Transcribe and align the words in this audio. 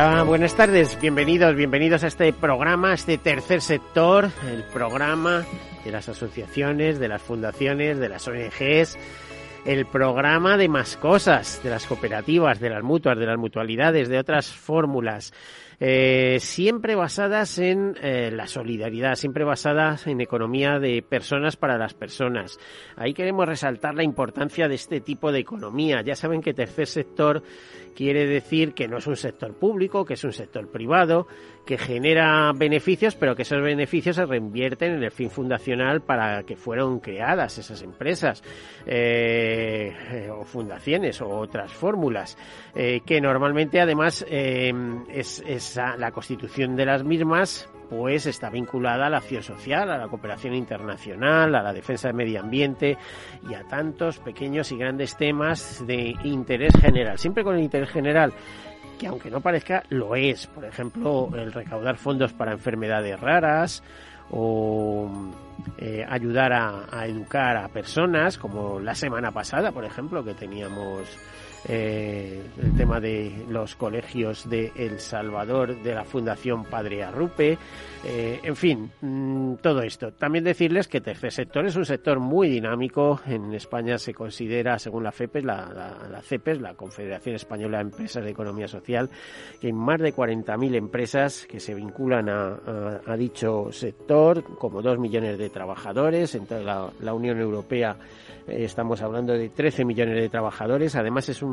Hola, 0.00 0.22
buenas 0.22 0.54
tardes, 0.54 0.96
bienvenidos, 1.00 1.56
bienvenidos 1.56 2.04
a 2.04 2.06
este 2.06 2.32
programa, 2.32 2.92
a 2.92 2.94
este 2.94 3.18
tercer 3.18 3.60
sector, 3.60 4.30
el 4.48 4.62
programa 4.72 5.44
de 5.84 5.90
las 5.90 6.08
asociaciones, 6.08 7.00
de 7.00 7.08
las 7.08 7.20
fundaciones, 7.20 7.98
de 7.98 8.08
las 8.08 8.28
ONGs, 8.28 8.96
el 9.66 9.86
programa 9.86 10.56
de 10.56 10.68
más 10.68 10.96
cosas, 10.96 11.60
de 11.64 11.70
las 11.70 11.84
cooperativas, 11.84 12.60
de 12.60 12.70
las 12.70 12.84
mutuas, 12.84 13.18
de 13.18 13.26
las 13.26 13.38
mutualidades, 13.38 14.08
de 14.08 14.20
otras 14.20 14.52
fórmulas. 14.52 15.32
Eh, 15.80 16.38
siempre 16.40 16.96
basadas 16.96 17.58
en 17.58 17.96
eh, 18.00 18.30
la 18.32 18.46
solidaridad, 18.48 19.14
siempre 19.14 19.44
basadas 19.44 20.06
en 20.06 20.20
economía 20.20 20.78
de 20.78 21.02
personas 21.02 21.56
para 21.56 21.78
las 21.78 21.94
personas. 21.94 22.58
Ahí 22.96 23.14
queremos 23.14 23.46
resaltar 23.46 23.94
la 23.94 24.02
importancia 24.02 24.68
de 24.68 24.74
este 24.76 25.00
tipo 25.00 25.30
de 25.30 25.40
economía. 25.40 26.02
Ya 26.02 26.14
saben 26.16 26.40
que 26.40 26.54
tercer 26.54 26.86
sector 26.86 27.42
quiere 27.98 28.28
decir 28.28 28.74
que 28.74 28.86
no 28.86 28.98
es 28.98 29.08
un 29.08 29.16
sector 29.16 29.54
público, 29.54 30.04
que 30.04 30.14
es 30.14 30.22
un 30.22 30.32
sector 30.32 30.70
privado, 30.70 31.26
que 31.66 31.76
genera 31.76 32.52
beneficios, 32.54 33.16
pero 33.16 33.34
que 33.34 33.42
esos 33.42 33.60
beneficios 33.60 34.14
se 34.14 34.24
reinvierten 34.24 34.92
en 34.92 35.02
el 35.02 35.10
fin 35.10 35.32
fundacional 35.32 36.00
para 36.02 36.44
que 36.44 36.54
fueron 36.54 37.00
creadas 37.00 37.58
esas 37.58 37.82
empresas 37.82 38.44
eh, 38.86 39.92
eh 40.12 40.30
o 40.30 40.44
fundaciones 40.44 41.20
o 41.20 41.28
otras 41.28 41.72
fórmulas, 41.72 42.38
eh, 42.72 43.00
que 43.04 43.20
normalmente 43.20 43.80
además 43.80 44.24
eh, 44.28 44.72
es, 45.08 45.42
es 45.44 45.74
la 45.74 46.12
constitución 46.12 46.76
de 46.76 46.86
las 46.86 47.02
mismas 47.02 47.68
pues 47.88 48.26
está 48.26 48.50
vinculada 48.50 49.06
a 49.06 49.10
la 49.10 49.18
acción 49.18 49.42
social, 49.42 49.90
a 49.90 49.98
la 49.98 50.08
cooperación 50.08 50.54
internacional, 50.54 51.54
a 51.54 51.62
la 51.62 51.72
defensa 51.72 52.08
del 52.08 52.16
medio 52.16 52.40
ambiente 52.40 52.96
y 53.48 53.54
a 53.54 53.64
tantos 53.64 54.18
pequeños 54.18 54.70
y 54.72 54.76
grandes 54.76 55.16
temas 55.16 55.84
de 55.86 56.14
interés 56.24 56.74
general. 56.80 57.18
Siempre 57.18 57.44
con 57.44 57.56
el 57.56 57.62
interés 57.62 57.90
general 57.90 58.32
que 58.98 59.06
aunque 59.06 59.30
no 59.30 59.40
parezca, 59.40 59.84
lo 59.90 60.16
es. 60.16 60.48
Por 60.48 60.64
ejemplo, 60.64 61.30
el 61.34 61.52
recaudar 61.52 61.96
fondos 61.96 62.32
para 62.32 62.52
enfermedades 62.52 63.18
raras 63.20 63.82
o 64.30 65.08
eh, 65.78 66.04
ayudar 66.06 66.52
a, 66.52 66.86
a, 66.90 67.06
educar 67.06 67.56
a 67.56 67.68
personas, 67.68 68.36
como 68.36 68.80
la 68.80 68.94
semana 68.94 69.30
pasada, 69.30 69.72
por 69.72 69.84
ejemplo, 69.84 70.24
que 70.24 70.34
teníamos 70.34 71.16
eh, 71.66 72.42
el 72.62 72.76
tema 72.76 73.00
de 73.00 73.44
los 73.48 73.74
colegios 73.74 74.48
de 74.48 74.72
El 74.76 75.00
Salvador, 75.00 75.82
de 75.82 75.94
la 75.94 76.04
Fundación 76.04 76.64
Padre 76.64 77.02
Arrupe, 77.02 77.58
eh, 78.04 78.40
en 78.42 78.56
fin, 78.56 78.90
mmm, 79.00 79.54
todo 79.56 79.82
esto. 79.82 80.12
También 80.12 80.44
decirles 80.44 80.86
que 80.86 81.00
tercer 81.00 81.32
sector 81.32 81.66
es 81.66 81.74
un 81.76 81.84
sector 81.84 82.20
muy 82.20 82.48
dinámico. 82.48 83.20
En 83.26 83.52
España 83.54 83.98
se 83.98 84.14
considera, 84.14 84.78
según 84.78 85.02
la 85.02 85.12
FEPES, 85.12 85.44
la, 85.44 85.68
la, 85.74 86.08
la 86.08 86.22
CEPES, 86.22 86.60
la 86.60 86.74
Confederación 86.74 87.34
Española 87.34 87.78
de 87.78 87.84
Empresas 87.84 88.24
de 88.24 88.30
Economía 88.30 88.68
Social, 88.68 89.10
que 89.60 89.68
hay 89.68 89.72
más 89.72 90.00
de 90.00 90.14
40.000 90.14 90.76
empresas 90.76 91.46
que 91.46 91.58
se 91.58 91.74
vinculan 91.74 92.28
a, 92.28 93.16
dicho 93.16 93.72
sector, 93.72 94.44
como 94.58 94.80
dos 94.80 94.98
millones 94.98 95.38
de 95.38 95.50
trabajadores. 95.50 96.34
En 96.34 96.46
toda 96.46 96.60
la, 96.60 96.90
la 97.00 97.14
Unión 97.14 97.40
Europea 97.40 97.96
eh, 98.46 98.64
estamos 98.64 99.02
hablando 99.02 99.32
de 99.32 99.48
13 99.48 99.84
millones 99.84 100.16
de 100.16 100.28
trabajadores. 100.28 100.96
Además 100.96 101.28
es 101.28 101.42
un, 101.42 101.47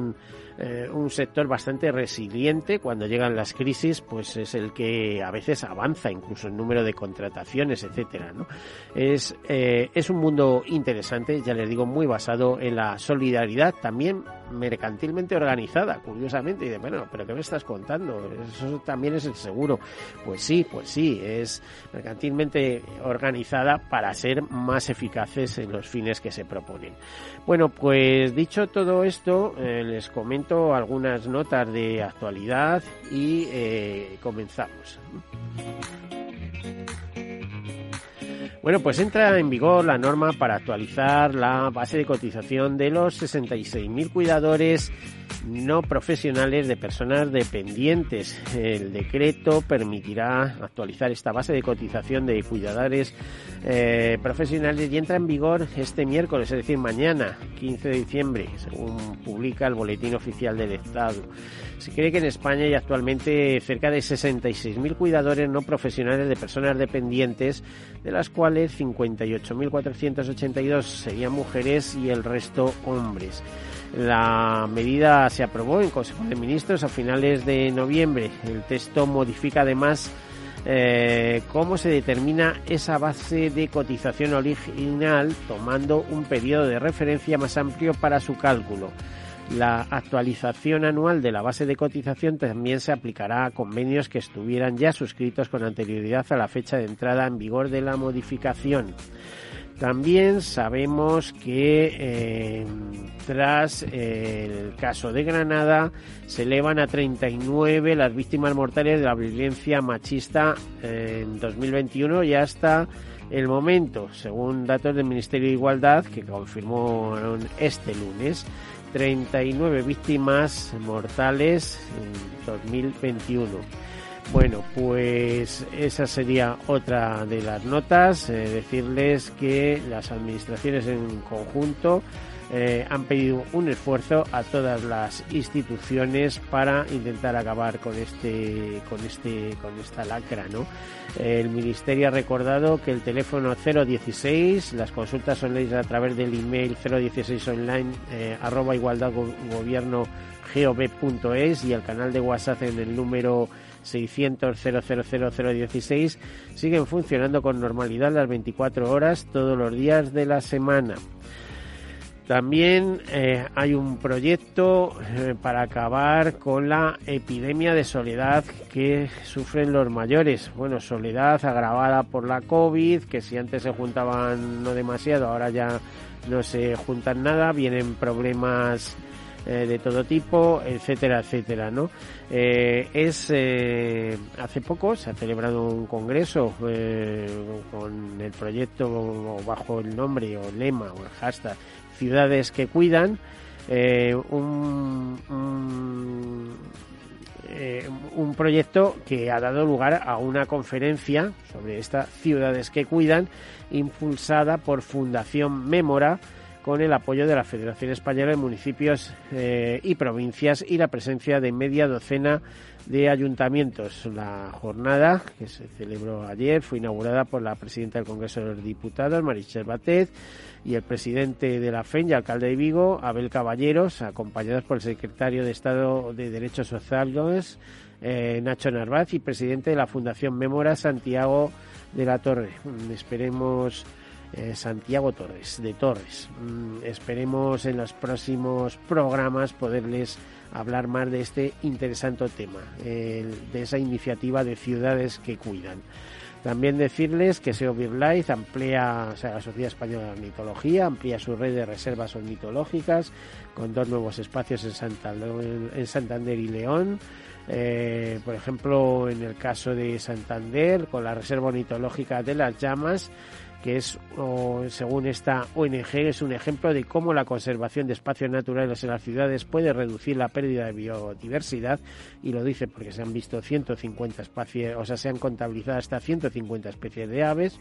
eh, 0.58 0.88
un 0.92 1.10
sector 1.10 1.48
bastante 1.48 1.92
resiliente. 1.92 2.80
Cuando 2.80 3.08
llegan 3.08 3.36
las 3.36 3.54
crisis, 3.54 4.02
pues 4.02 4.38
es 4.38 4.56
el 4.56 4.72
que 4.72 5.22
a 5.22 5.30
veces 5.32 5.64
avanza 5.64 6.10
incluso 6.10 6.48
en 6.48 6.56
número 6.56 6.84
de 6.84 6.94
contrataciones, 6.94 7.84
etcétera. 7.84 8.32
¿no? 8.32 8.48
Es, 8.96 9.36
eh, 9.50 9.90
es 9.94 10.10
un 10.10 10.18
mundo 10.18 10.64
interesante, 10.66 11.42
ya 11.42 11.54
les 11.54 11.70
digo, 11.70 11.86
muy 11.86 12.06
basado 12.06 12.60
en 12.60 12.76
la 12.76 12.98
solidaridad, 12.98 13.76
también 13.82 14.24
mercantilmente 14.52 15.36
organizada, 15.36 16.00
curiosamente. 16.00 16.66
Y 16.66 16.70
de, 16.70 16.78
bueno, 16.78 17.08
pero 17.12 17.26
¿qué 17.26 17.34
me 17.34 17.42
estás 17.42 17.64
contando? 17.64 18.32
Eso 18.48 18.80
también 18.86 19.16
es 19.16 19.26
el 19.26 19.36
seguro. 19.36 19.80
Pues 20.24 20.42
sí, 20.42 20.66
pues 20.70 20.90
sí, 20.90 21.22
es 21.24 21.62
mercantilmente 21.94 22.82
organizada 23.04 23.78
para 23.78 24.14
ser 24.14 24.42
más 24.44 24.90
eficaces 24.90 25.58
en 25.58 25.72
los 25.72 25.88
fines 25.88 26.22
que 26.22 26.32
se 26.32 26.46
proponen. 26.46 26.94
Bueno, 27.46 27.70
pues 27.70 28.36
dicho 28.36 28.68
todo 28.68 29.04
esto, 29.04 29.54
eh, 29.58 29.84
les 29.84 30.10
comento 30.10 30.74
algunas 30.74 31.28
notas 31.28 31.72
de 31.72 32.04
actualidad 32.04 32.84
y 33.12 33.48
eh, 33.52 34.18
comenzamos. 34.22 35.00
Bueno, 38.66 38.80
pues 38.80 38.98
entra 38.98 39.38
en 39.38 39.48
vigor 39.48 39.86
la 39.86 40.00
norma 40.00 40.32
para 40.34 40.56
actualizar 40.56 41.36
la 41.36 41.70
base 41.70 41.98
de 41.98 42.06
cotización 42.06 42.78
de 42.78 42.90
los 42.90 43.22
66.000 43.22 44.12
cuidadores 44.12 44.92
no 45.46 45.84
profesionales 45.84 46.68
de 46.68 46.76
personas 46.76 47.32
dependientes. 47.32 48.42
El 48.56 48.92
decreto 48.92 49.62
permitirá 49.62 50.58
actualizar 50.62 51.12
esta 51.12 51.32
base 51.32 51.54
de 51.54 51.62
cotización 51.62 52.26
de 52.26 52.42
cuidadores 52.42 53.14
eh, 53.64 54.18
profesionales 54.24 54.92
y 54.92 54.98
entra 54.98 55.16
en 55.16 55.28
vigor 55.28 55.68
este 55.78 56.06
miércoles, 56.06 56.52
es 56.52 56.58
decir, 56.58 56.80
mañana, 56.80 57.38
15 57.60 57.90
de 57.90 57.96
diciembre, 57.96 58.50
según 58.58 59.18
publica 59.24 59.68
el 59.68 59.76
Boletín 59.76 60.16
Oficial 60.16 60.58
del 60.58 60.72
Estado. 60.72 61.22
Se 61.78 61.92
cree 61.92 62.12
que 62.12 62.18
en 62.18 62.26
España 62.26 62.64
hay 62.64 62.74
actualmente 62.74 63.60
cerca 63.62 63.92
de 63.92 64.00
66.000 64.00 64.96
cuidadores 64.96 65.50
no 65.50 65.62
profesionales 65.62 66.28
de 66.28 66.36
personas 66.36 66.78
dependientes, 66.78 67.64
de 68.04 68.12
las 68.12 68.30
cuales 68.30 68.55
58.482 68.56 70.82
serían 70.82 71.32
mujeres 71.32 71.96
y 71.96 72.10
el 72.10 72.24
resto 72.24 72.74
hombres. 72.86 73.44
La 73.98 74.68
medida 74.72 75.30
se 75.30 75.44
aprobó 75.44 75.82
en 75.82 75.90
Consejo 75.90 76.24
de 76.24 76.36
Ministros 76.36 76.84
a 76.84 76.90
finales 76.90 77.46
de 77.46 77.72
noviembre. 77.72 78.32
El 78.46 78.64
texto 78.64 79.06
modifica 79.06 79.62
además 79.62 80.12
eh, 80.66 81.44
cómo 81.52 81.78
se 81.78 81.90
determina 81.90 82.62
esa 82.66 82.98
base 82.98 83.52
de 83.52 83.68
cotización 83.68 84.34
original 84.34 85.36
tomando 85.48 86.04
un 86.10 86.24
periodo 86.24 86.68
de 86.68 86.80
referencia 86.80 87.38
más 87.38 87.56
amplio 87.58 87.94
para 87.94 88.20
su 88.20 88.36
cálculo. 88.36 88.90
La 89.52 89.82
actualización 89.90 90.86
anual 90.86 91.22
de 91.22 91.32
la 91.32 91.42
base 91.42 91.66
de 91.66 91.76
cotización 91.76 92.38
también 92.38 92.80
se 92.80 92.92
aplicará 92.92 93.46
a 93.46 93.52
convenios 93.52 94.10
que 94.10 94.18
estuvieran 94.18 94.76
ya 94.78 94.92
suscritos 94.92 95.50
con 95.50 95.64
anterioridad 95.64 96.26
a 96.30 96.38
la 96.38 96.48
fecha 96.48 96.78
de 96.78 96.86
entrada 96.86 97.28
en 97.28 97.38
vigor 97.38 97.70
de 97.70 97.82
la 97.82 97.96
modificación. 97.96 98.96
También 99.80 100.42
sabemos 100.42 101.34
que 101.34 101.96
eh, 102.00 102.66
tras 103.28 103.84
el 103.84 104.74
caso 104.78 105.12
de 105.12 105.24
Granada 105.24 105.92
se 106.28 106.44
elevan 106.44 106.80
a 106.80 106.88
39 106.88 107.96
las 107.96 108.16
víctimas 108.16 108.56
mortales 108.56 109.00
de 109.00 109.06
la 109.06 109.16
violencia 109.16 109.82
machista 109.82 110.56
en 110.82 111.40
2021 111.40 112.24
y 112.24 112.36
hasta 112.36 112.88
el 113.30 113.48
momento, 113.48 114.08
según 114.14 114.66
datos 114.66 114.96
del 114.96 115.06
Ministerio 115.06 115.48
de 115.48 115.56
Igualdad 115.56 116.06
que 116.06 116.24
confirmó 116.24 117.16
este 117.60 117.94
lunes, 117.96 118.46
39 118.96 119.82
víctimas 119.82 120.74
mortales 120.80 121.78
en 122.02 122.46
2021. 122.46 123.46
Bueno, 124.32 124.64
pues 124.74 125.68
esa 125.78 126.08
sería 126.08 126.56
otra 126.68 127.26
de 127.26 127.42
las 127.42 127.66
notas. 127.66 128.30
Eh, 128.30 128.48
decirles 128.48 129.34
que 129.38 129.82
las 129.90 130.14
administraciones 130.14 130.88
en 130.88 131.20
conjunto 131.30 132.04
eh, 132.52 132.86
han 132.90 133.06
pedido 133.06 133.44
un 133.54 133.70
esfuerzo 133.70 134.24
a 134.32 134.44
todas 134.44 134.84
las 134.84 135.24
instituciones 135.32 136.40
para 136.52 136.86
intentar 136.92 137.36
acabar 137.36 137.80
con 137.80 137.96
este 137.96 138.82
con 138.90 139.00
este 139.06 139.56
con 139.62 139.78
esta 139.80 140.06
lacra 140.06 140.46
no 140.52 140.66
el 141.20 141.50
ministerio 141.50 142.08
ha 142.08 142.12
recordado 142.12 142.82
que 142.82 142.92
el 142.92 143.02
teléfono 143.02 143.56
016 143.56 144.74
las 144.74 144.92
consultas 144.92 145.42
online 145.44 145.76
a 145.76 145.84
través 145.84 146.16
del 146.16 146.34
email 146.34 146.78
016 146.84 147.48
online 147.48 147.92
eh, 148.12 148.38
arroba 148.42 148.76
igualdad 148.76 149.12
gobierno 149.52 150.06
gov.es 150.54 151.64
y 151.66 151.74
el 151.74 151.84
canal 151.84 152.14
de 152.14 152.20
WhatsApp 152.20 152.64
en 152.64 152.80
el 152.80 152.96
número 152.96 153.50
600 153.84 154.58
000 154.60 154.82
siguen 156.56 156.86
funcionando 156.86 157.42
con 157.42 157.60
normalidad 157.60 158.12
las 158.12 158.28
24 158.28 158.90
horas 158.90 159.28
todos 159.32 159.58
los 159.58 159.74
días 159.74 160.14
de 160.14 160.26
la 160.26 160.42
semana. 160.42 160.96
También 162.28 163.02
eh, 163.12 163.46
hay 163.54 163.76
un 163.76 163.98
proyecto 163.98 164.98
eh, 165.16 165.36
para 165.40 165.62
acabar 165.62 166.40
con 166.40 166.70
la 166.70 166.98
epidemia 167.06 167.76
de 167.76 167.84
soledad 167.84 168.44
que 168.74 169.10
sufren 169.24 169.72
los 169.72 169.92
mayores. 169.92 170.52
Bueno, 170.56 170.80
soledad 170.80 171.44
agravada 171.46 172.02
por 172.02 172.28
la 172.28 172.42
COVID, 172.42 173.04
que 173.04 173.22
si 173.22 173.38
antes 173.38 173.62
se 173.62 173.72
juntaban 173.72 174.64
no 174.64 174.74
demasiado, 174.74 175.28
ahora 175.28 175.52
ya 175.52 175.80
no 176.28 176.42
se 176.42 176.76
juntan 176.76 177.22
nada, 177.22 177.52
vienen 177.52 177.94
problemas 177.94 178.98
eh, 179.46 179.68
de 179.68 179.78
todo 179.78 180.04
tipo, 180.04 180.64
etcétera, 180.66 181.20
etcétera, 181.20 181.70
¿no? 181.70 181.92
Es 182.28 183.26
hace 183.30 184.62
poco 184.66 184.96
se 184.96 185.12
ha 185.12 185.14
celebrado 185.14 185.68
un 185.68 185.86
congreso 185.86 186.54
con 187.70 188.20
el 188.20 188.32
proyecto 188.32 189.38
bajo 189.46 189.80
el 189.80 189.96
nombre 189.96 190.36
o 190.38 190.52
lema 190.58 190.92
o 190.92 191.04
el 191.04 191.10
hashtag 191.20 191.56
ciudades 191.96 192.52
que 192.52 192.68
cuidan, 192.68 193.20
un, 193.68 195.18
un 198.16 198.36
proyecto 198.36 198.96
que 199.06 199.32
ha 199.32 199.40
dado 199.40 199.66
lugar 199.66 200.02
a 200.06 200.18
una 200.18 200.46
conferencia 200.46 201.32
sobre 201.52 201.80
estas 201.80 202.10
ciudades 202.10 202.70
que 202.70 202.86
cuidan, 202.86 203.28
impulsada 203.72 204.58
por 204.58 204.82
Fundación 204.82 205.68
Mémora, 205.70 206.20
con 206.66 206.82
el 206.82 206.92
apoyo 206.94 207.28
de 207.28 207.36
la 207.36 207.44
Federación 207.44 207.92
Española 207.92 208.32
de 208.32 208.38
Municipios 208.38 209.14
eh, 209.32 209.80
y 209.84 209.94
Provincias 209.94 210.66
y 210.68 210.80
la 210.80 210.88
presencia 210.88 211.40
de 211.40 211.52
media 211.52 211.88
docena 211.88 212.42
de 212.88 213.08
ayuntamientos. 213.08 214.08
La 214.08 214.50
jornada, 214.52 215.22
que 215.38 215.46
se 215.48 215.68
celebró 215.78 216.26
ayer, 216.26 216.64
fue 216.64 216.80
inaugurada 216.80 217.24
por 217.26 217.44
la 217.44 217.54
presidenta 217.54 218.00
del 218.00 218.08
Congreso 218.08 218.40
de 218.40 218.48
los 218.48 218.64
Diputados, 218.64 219.22
Marichel 219.22 219.64
Batet, 219.64 220.10
y 220.66 220.74
el 220.74 220.82
presidente 220.82 221.60
de 221.60 221.72
la 221.72 221.84
FEN 221.84 222.10
y 222.10 222.14
alcalde 222.14 222.48
de 222.48 222.56
Vigo, 222.56 223.00
Abel 223.04 223.30
Caballeros, 223.30 224.02
acompañados 224.02 224.64
por 224.64 224.78
el 224.78 224.82
secretario 224.82 225.46
de 225.46 225.52
Estado 225.52 226.12
de 226.12 226.32
Derechos 226.32 226.68
Sociales, 226.68 227.60
eh, 228.02 228.42
Nacho 228.44 228.72
Narvaz, 228.72 229.14
y 229.14 229.20
presidente 229.20 229.70
de 229.70 229.76
la 229.76 229.86
Fundación 229.86 230.36
Mémora, 230.36 230.76
Santiago 230.76 231.52
de 231.94 232.06
la 232.06 232.18
Torre. 232.18 232.50
Esperemos 232.92 233.86
eh, 234.34 234.56
Santiago 234.56 235.12
Torres, 235.12 235.62
de 235.62 235.76
Torres. 235.76 236.30
Mm, 236.42 236.84
esperemos 236.84 237.68
en 237.68 237.78
los 237.78 237.94
próximos 237.94 238.78
programas 238.90 239.54
poderles 239.54 240.18
hablar 240.52 240.88
más 240.88 241.12
de 241.12 241.22
este 241.22 241.54
interesante 241.62 242.28
tema, 242.30 242.62
de 242.82 243.62
esa 243.62 243.78
iniciativa 243.78 244.44
de 244.44 244.56
ciudades 244.56 245.20
que 245.20 245.38
cuidan. 245.38 245.82
También 246.46 246.78
decirles 246.78 247.40
que 247.40 247.56
SEO 247.56 247.74
Life 247.74 248.32
amplía, 248.32 249.10
o 249.12 249.18
sea, 249.18 249.34
la 249.34 249.42
Sociedad 249.42 249.70
Española 249.70 250.06
de 250.06 250.12
Ornitología 250.12 250.86
amplía 250.86 251.18
su 251.18 251.36
red 251.36 251.56
de 251.56 251.66
reservas 251.66 252.16
ornitológicas 252.16 253.12
con 253.56 253.74
dos 253.74 253.90
nuevos 253.90 254.20
espacios 254.20 254.64
en, 254.64 255.72
en 255.76 255.88
Santander 255.88 256.38
y 256.38 256.48
León. 256.48 257.00
Eh, 257.48 258.20
por 258.24 258.36
ejemplo, 258.36 259.10
en 259.10 259.24
el 259.24 259.36
caso 259.38 259.74
de 259.74 259.98
Santander, 259.98 260.86
con 260.86 261.04
la 261.04 261.16
Reserva 261.16 261.48
Ornitológica 261.48 262.22
de 262.22 262.36
las 262.36 262.56
Llamas, 262.60 263.10
que 263.66 263.78
es, 263.78 263.98
según 264.68 265.08
esta 265.08 265.48
ONG, 265.56 265.96
es 265.96 266.22
un 266.22 266.34
ejemplo 266.34 266.72
de 266.72 266.84
cómo 266.84 267.16
la 267.16 267.26
conservación 267.26 267.88
de 267.88 267.94
espacios 267.94 268.30
naturales 268.30 268.84
en 268.84 268.92
las 268.92 269.02
ciudades 269.02 269.44
puede 269.44 269.74
reducir 269.74 270.18
la 270.18 270.28
pérdida 270.28 270.68
de 270.68 270.72
biodiversidad, 270.72 271.80
y 272.22 272.32
lo 272.32 272.44
dice 272.44 272.68
porque 272.68 272.92
se 272.92 273.02
han 273.02 273.12
visto 273.12 273.42
150 273.42 274.22
especies, 274.22 274.76
o 274.76 274.86
sea, 274.86 274.98
se 274.98 275.10
han 275.10 275.18
contabilizado 275.18 275.80
hasta 275.80 276.00
150 276.00 276.70
especies 276.70 277.10
de 277.10 277.24
aves, 277.24 277.60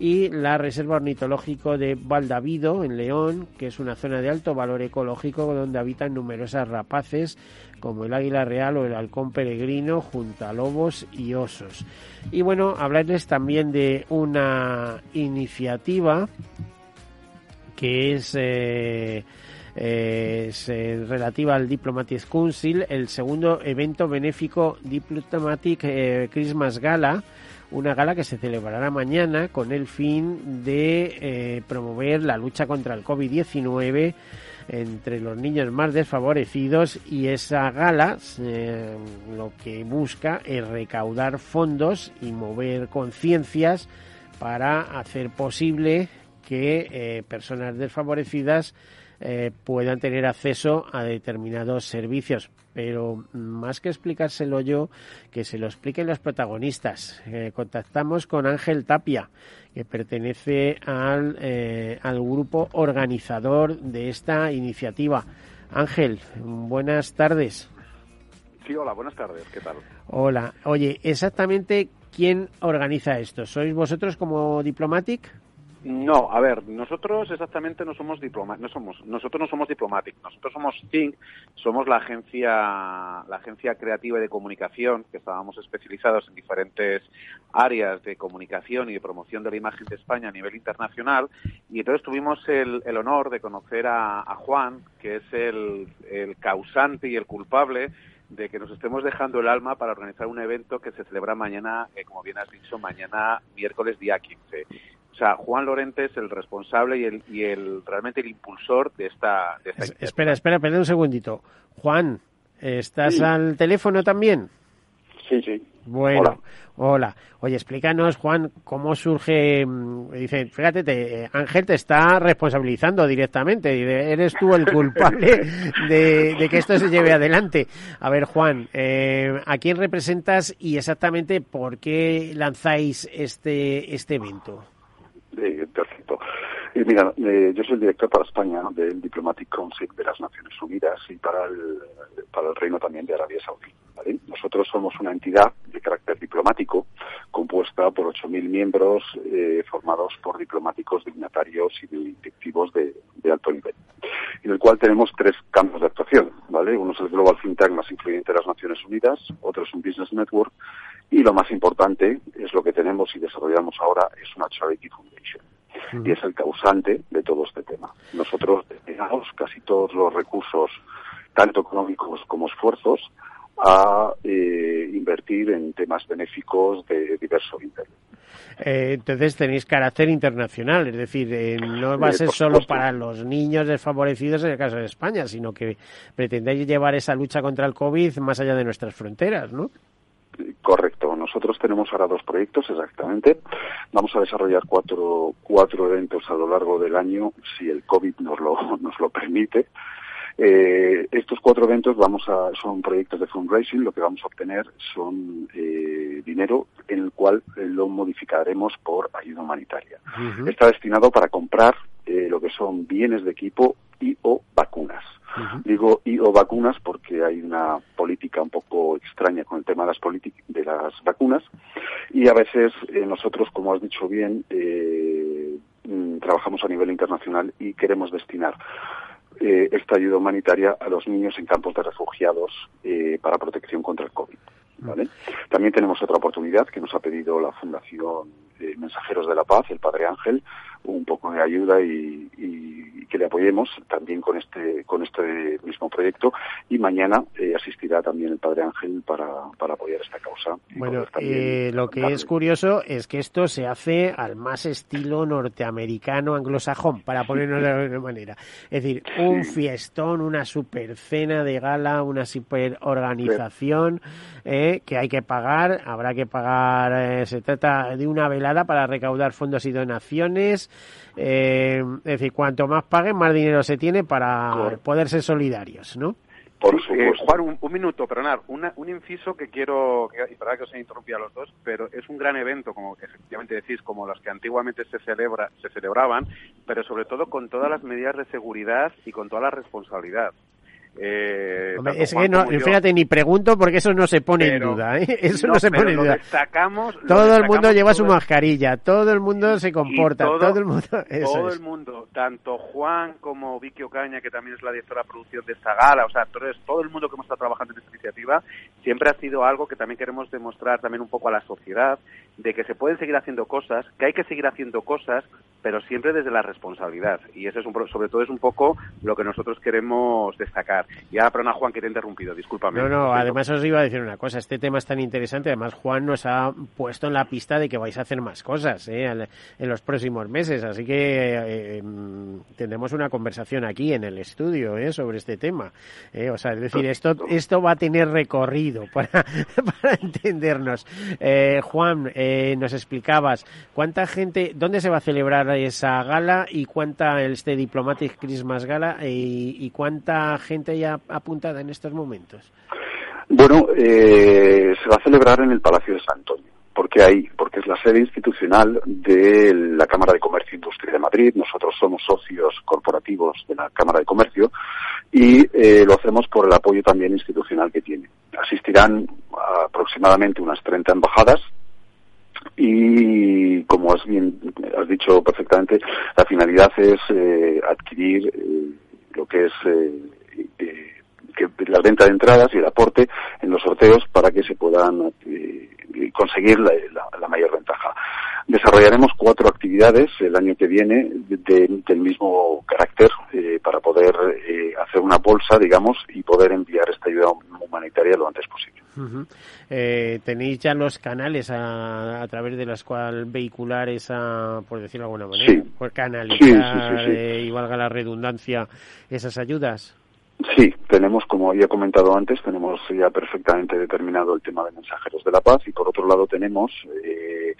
y 0.00 0.30
la 0.30 0.58
Reserva 0.58 0.96
Ornitológico 0.96 1.78
de 1.78 1.94
Valdavido, 1.94 2.82
en 2.82 2.96
León, 2.96 3.46
que 3.56 3.68
es 3.68 3.78
una 3.78 3.94
zona 3.94 4.20
de 4.20 4.28
alto 4.28 4.52
valor 4.52 4.82
ecológico 4.82 5.54
donde 5.54 5.78
habitan 5.78 6.12
numerosas 6.12 6.66
rapaces 6.66 7.38
como 7.80 8.04
el 8.04 8.14
águila 8.14 8.44
real 8.44 8.76
o 8.76 8.86
el 8.86 8.94
halcón 8.94 9.32
peregrino 9.32 10.00
junto 10.00 10.46
a 10.46 10.52
lobos 10.52 11.06
y 11.12 11.34
osos. 11.34 11.84
Y 12.30 12.42
bueno, 12.42 12.74
hablarles 12.78 13.26
también 13.26 13.72
de 13.72 14.06
una 14.08 15.02
iniciativa 15.12 16.28
que 17.74 18.14
es... 18.14 18.34
Eh, 18.38 19.24
es 19.74 20.70
eh, 20.70 21.04
relativa 21.06 21.54
al 21.54 21.68
Diplomatic 21.68 22.26
Council, 22.30 22.86
el 22.88 23.08
segundo 23.08 23.60
evento 23.62 24.08
benéfico 24.08 24.78
Diplomatic 24.80 25.80
eh, 25.84 26.30
Christmas 26.32 26.78
Gala, 26.78 27.22
una 27.72 27.94
gala 27.94 28.14
que 28.14 28.24
se 28.24 28.38
celebrará 28.38 28.90
mañana 28.90 29.48
con 29.48 29.72
el 29.72 29.86
fin 29.86 30.64
de 30.64 31.62
promover 31.68 32.22
la 32.22 32.38
lucha 32.38 32.66
contra 32.66 32.94
el 32.94 33.04
COVID-19 33.04 34.14
entre 34.68 35.20
los 35.20 35.36
niños 35.36 35.70
más 35.70 35.94
desfavorecidos 35.94 36.98
y 37.06 37.28
esa 37.28 37.70
gala 37.70 38.18
eh, 38.40 38.96
lo 39.36 39.52
que 39.62 39.84
busca 39.84 40.40
es 40.44 40.66
recaudar 40.66 41.38
fondos 41.38 42.12
y 42.20 42.32
mover 42.32 42.88
conciencias 42.88 43.88
para 44.38 44.80
hacer 44.98 45.30
posible 45.30 46.08
que 46.46 46.88
eh, 46.90 47.22
personas 47.26 47.76
desfavorecidas 47.76 48.74
eh, 49.20 49.50
puedan 49.64 49.98
tener 49.98 50.26
acceso 50.26 50.86
a 50.92 51.02
determinados 51.02 51.86
servicios. 51.86 52.50
Pero 52.74 53.24
más 53.32 53.80
que 53.80 53.88
explicárselo 53.88 54.60
yo, 54.60 54.90
que 55.30 55.44
se 55.44 55.56
lo 55.56 55.64
expliquen 55.64 56.06
los 56.06 56.18
protagonistas. 56.18 57.22
contactamos 57.54 58.26
con 58.26 58.46
Ángel 58.46 58.84
Tapia, 58.84 59.30
que 59.76 59.84
pertenece 59.84 60.78
al, 60.86 61.36
eh, 61.38 61.98
al 62.02 62.18
grupo 62.18 62.70
organizador 62.72 63.76
de 63.76 64.08
esta 64.08 64.50
iniciativa. 64.50 65.22
Ángel, 65.70 66.18
buenas 66.42 67.12
tardes. 67.12 67.70
Sí, 68.66 68.74
hola, 68.74 68.94
buenas 68.94 69.14
tardes, 69.14 69.46
¿qué 69.52 69.60
tal? 69.60 69.76
Hola, 70.06 70.54
oye, 70.64 70.98
exactamente 71.02 71.90
quién 72.10 72.48
organiza 72.60 73.18
esto. 73.18 73.44
¿Sois 73.44 73.74
vosotros 73.74 74.16
como 74.16 74.62
Diplomatic? 74.62 75.30
No, 75.84 76.32
a 76.32 76.40
ver, 76.40 76.66
nosotros 76.66 77.30
exactamente 77.30 77.84
no 77.84 77.92
somos 77.92 78.18
diplomáticos, 78.18 78.62
no 78.62 78.72
somos, 78.72 79.04
nosotros 79.04 79.42
no 79.42 79.46
somos 79.46 79.68
diplomáticos, 79.68 80.22
nosotros 80.22 80.54
somos 80.54 80.74
Think, 80.90 81.16
somos 81.56 81.88
la 81.88 81.96
agencia, 81.96 82.50
la 82.50 83.36
agencia 83.36 83.74
creativa 83.74 84.18
de 84.18 84.28
comunicación, 84.28 85.04
que 85.10 85.16
estábamos 85.16 85.56
especializados 85.58 86.28
en 86.28 86.34
diferentes 86.34 87.02
áreas 87.52 88.02
de 88.02 88.16
comunicación 88.16 88.90
y 88.90 88.94
de 88.94 89.00
promoción 89.00 89.42
de 89.42 89.50
la 89.50 89.56
imagen 89.56 89.86
de 89.86 89.96
España 89.96 90.28
a 90.28 90.32
nivel 90.32 90.54
internacional, 90.54 91.28
y 91.70 91.80
entonces 91.80 92.02
tuvimos 92.02 92.46
el, 92.48 92.82
honor 92.96 93.30
de 93.30 93.40
conocer 93.40 93.86
a, 93.86 94.22
Juan, 94.36 94.84
que 95.00 95.16
es 95.16 95.32
el, 95.32 95.88
causante 96.40 97.08
y 97.08 97.16
el 97.16 97.26
culpable 97.26 97.90
de 98.28 98.48
que 98.48 98.58
nos 98.58 98.70
estemos 98.70 99.04
dejando 99.04 99.40
el 99.40 99.48
alma 99.48 99.76
para 99.76 99.92
organizar 99.92 100.26
un 100.26 100.40
evento 100.40 100.80
que 100.80 100.92
se 100.92 101.04
celebra 101.04 101.34
mañana, 101.34 101.88
eh, 101.94 102.04
como 102.04 102.22
bien 102.22 102.38
has 102.38 102.50
dicho, 102.50 102.78
mañana 102.78 103.40
miércoles 103.54 103.98
día 103.98 104.18
15. 104.18 104.66
O 105.16 105.18
sea, 105.18 105.34
Juan 105.34 105.64
Lorente 105.64 106.04
es 106.04 106.16
el 106.18 106.28
responsable 106.28 106.98
y 106.98 107.04
el, 107.04 107.22
y 107.30 107.42
el 107.42 107.82
realmente 107.86 108.20
el 108.20 108.26
impulsor 108.26 108.92
de 108.96 109.06
esta. 109.06 109.56
De 109.64 109.70
espera, 109.70 110.32
espera, 110.32 110.56
espera 110.56 110.78
un 110.78 110.84
segundito. 110.84 111.40
Juan, 111.78 112.20
¿estás 112.60 113.22
al 113.22 113.56
teléfono 113.56 114.02
también? 114.02 114.50
Sí, 115.26 115.40
sí. 115.40 115.66
Bueno, 115.86 116.42
hola. 116.76 117.16
Oye, 117.40 117.54
explícanos, 117.54 118.16
Juan, 118.16 118.52
cómo 118.62 118.94
surge. 118.94 119.64
Mm, 119.64 120.10
dice, 120.10 120.44
fíjate, 120.46 120.84
te, 120.84 121.30
Ángel 121.32 121.64
te 121.64 121.74
está 121.74 122.18
responsabilizando 122.18 123.06
directamente. 123.06 124.12
Eres 124.12 124.34
tú 124.38 124.54
el 124.54 124.70
culpable 124.70 125.38
de, 125.88 126.46
que 126.50 126.58
esto 126.58 126.78
se 126.78 126.90
lleve 126.90 127.14
adelante. 127.14 127.68
A 128.00 128.10
ver, 128.10 128.24
Juan, 128.24 128.68
eh, 128.74 129.40
¿a 129.46 129.56
quién 129.56 129.78
representas 129.78 130.54
y 130.58 130.76
exactamente 130.76 131.40
por 131.40 131.78
qué 131.78 132.32
lanzáis 132.34 133.08
este, 133.14 133.94
este 133.94 134.16
evento? 134.16 134.75
Y 136.76 136.84
mira, 136.84 137.10
eh, 137.16 137.54
yo 137.54 137.64
soy 137.64 137.72
el 137.72 137.80
director 137.80 138.10
para 138.10 138.24
España 138.26 138.62
del 138.72 139.00
Diplomatic 139.00 139.48
Council 139.48 139.88
de 139.96 140.04
las 140.04 140.20
Naciones 140.20 140.52
Unidas 140.60 141.00
y 141.08 141.16
para 141.16 141.46
el, 141.46 141.78
para 142.30 142.50
el 142.50 142.54
Reino 142.54 142.78
también 142.78 143.06
de 143.06 143.14
Arabia 143.14 143.38
Saudí. 143.42 143.72
Nosotros 144.28 144.68
somos 144.70 144.92
una 145.00 145.10
entidad 145.10 145.54
de 145.68 145.80
carácter 145.80 146.18
diplomático 146.18 146.86
compuesta 147.30 147.90
por 147.92 148.12
8.000 148.12 148.42
miembros 148.42 149.02
eh, 149.24 149.64
formados 149.70 150.12
por 150.22 150.36
diplomáticos, 150.36 151.02
dignatarios 151.06 151.72
y 151.82 151.86
directivos 151.86 152.70
de, 152.74 152.94
alto 153.32 153.52
nivel. 153.52 153.74
en 154.42 154.50
el 154.50 154.58
cual 154.58 154.78
tenemos 154.78 155.10
tres 155.16 155.34
campos 155.50 155.80
de 155.80 155.86
actuación, 155.86 156.30
¿vale? 156.50 156.76
Uno 156.76 156.92
es 156.92 157.00
el 157.00 157.08
Global 157.08 157.38
FinTech 157.38 157.70
más 157.70 157.90
influyente 157.90 158.32
de 158.32 158.38
las 158.38 158.46
Naciones 158.46 158.84
Unidas, 158.84 159.18
otro 159.40 159.62
es 159.62 159.72
un 159.72 159.80
Business 159.80 160.12
Network 160.12 160.52
y 161.10 161.22
lo 161.22 161.32
más 161.32 161.50
importante 161.50 162.20
es 162.34 162.52
lo 162.52 162.62
que 162.62 162.74
tenemos 162.74 163.16
y 163.16 163.18
desarrollamos 163.18 163.74
ahora, 163.80 164.10
es 164.22 164.36
una 164.36 164.46
Charity 164.50 164.90
Foundation. 164.90 165.55
Y 166.04 166.10
es 166.10 166.22
el 166.22 166.34
causante 166.34 167.00
de 167.10 167.22
todo 167.22 167.44
este 167.44 167.62
tema. 167.62 167.92
Nosotros 168.12 168.66
destinamos 168.68 169.28
casi 169.34 169.60
todos 169.60 169.92
los 169.94 170.12
recursos, 170.12 170.70
tanto 171.34 171.60
económicos 171.60 172.20
como 172.26 172.48
esfuerzos, 172.48 173.00
a 173.58 174.12
eh, 174.22 174.90
invertir 174.92 175.50
en 175.50 175.72
temas 175.72 176.06
benéficos 176.06 176.86
de 176.86 177.16
diverso 177.18 177.58
índole. 177.60 177.88
Eh, 178.58 178.94
entonces 178.94 179.36
tenéis 179.36 179.66
carácter 179.66 180.08
internacional, 180.08 180.86
es 180.88 180.96
decir, 180.96 181.32
eh, 181.32 181.56
no 181.58 181.98
va 181.98 182.08
a 182.08 182.12
ser 182.12 182.28
solo 182.30 182.60
para 182.66 182.90
los 182.92 183.24
niños 183.24 183.68
desfavorecidos 183.68 184.44
en 184.44 184.52
el 184.52 184.58
caso 184.58 184.76
de 184.76 184.86
España, 184.86 185.26
sino 185.26 185.52
que 185.52 185.76
pretendéis 186.14 186.66
llevar 186.66 186.94
esa 186.94 187.14
lucha 187.14 187.42
contra 187.42 187.66
el 187.66 187.74
COVID 187.74 188.18
más 188.18 188.40
allá 188.40 188.54
de 188.54 188.64
nuestras 188.64 188.94
fronteras, 188.94 189.52
¿no? 189.52 189.70
Correcto. 190.62 191.15
Nosotros 191.36 191.58
tenemos 191.58 191.92
ahora 191.92 192.06
dos 192.06 192.22
proyectos, 192.22 192.64
exactamente. 192.70 193.40
Vamos 193.92 194.10
a 194.16 194.20
desarrollar 194.20 194.62
cuatro, 194.66 195.34
cuatro 195.42 195.86
eventos 195.92 196.24
a 196.30 196.32
lo 196.32 196.48
largo 196.48 196.78
del 196.78 196.96
año, 196.96 197.34
si 197.58 197.68
el 197.68 197.84
COVID 197.84 198.14
nos 198.20 198.40
lo, 198.40 198.56
nos 198.80 198.98
lo 198.98 199.10
permite. 199.10 199.66
Eh, 200.38 201.06
estos 201.12 201.38
cuatro 201.40 201.64
eventos 201.64 201.94
vamos 201.94 202.26
a, 202.26 202.52
son 202.58 202.80
proyectos 202.80 203.20
de 203.20 203.26
fundraising. 203.26 203.84
Lo 203.84 203.92
que 203.92 204.00
vamos 204.00 204.22
a 204.24 204.28
obtener 204.28 204.64
son 204.94 205.46
eh, 205.52 206.22
dinero 206.24 206.68
en 206.88 207.00
el 207.00 207.12
cual 207.12 207.42
eh, 207.58 207.66
lo 207.66 207.86
modificaremos 207.86 208.72
por 208.82 209.10
ayuda 209.12 209.42
humanitaria. 209.42 209.98
Está 210.46 210.68
destinado 210.68 211.10
para 211.10 211.28
comprar 211.28 211.74
eh, 212.06 212.28
lo 212.30 212.40
que 212.40 212.48
son 212.48 212.86
bienes 212.86 213.24
de 213.24 213.32
equipo 213.32 213.76
y 214.00 214.16
o 214.22 214.40
vacunas. 214.54 215.04
Digo 215.64 216.00
y 216.04 216.18
o 216.18 216.32
vacunas 216.32 216.76
porque 216.82 217.22
hay 217.22 217.40
una 217.40 217.78
política 217.96 218.40
un 218.40 218.50
poco 218.50 218.96
extraña 218.96 219.44
con 219.44 219.58
el 219.58 219.64
tema 219.64 219.84
de 219.84 219.92
las, 219.92 220.00
de 220.48 220.64
las 220.64 221.04
vacunas 221.04 221.42
y 222.10 222.28
a 222.28 222.32
veces 222.32 222.72
eh, 222.88 223.04
nosotros, 223.06 223.48
como 223.52 223.74
has 223.74 223.82
dicho 223.82 224.08
bien, 224.08 224.44
eh, 224.50 225.58
mm, 225.84 226.18
trabajamos 226.18 226.62
a 226.64 226.68
nivel 226.68 226.90
internacional 226.90 227.52
y 227.58 227.74
queremos 227.74 228.10
destinar 228.10 228.54
eh, 229.40 229.68
esta 229.72 229.96
ayuda 229.96 230.16
humanitaria 230.16 230.76
a 230.80 230.88
los 230.88 231.06
niños 231.06 231.38
en 231.38 231.46
campos 231.46 231.74
de 231.74 231.82
refugiados 231.82 232.52
para 233.20 233.38
protección 233.38 233.82
contra 233.82 234.06
el 234.06 234.12
COVID. 234.12 234.38
¿vale? 234.78 235.08
También 235.50 235.72
tenemos 235.72 236.00
otra 236.02 236.16
oportunidad 236.16 236.66
que 236.66 236.80
nos 236.80 236.94
ha 236.94 237.00
pedido 237.00 237.40
la 237.40 237.52
Fundación 237.52 238.30
Mensajeros 238.78 239.26
de 239.26 239.34
la 239.34 239.44
Paz, 239.44 239.66
el 239.70 239.80
Padre 239.80 240.06
Ángel, 240.06 240.42
un 240.92 241.04
poco 241.04 241.32
de 241.32 241.42
ayuda 241.42 241.80
y, 241.80 242.28
y, 242.36 243.06
que 243.06 243.18
le 243.18 243.26
apoyemos 243.26 243.70
también 243.88 244.20
con 244.20 244.36
este 244.36 244.82
con 244.84 245.02
este 245.04 245.58
mismo 245.62 245.88
proyecto 245.88 246.32
y 246.68 246.76
mañana 246.78 247.22
eh, 247.38 247.54
asistirá 247.54 248.02
también 248.02 248.32
el 248.32 248.38
Padre 248.38 248.62
Ángel 248.62 249.02
para, 249.06 249.28
para 249.56 249.74
apoyar 249.74 250.00
esta 250.00 250.18
causa. 250.18 250.56
Bueno, 250.74 251.04
eh, 251.20 251.70
lo 251.72 251.88
que 251.88 252.04
es 252.06 252.24
curioso 252.24 252.82
es 252.84 253.06
que 253.06 253.18
esto 253.18 253.46
se 253.46 253.66
hace 253.66 254.12
al 254.16 254.34
más 254.34 254.66
estilo 254.66 255.24
norteamericano 255.24 256.34
anglosajón, 256.34 257.02
para 257.02 257.24
ponernos 257.24 257.62
de 257.62 257.70
alguna 257.70 258.00
manera. 258.00 258.36
Es 258.70 258.82
decir, 258.82 259.02
un 259.18 259.44
sí. 259.44 259.60
fiestón, 259.60 260.20
una 260.20 260.44
super 260.44 260.96
cena 260.96 261.44
de 261.44 261.60
gala, 261.60 262.02
una 262.02 262.26
super 262.26 262.78
organización 262.80 264.00
eh, 264.44 264.82
que 264.84 264.96
hay 264.98 265.08
que 265.08 265.22
pagar, 265.22 265.82
habrá 265.84 266.14
que 266.14 266.26
pagar, 266.26 266.92
eh, 266.92 267.26
se 267.26 267.40
trata 267.40 267.96
de 267.96 268.06
una 268.06 268.28
velada 268.28 268.64
para 268.64 268.86
recaudar 268.86 269.32
fondos 269.32 269.66
y 269.66 269.72
donaciones 269.72 270.70
eh, 271.16 271.82
es 271.98 272.04
decir, 272.04 272.32
cuanto 272.32 272.66
más 272.66 272.84
paguen, 272.84 273.16
más 273.16 273.32
dinero 273.32 273.62
se 273.62 273.76
tiene 273.76 274.04
para 274.04 274.50
Correcto. 274.52 274.82
poder 274.84 275.08
ser 275.08 275.22
solidarios, 275.22 275.96
¿no? 275.96 276.16
Por 276.60 276.74
eh, 276.74 277.12
Juan, 277.18 277.40
un, 277.40 277.58
un, 277.60 277.72
minuto, 277.72 278.06
perdonad, 278.06 278.40
una, 278.48 278.72
un 278.76 278.88
inciso 278.88 279.34
que 279.34 279.48
quiero, 279.48 280.08
que, 280.10 280.32
y 280.32 280.36
para 280.36 280.56
que 280.56 280.62
os 280.62 280.74
interrumpí 280.74 281.12
a 281.12 281.18
los 281.18 281.32
dos, 281.34 281.52
pero 281.62 281.88
es 281.92 282.08
un 282.08 282.16
gran 282.16 282.34
evento, 282.36 282.72
como 282.72 282.96
efectivamente 282.96 283.56
decís, 283.56 283.82
como 283.82 284.06
los 284.06 284.18
que 284.22 284.30
antiguamente 284.30 284.84
se, 284.86 284.98
celebra, 285.00 285.50
se 285.60 285.68
celebraban, 285.68 286.26
pero 286.66 286.82
sobre 286.82 287.04
todo 287.04 287.26
con 287.26 287.50
todas 287.50 287.70
las 287.70 287.82
medidas 287.82 288.16
de 288.16 288.24
seguridad 288.26 288.90
y 289.04 289.12
con 289.12 289.28
toda 289.28 289.42
la 289.42 289.50
responsabilidad. 289.50 290.32
Eh, 290.98 291.74
Hombre, 291.78 292.02
es 292.02 292.14
que 292.14 292.28
no, 292.28 292.46
fíjate, 292.46 292.92
ni 292.92 293.04
pregunto 293.04 293.56
porque 293.58 293.78
eso 293.78 293.92
no 293.92 294.06
se 294.06 294.20
pone 294.20 294.46
pero, 294.46 294.70
en 294.70 294.74
duda. 294.74 294.98
¿eh? 294.98 295.06
Eso 295.20 295.46
no, 295.46 295.54
no 295.54 295.60
se 295.60 295.70
pone 295.70 295.92
en 295.92 295.96
duda. 295.98 296.16
Destacamos, 296.16 296.96
todo 297.06 297.36
el 297.36 297.44
mundo 297.44 297.72
lleva 297.72 297.92
su 297.92 298.04
mascarilla, 298.04 298.76
todo 298.76 299.12
el 299.12 299.20
mundo 299.20 299.58
se 299.58 299.72
comporta, 299.72 300.24
todo, 300.24 300.38
todo, 300.38 300.58
el 300.58 300.64
mundo. 300.64 300.86
todo 301.24 301.48
el 301.50 301.60
mundo, 301.60 302.08
tanto 302.12 302.56
Juan 302.58 303.14
como 303.20 303.60
Vicky 303.60 303.82
Ocaña, 303.82 304.20
que 304.20 304.30
también 304.30 304.56
es 304.56 304.62
la 304.62 304.72
directora 304.72 305.02
de 305.02 305.08
producción 305.08 305.44
de 305.44 305.52
esta 305.52 305.74
gala, 305.74 306.06
o 306.06 306.10
sea, 306.10 306.26
todo 306.64 306.80
el 306.80 306.88
mundo 306.88 307.08
que 307.08 307.14
hemos 307.14 307.26
estado 307.26 307.38
trabajando 307.38 307.74
en 307.74 307.80
esta 307.80 307.90
iniciativa, 307.90 308.42
siempre 308.82 309.10
ha 309.10 309.20
sido 309.20 309.44
algo 309.44 309.66
que 309.66 309.76
también 309.76 309.98
queremos 309.98 310.30
demostrar 310.30 310.80
también 310.80 311.02
un 311.02 311.08
poco 311.08 311.28
a 311.28 311.32
la 311.32 311.40
sociedad, 311.42 311.98
de 312.36 312.54
que 312.54 312.64
se 312.64 312.74
pueden 312.74 312.98
seguir 312.98 313.16
haciendo 313.16 313.46
cosas, 313.46 313.86
que 313.98 314.06
hay 314.06 314.12
que 314.12 314.24
seguir 314.24 314.46
haciendo 314.46 314.82
cosas, 314.82 315.24
pero 315.62 315.80
siempre 315.82 316.12
desde 316.12 316.30
la 316.30 316.42
responsabilidad. 316.42 317.20
Y 317.34 317.46
eso 317.46 317.60
es 317.60 317.66
un, 317.66 317.72
sobre 317.88 318.08
todo 318.08 318.22
es 318.22 318.28
un 318.28 318.38
poco 318.38 318.76
lo 319.02 319.16
que 319.16 319.24
nosotros 319.24 319.58
queremos 319.60 320.36
destacar. 320.36 320.85
Ya, 321.10 321.30
perdona 321.30 321.52
Juan, 321.52 321.72
que 321.72 321.80
te 321.80 321.86
he 321.86 321.90
interrumpido, 321.90 322.34
discúlpame. 322.34 322.80
No, 322.80 322.88
no, 322.88 323.12
además 323.12 323.48
os 323.50 323.64
iba 323.64 323.80
a 323.80 323.82
decir 323.82 324.00
una 324.00 324.16
cosa, 324.16 324.38
este 324.38 324.58
tema 324.58 324.78
es 324.78 324.86
tan 324.86 325.00
interesante, 325.00 325.50
además 325.50 325.74
Juan 325.74 326.06
nos 326.06 326.26
ha 326.26 326.52
puesto 326.76 327.06
en 327.06 327.12
la 327.12 327.24
pista 327.24 327.58
de 327.58 327.68
que 327.68 327.78
vais 327.78 327.96
a 327.98 328.02
hacer 328.02 328.20
más 328.20 328.42
cosas 328.42 328.88
¿eh? 328.88 329.06
en 329.06 329.68
los 329.68 329.80
próximos 329.80 330.28
meses, 330.28 330.64
así 330.64 330.84
que 330.84 331.76
eh, 331.78 331.82
tendremos 332.56 332.92
una 332.92 333.08
conversación 333.08 333.64
aquí 333.64 333.92
en 333.92 334.04
el 334.04 334.18
estudio 334.18 334.76
¿eh? 334.78 334.92
sobre 334.92 335.18
este 335.18 335.36
tema. 335.36 335.72
¿eh? 336.12 336.30
O 336.30 336.38
sea, 336.38 336.52
es 336.52 336.60
decir, 336.60 336.86
esto, 336.86 337.14
esto 337.28 337.60
va 337.60 337.72
a 337.72 337.76
tener 337.76 338.08
recorrido 338.08 338.84
para, 338.92 339.08
para 339.10 339.94
entendernos. 340.00 340.86
Eh, 341.20 341.60
Juan, 341.62 342.10
eh, 342.14 342.56
nos 342.58 342.72
explicabas 342.72 343.44
cuánta 343.74 344.06
gente, 344.06 344.52
dónde 344.54 344.80
se 344.80 344.90
va 344.90 344.98
a 344.98 345.00
celebrar 345.00 345.50
esa 345.56 346.02
gala 346.02 346.46
y 346.50 346.64
cuánta 346.64 347.22
este 347.22 347.56
Diplomatic 347.56 348.18
Christmas 348.18 348.64
Gala 348.64 348.98
y, 349.02 349.56
y 349.60 349.70
cuánta 349.70 350.38
gente 350.38 350.75
apuntada 350.84 351.60
en 351.60 351.70
estos 351.70 351.92
momentos. 351.92 352.52
Bueno, 353.28 353.66
eh, 353.76 354.74
se 354.82 354.88
va 354.88 354.96
a 354.96 355.02
celebrar 355.02 355.40
en 355.40 355.50
el 355.50 355.60
Palacio 355.60 355.94
de 355.94 356.00
San 356.00 356.18
Antonio. 356.18 356.44
¿Por 356.72 356.88
qué 356.88 357.02
ahí? 357.02 357.28
Porque 357.36 357.60
es 357.60 357.66
la 357.66 357.80
sede 357.82 358.00
institucional 358.00 358.80
de 358.84 359.52
la 359.54 359.86
Cámara 359.86 360.12
de 360.12 360.20
Comercio 360.20 360.52
e 360.52 360.56
Industria 360.56 360.92
de 360.92 360.98
Madrid. 360.98 361.32
Nosotros 361.34 361.74
somos 361.80 362.02
socios 362.06 362.54
corporativos 362.64 363.44
de 363.48 363.54
la 363.54 363.70
Cámara 363.70 364.00
de 364.00 364.04
Comercio 364.04 364.52
y 365.10 365.40
eh, 365.52 365.84
lo 365.86 365.94
hacemos 365.94 366.28
por 366.28 366.46
el 366.46 366.52
apoyo 366.52 366.82
también 366.82 367.12
institucional 367.12 367.72
que 367.72 367.80
tiene. 367.80 368.08
Asistirán 368.38 369.06
aproximadamente 369.64 370.42
unas 370.42 370.62
30 370.62 370.92
embajadas 370.92 371.40
y 372.56 373.62
como 373.64 373.94
has 373.94 374.04
bien 374.04 374.38
has 374.78 374.88
dicho 374.88 375.22
perfectamente 375.22 375.80
la 376.16 376.24
finalidad 376.24 376.70
es 376.76 377.00
eh, 377.10 377.60
adquirir 377.68 378.28
eh, 378.28 378.70
lo 379.14 379.26
que 379.26 379.46
es 379.46 379.52
eh, 379.64 379.90
que 381.36 381.48
la 381.66 381.80
venta 381.80 382.06
de 382.06 382.12
entradas 382.12 382.48
y 382.54 382.58
el 382.58 382.64
aporte 382.64 383.08
en 383.42 383.50
los 383.50 383.62
sorteos 383.62 384.04
para 384.10 384.30
que 384.30 384.42
se 384.42 384.54
puedan 384.54 385.12
conseguir 386.12 386.58
la, 386.58 386.72
la, 386.92 387.18
la, 387.20 387.28
mayor 387.28 387.52
ventaja. 387.52 387.94
Desarrollaremos 388.48 389.10
cuatro 389.16 389.48
actividades 389.48 390.08
el 390.20 390.36
año 390.36 390.54
que 390.56 390.66
viene 390.66 391.08
de, 391.10 391.36
de, 391.36 391.82
del 391.86 391.98
mismo 391.98 392.64
carácter 392.66 393.10
eh, 393.32 393.58
para 393.62 393.80
poder 393.80 394.14
eh, 394.48 394.72
hacer 394.82 395.00
una 395.00 395.18
bolsa, 395.18 395.58
digamos, 395.58 395.96
y 396.08 396.22
poder 396.22 396.52
enviar 396.52 396.88
esta 396.88 397.10
ayuda 397.10 397.32
humanitaria 397.60 398.16
lo 398.16 398.28
antes 398.28 398.46
posible. 398.46 398.80
Uh 398.96 399.00
-huh. 399.00 399.26
eh, 399.68 400.20
¿Tenéis 400.24 400.60
ya 400.60 400.74
los 400.74 400.98
canales 400.98 401.50
a, 401.50 402.22
a, 402.22 402.28
través 402.28 402.56
de 402.56 402.64
los 402.64 402.82
cuales 402.84 403.30
vehicular 403.30 403.88
esa, 403.88 404.62
por 404.68 404.80
decirlo 404.80 405.06
de 405.08 405.12
alguna 405.12 405.26
manera, 405.26 405.52
sí. 405.52 405.70
por 405.76 405.92
canalizar, 405.92 407.00
sí, 407.00 407.04
sí, 407.04 407.10
eh, 407.10 407.42
y 407.46 407.50
valga 407.50 407.76
la 407.76 407.88
redundancia, 407.88 408.68
esas 409.10 409.36
ayudas? 409.38 409.94
Sí, 410.54 410.74
tenemos, 410.88 411.24
como 411.24 411.50
había 411.50 411.66
comentado 411.66 412.14
antes, 412.14 412.42
tenemos 412.42 412.78
ya 412.90 413.08
perfectamente 413.08 413.78
determinado 413.78 414.34
el 414.34 414.42
tema 414.42 414.64
de 414.64 414.72
mensajeros 414.72 415.24
de 415.24 415.32
la 415.32 415.40
paz 415.40 415.66
y 415.66 415.72
por 415.72 415.88
otro 415.88 416.06
lado 416.06 416.26
tenemos, 416.26 416.70
eh, 417.02 417.54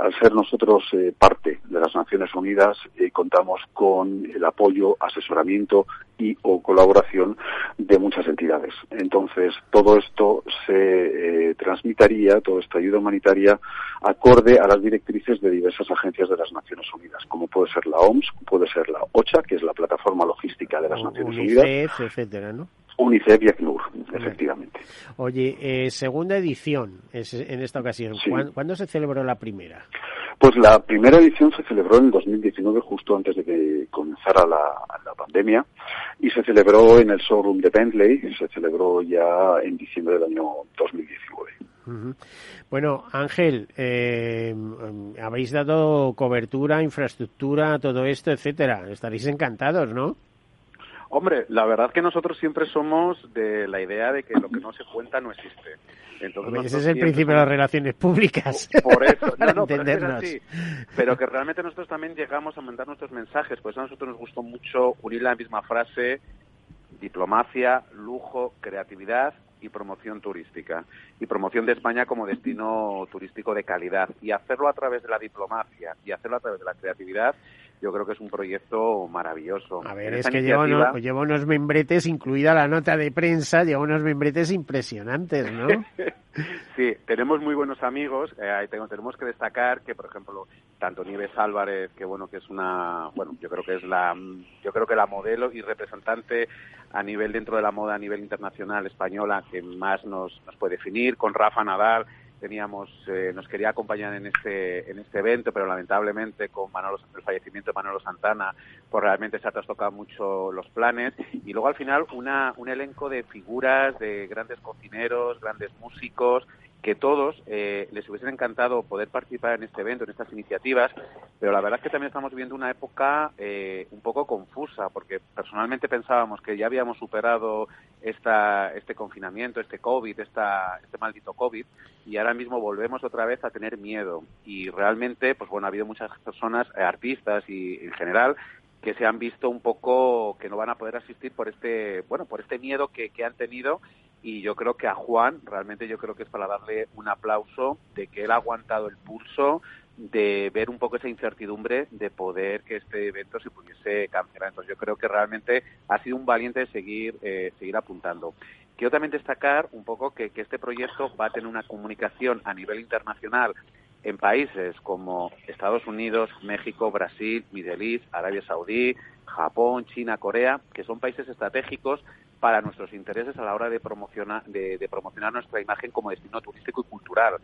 al 0.00 0.18
ser 0.18 0.32
nosotros 0.32 0.84
eh, 0.92 1.12
parte 1.16 1.60
de 1.64 1.80
las 1.80 1.94
Naciones 1.94 2.34
Unidas, 2.34 2.78
eh, 2.96 3.10
contamos 3.10 3.60
con 3.74 4.24
el 4.34 4.42
apoyo, 4.42 4.96
asesoramiento 5.00 5.86
y 6.18 6.36
o 6.42 6.62
colaboración 6.62 7.36
de 7.78 7.98
muchas 7.98 8.26
entidades. 8.26 8.74
Entonces, 8.90 9.54
todo 9.70 9.98
esto 9.98 10.44
se 10.66 11.50
eh, 11.50 11.54
transmitiría, 11.54 12.40
toda 12.40 12.60
esta 12.60 12.78
ayuda 12.78 12.98
humanitaria, 12.98 13.58
acorde 14.02 14.58
a 14.58 14.66
las 14.66 14.82
directrices 14.82 15.40
de 15.40 15.50
diversas 15.50 15.90
agencias 15.90 16.28
de 16.28 16.36
las 16.36 16.52
Naciones 16.52 16.86
Unidas, 16.94 17.22
como 17.28 17.46
puede 17.48 17.72
ser 17.72 17.86
la 17.86 17.98
OMS, 17.98 18.26
puede 18.46 18.68
ser 18.68 18.88
la 18.88 19.00
OCHA, 19.12 19.42
que 19.42 19.56
es 19.56 19.62
la 19.62 19.72
plataforma 19.72 20.24
logística 20.24 20.80
de 20.80 20.88
las 20.88 21.02
Naciones 21.02 21.36
Unidas. 21.36 22.00
etcétera, 22.00 22.52
¿no? 22.52 22.68
UNICEF 22.96 23.42
y 23.42 23.48
ACNUR, 23.48 23.80
efectivamente. 24.12 24.80
Oye, 25.16 25.56
eh, 25.60 25.90
segunda 25.90 26.36
edición 26.36 27.00
es 27.12 27.34
en 27.34 27.60
esta 27.60 27.80
ocasión. 27.80 28.14
Sí. 28.16 28.30
¿Cuándo, 28.30 28.52
¿Cuándo, 28.52 28.76
se 28.76 28.86
celebró 28.86 29.24
la 29.24 29.34
primera? 29.36 29.84
Pues 30.38 30.56
la 30.56 30.78
primera 30.80 31.18
edición 31.18 31.52
se 31.56 31.62
celebró 31.64 31.98
en 31.98 32.10
2019, 32.10 32.80
justo 32.80 33.16
antes 33.16 33.36
de 33.36 33.44
que 33.44 33.86
comenzara 33.90 34.46
la, 34.46 34.62
la 35.04 35.14
pandemia. 35.14 35.64
y 36.20 36.30
se 36.30 36.42
celebró 36.42 36.98
en 36.98 37.10
el 37.10 37.18
showroom 37.18 37.58
de 37.58 37.70
Bentley, 37.70 38.20
se 38.38 38.48
celebró 38.48 39.02
ya 39.02 39.60
en 39.62 39.76
diciembre 39.76 40.14
del 40.14 40.24
año 40.24 40.44
2019. 40.76 42.14
Bueno, 42.70 43.04
Ángel, 43.12 43.68
eh, 43.76 44.54
habéis 45.22 45.50
dado 45.50 46.14
cobertura, 46.14 46.82
infraestructura, 46.82 47.78
todo 47.78 48.06
esto, 48.06 48.30
etcétera. 48.30 48.88
Estaréis 48.90 49.26
encantados, 49.26 49.92
¿no? 49.92 50.16
Hombre, 51.16 51.46
la 51.48 51.64
verdad 51.64 51.92
que 51.92 52.02
nosotros 52.02 52.36
siempre 52.38 52.66
somos 52.66 53.16
de 53.32 53.68
la 53.68 53.80
idea 53.80 54.10
de 54.10 54.24
que 54.24 54.34
lo 54.34 54.48
que 54.48 54.58
no 54.58 54.72
se 54.72 54.82
cuenta 54.92 55.20
no 55.20 55.30
existe. 55.30 55.76
Entonces, 56.20 56.64
ese 56.64 56.78
es 56.78 56.86
el 56.86 56.98
principio 56.98 57.34
de 57.34 57.38
las 57.38 57.48
relaciones 57.48 57.94
públicas. 57.94 58.68
Por 58.82 59.04
eso, 59.04 59.32
no, 59.38 59.52
no, 59.52 59.64
pero, 59.64 60.18
pero 60.96 61.16
que 61.16 61.26
realmente 61.26 61.62
nosotros 61.62 61.86
también 61.86 62.16
llegamos 62.16 62.58
a 62.58 62.62
mandar 62.62 62.88
nuestros 62.88 63.12
mensajes, 63.12 63.60
pues 63.62 63.78
a 63.78 63.82
nosotros 63.82 64.08
nos 64.08 64.18
gustó 64.18 64.42
mucho 64.42 64.96
unir 65.02 65.22
la 65.22 65.36
misma 65.36 65.62
frase, 65.62 66.20
diplomacia, 67.00 67.84
lujo, 67.92 68.54
creatividad 68.60 69.34
y 69.60 69.68
promoción 69.68 70.20
turística 70.20 70.84
y 71.20 71.26
promoción 71.26 71.64
de 71.64 71.74
España 71.74 72.06
como 72.06 72.26
destino 72.26 73.06
turístico 73.12 73.54
de 73.54 73.62
calidad 73.62 74.10
y 74.20 74.32
hacerlo 74.32 74.66
a 74.66 74.72
través 74.72 75.04
de 75.04 75.10
la 75.10 75.20
diplomacia 75.20 75.94
y 76.04 76.10
hacerlo 76.10 76.38
a 76.38 76.40
través 76.40 76.58
de 76.58 76.66
la 76.66 76.74
creatividad 76.74 77.36
yo 77.84 77.92
creo 77.92 78.06
que 78.06 78.12
es 78.12 78.20
un 78.20 78.30
proyecto 78.30 79.06
maravilloso. 79.08 79.86
A 79.86 79.92
ver, 79.92 80.14
es 80.14 80.26
que 80.26 80.40
lleva, 80.40 80.64
unos, 81.20 81.44
membretes, 81.44 82.06
incluida 82.06 82.54
la 82.54 82.66
nota 82.66 82.96
de 82.96 83.12
prensa, 83.12 83.62
lleva 83.62 83.82
unos 83.82 84.02
membretes 84.02 84.50
impresionantes, 84.50 85.52
¿no? 85.52 85.68
sí, 86.76 86.96
tenemos 87.04 87.42
muy 87.42 87.54
buenos 87.54 87.82
amigos. 87.82 88.34
Eh, 88.40 88.68
tenemos 88.70 89.18
que 89.18 89.26
destacar 89.26 89.82
que, 89.82 89.94
por 89.94 90.06
ejemplo, 90.06 90.48
tanto 90.78 91.04
Nieves 91.04 91.36
Álvarez, 91.36 91.90
que 91.94 92.06
bueno, 92.06 92.26
que 92.26 92.38
es 92.38 92.48
una, 92.48 93.10
bueno, 93.14 93.32
yo 93.38 93.50
creo 93.50 93.62
que 93.62 93.74
es 93.74 93.82
la, 93.82 94.16
yo 94.62 94.72
creo 94.72 94.86
que 94.86 94.96
la 94.96 95.04
modelo 95.04 95.52
y 95.52 95.60
representante 95.60 96.48
a 96.90 97.02
nivel 97.02 97.32
dentro 97.32 97.56
de 97.56 97.62
la 97.62 97.70
moda 97.70 97.96
a 97.96 97.98
nivel 97.98 98.20
internacional 98.20 98.86
española 98.86 99.44
que 99.50 99.60
más 99.60 100.02
nos, 100.06 100.40
nos 100.46 100.56
puede 100.56 100.76
definir, 100.76 101.18
con 101.18 101.34
Rafa 101.34 101.62
Nadal, 101.62 102.06
teníamos 102.40 102.90
eh, 103.06 103.32
nos 103.34 103.48
quería 103.48 103.70
acompañar 103.70 104.14
en 104.14 104.26
este 104.26 104.90
en 104.90 104.98
este 104.98 105.18
evento 105.18 105.52
pero 105.52 105.66
lamentablemente 105.66 106.48
con 106.48 106.70
Manolo, 106.72 106.98
el 107.16 107.22
fallecimiento 107.22 107.70
de 107.70 107.74
Manolo 107.74 108.00
Santana 108.00 108.54
pues 108.90 109.02
realmente 109.02 109.38
se 109.38 109.48
ha 109.48 109.52
trastocado 109.52 109.92
mucho 109.92 110.52
los 110.52 110.68
planes. 110.68 111.14
Y 111.44 111.52
luego 111.52 111.68
al 111.68 111.74
final 111.74 112.06
una 112.12 112.52
un 112.56 112.68
elenco 112.68 113.08
de 113.08 113.22
figuras 113.22 113.98
de 113.98 114.26
grandes 114.26 114.60
cocineros 114.60 115.40
grandes 115.40 115.70
músicos 115.80 116.46
que 116.84 116.94
todos 116.94 117.42
eh, 117.46 117.88
les 117.92 118.06
hubiesen 118.10 118.28
encantado 118.28 118.82
poder 118.82 119.08
participar 119.08 119.54
en 119.54 119.62
este 119.62 119.80
evento, 119.80 120.04
en 120.04 120.10
estas 120.10 120.30
iniciativas, 120.30 120.92
pero 121.40 121.50
la 121.50 121.62
verdad 121.62 121.78
es 121.78 121.82
que 121.82 121.88
también 121.88 122.08
estamos 122.08 122.30
viviendo 122.30 122.54
una 122.54 122.70
época 122.70 123.32
eh, 123.38 123.88
un 123.90 124.02
poco 124.02 124.26
confusa, 124.26 124.90
porque 124.90 125.18
personalmente 125.34 125.88
pensábamos 125.88 126.42
que 126.42 126.58
ya 126.58 126.66
habíamos 126.66 126.98
superado 126.98 127.68
esta, 128.02 128.70
este 128.74 128.94
confinamiento, 128.94 129.60
este 129.60 129.78
COVID, 129.78 130.20
esta, 130.20 130.78
este 130.84 130.98
maldito 130.98 131.32
COVID, 131.32 131.64
y 132.04 132.18
ahora 132.18 132.34
mismo 132.34 132.60
volvemos 132.60 133.02
otra 133.02 133.24
vez 133.24 133.42
a 133.44 133.50
tener 133.50 133.78
miedo. 133.78 134.22
Y 134.44 134.68
realmente, 134.68 135.34
pues 135.34 135.48
bueno, 135.48 135.66
ha 135.66 135.68
habido 135.68 135.86
muchas 135.86 136.10
personas, 136.18 136.66
eh, 136.76 136.82
artistas 136.82 137.48
y 137.48 137.82
en 137.82 137.92
general, 137.92 138.36
que 138.84 138.92
se 138.92 139.06
han 139.06 139.18
visto 139.18 139.48
un 139.48 139.60
poco 139.60 140.36
que 140.38 140.50
no 140.50 140.58
van 140.58 140.68
a 140.68 140.74
poder 140.74 140.96
asistir 140.96 141.32
por 141.32 141.48
este, 141.48 142.02
bueno, 142.02 142.26
por 142.26 142.42
este 142.42 142.58
miedo 142.58 142.88
que, 142.88 143.08
que 143.08 143.24
han 143.24 143.32
tenido 143.32 143.80
y 144.22 144.42
yo 144.42 144.54
creo 144.54 144.74
que 144.74 144.86
a 144.86 144.94
Juan 144.94 145.40
realmente 145.42 145.88
yo 145.88 145.96
creo 145.96 146.14
que 146.14 146.24
es 146.24 146.28
para 146.28 146.46
darle 146.46 146.88
un 146.94 147.08
aplauso 147.08 147.78
de 147.94 148.08
que 148.08 148.24
él 148.24 148.30
ha 148.30 148.36
aguantado 148.36 148.88
el 148.88 148.98
pulso 148.98 149.62
de 149.96 150.50
ver 150.52 150.68
un 150.68 150.78
poco 150.78 150.96
esa 150.96 151.08
incertidumbre 151.08 151.86
de 151.92 152.10
poder 152.10 152.62
que 152.62 152.76
este 152.76 153.08
evento 153.08 153.40
se 153.40 153.48
pudiese 153.48 154.08
cancelar. 154.08 154.50
Entonces 154.50 154.74
yo 154.74 154.76
creo 154.76 154.96
que 154.96 155.08
realmente 155.08 155.64
ha 155.88 156.02
sido 156.02 156.16
un 156.16 156.26
valiente 156.26 156.60
de 156.60 156.66
seguir, 156.66 157.16
eh, 157.22 157.54
seguir 157.58 157.76
apuntando. 157.78 158.34
Quiero 158.76 158.90
también 158.90 159.12
destacar 159.12 159.68
un 159.72 159.84
poco 159.84 160.10
que, 160.10 160.28
que 160.28 160.42
este 160.42 160.58
proyecto 160.58 161.16
va 161.16 161.26
a 161.26 161.30
tener 161.30 161.46
una 161.46 161.62
comunicación 161.62 162.42
a 162.44 162.52
nivel 162.52 162.80
internacional 162.80 163.54
en 164.04 164.18
países 164.18 164.78
como 164.82 165.32
Estados 165.46 165.86
Unidos, 165.86 166.30
México, 166.42 166.90
Brasil, 166.90 167.44
Middle 167.52 167.94
East, 167.94 168.04
Arabia 168.12 168.42
Saudí, 168.46 168.94
Japón, 169.24 169.86
China, 169.86 170.18
Corea, 170.18 170.60
que 170.72 170.84
son 170.84 171.00
países 171.00 171.28
estratégicos 171.28 172.04
para 172.44 172.60
nuestros 172.60 172.92
intereses 172.92 173.34
a 173.38 173.42
la 173.42 173.54
hora 173.54 173.70
de 173.70 173.80
promocionar, 173.80 174.44
de, 174.44 174.86
promocionar 174.90 175.32
nuestra 175.32 175.62
imagen 175.62 175.90
como 175.90 176.10
destino 176.10 176.42
turístico 176.42 176.82
y 176.82 176.90
cultural. 176.90 177.36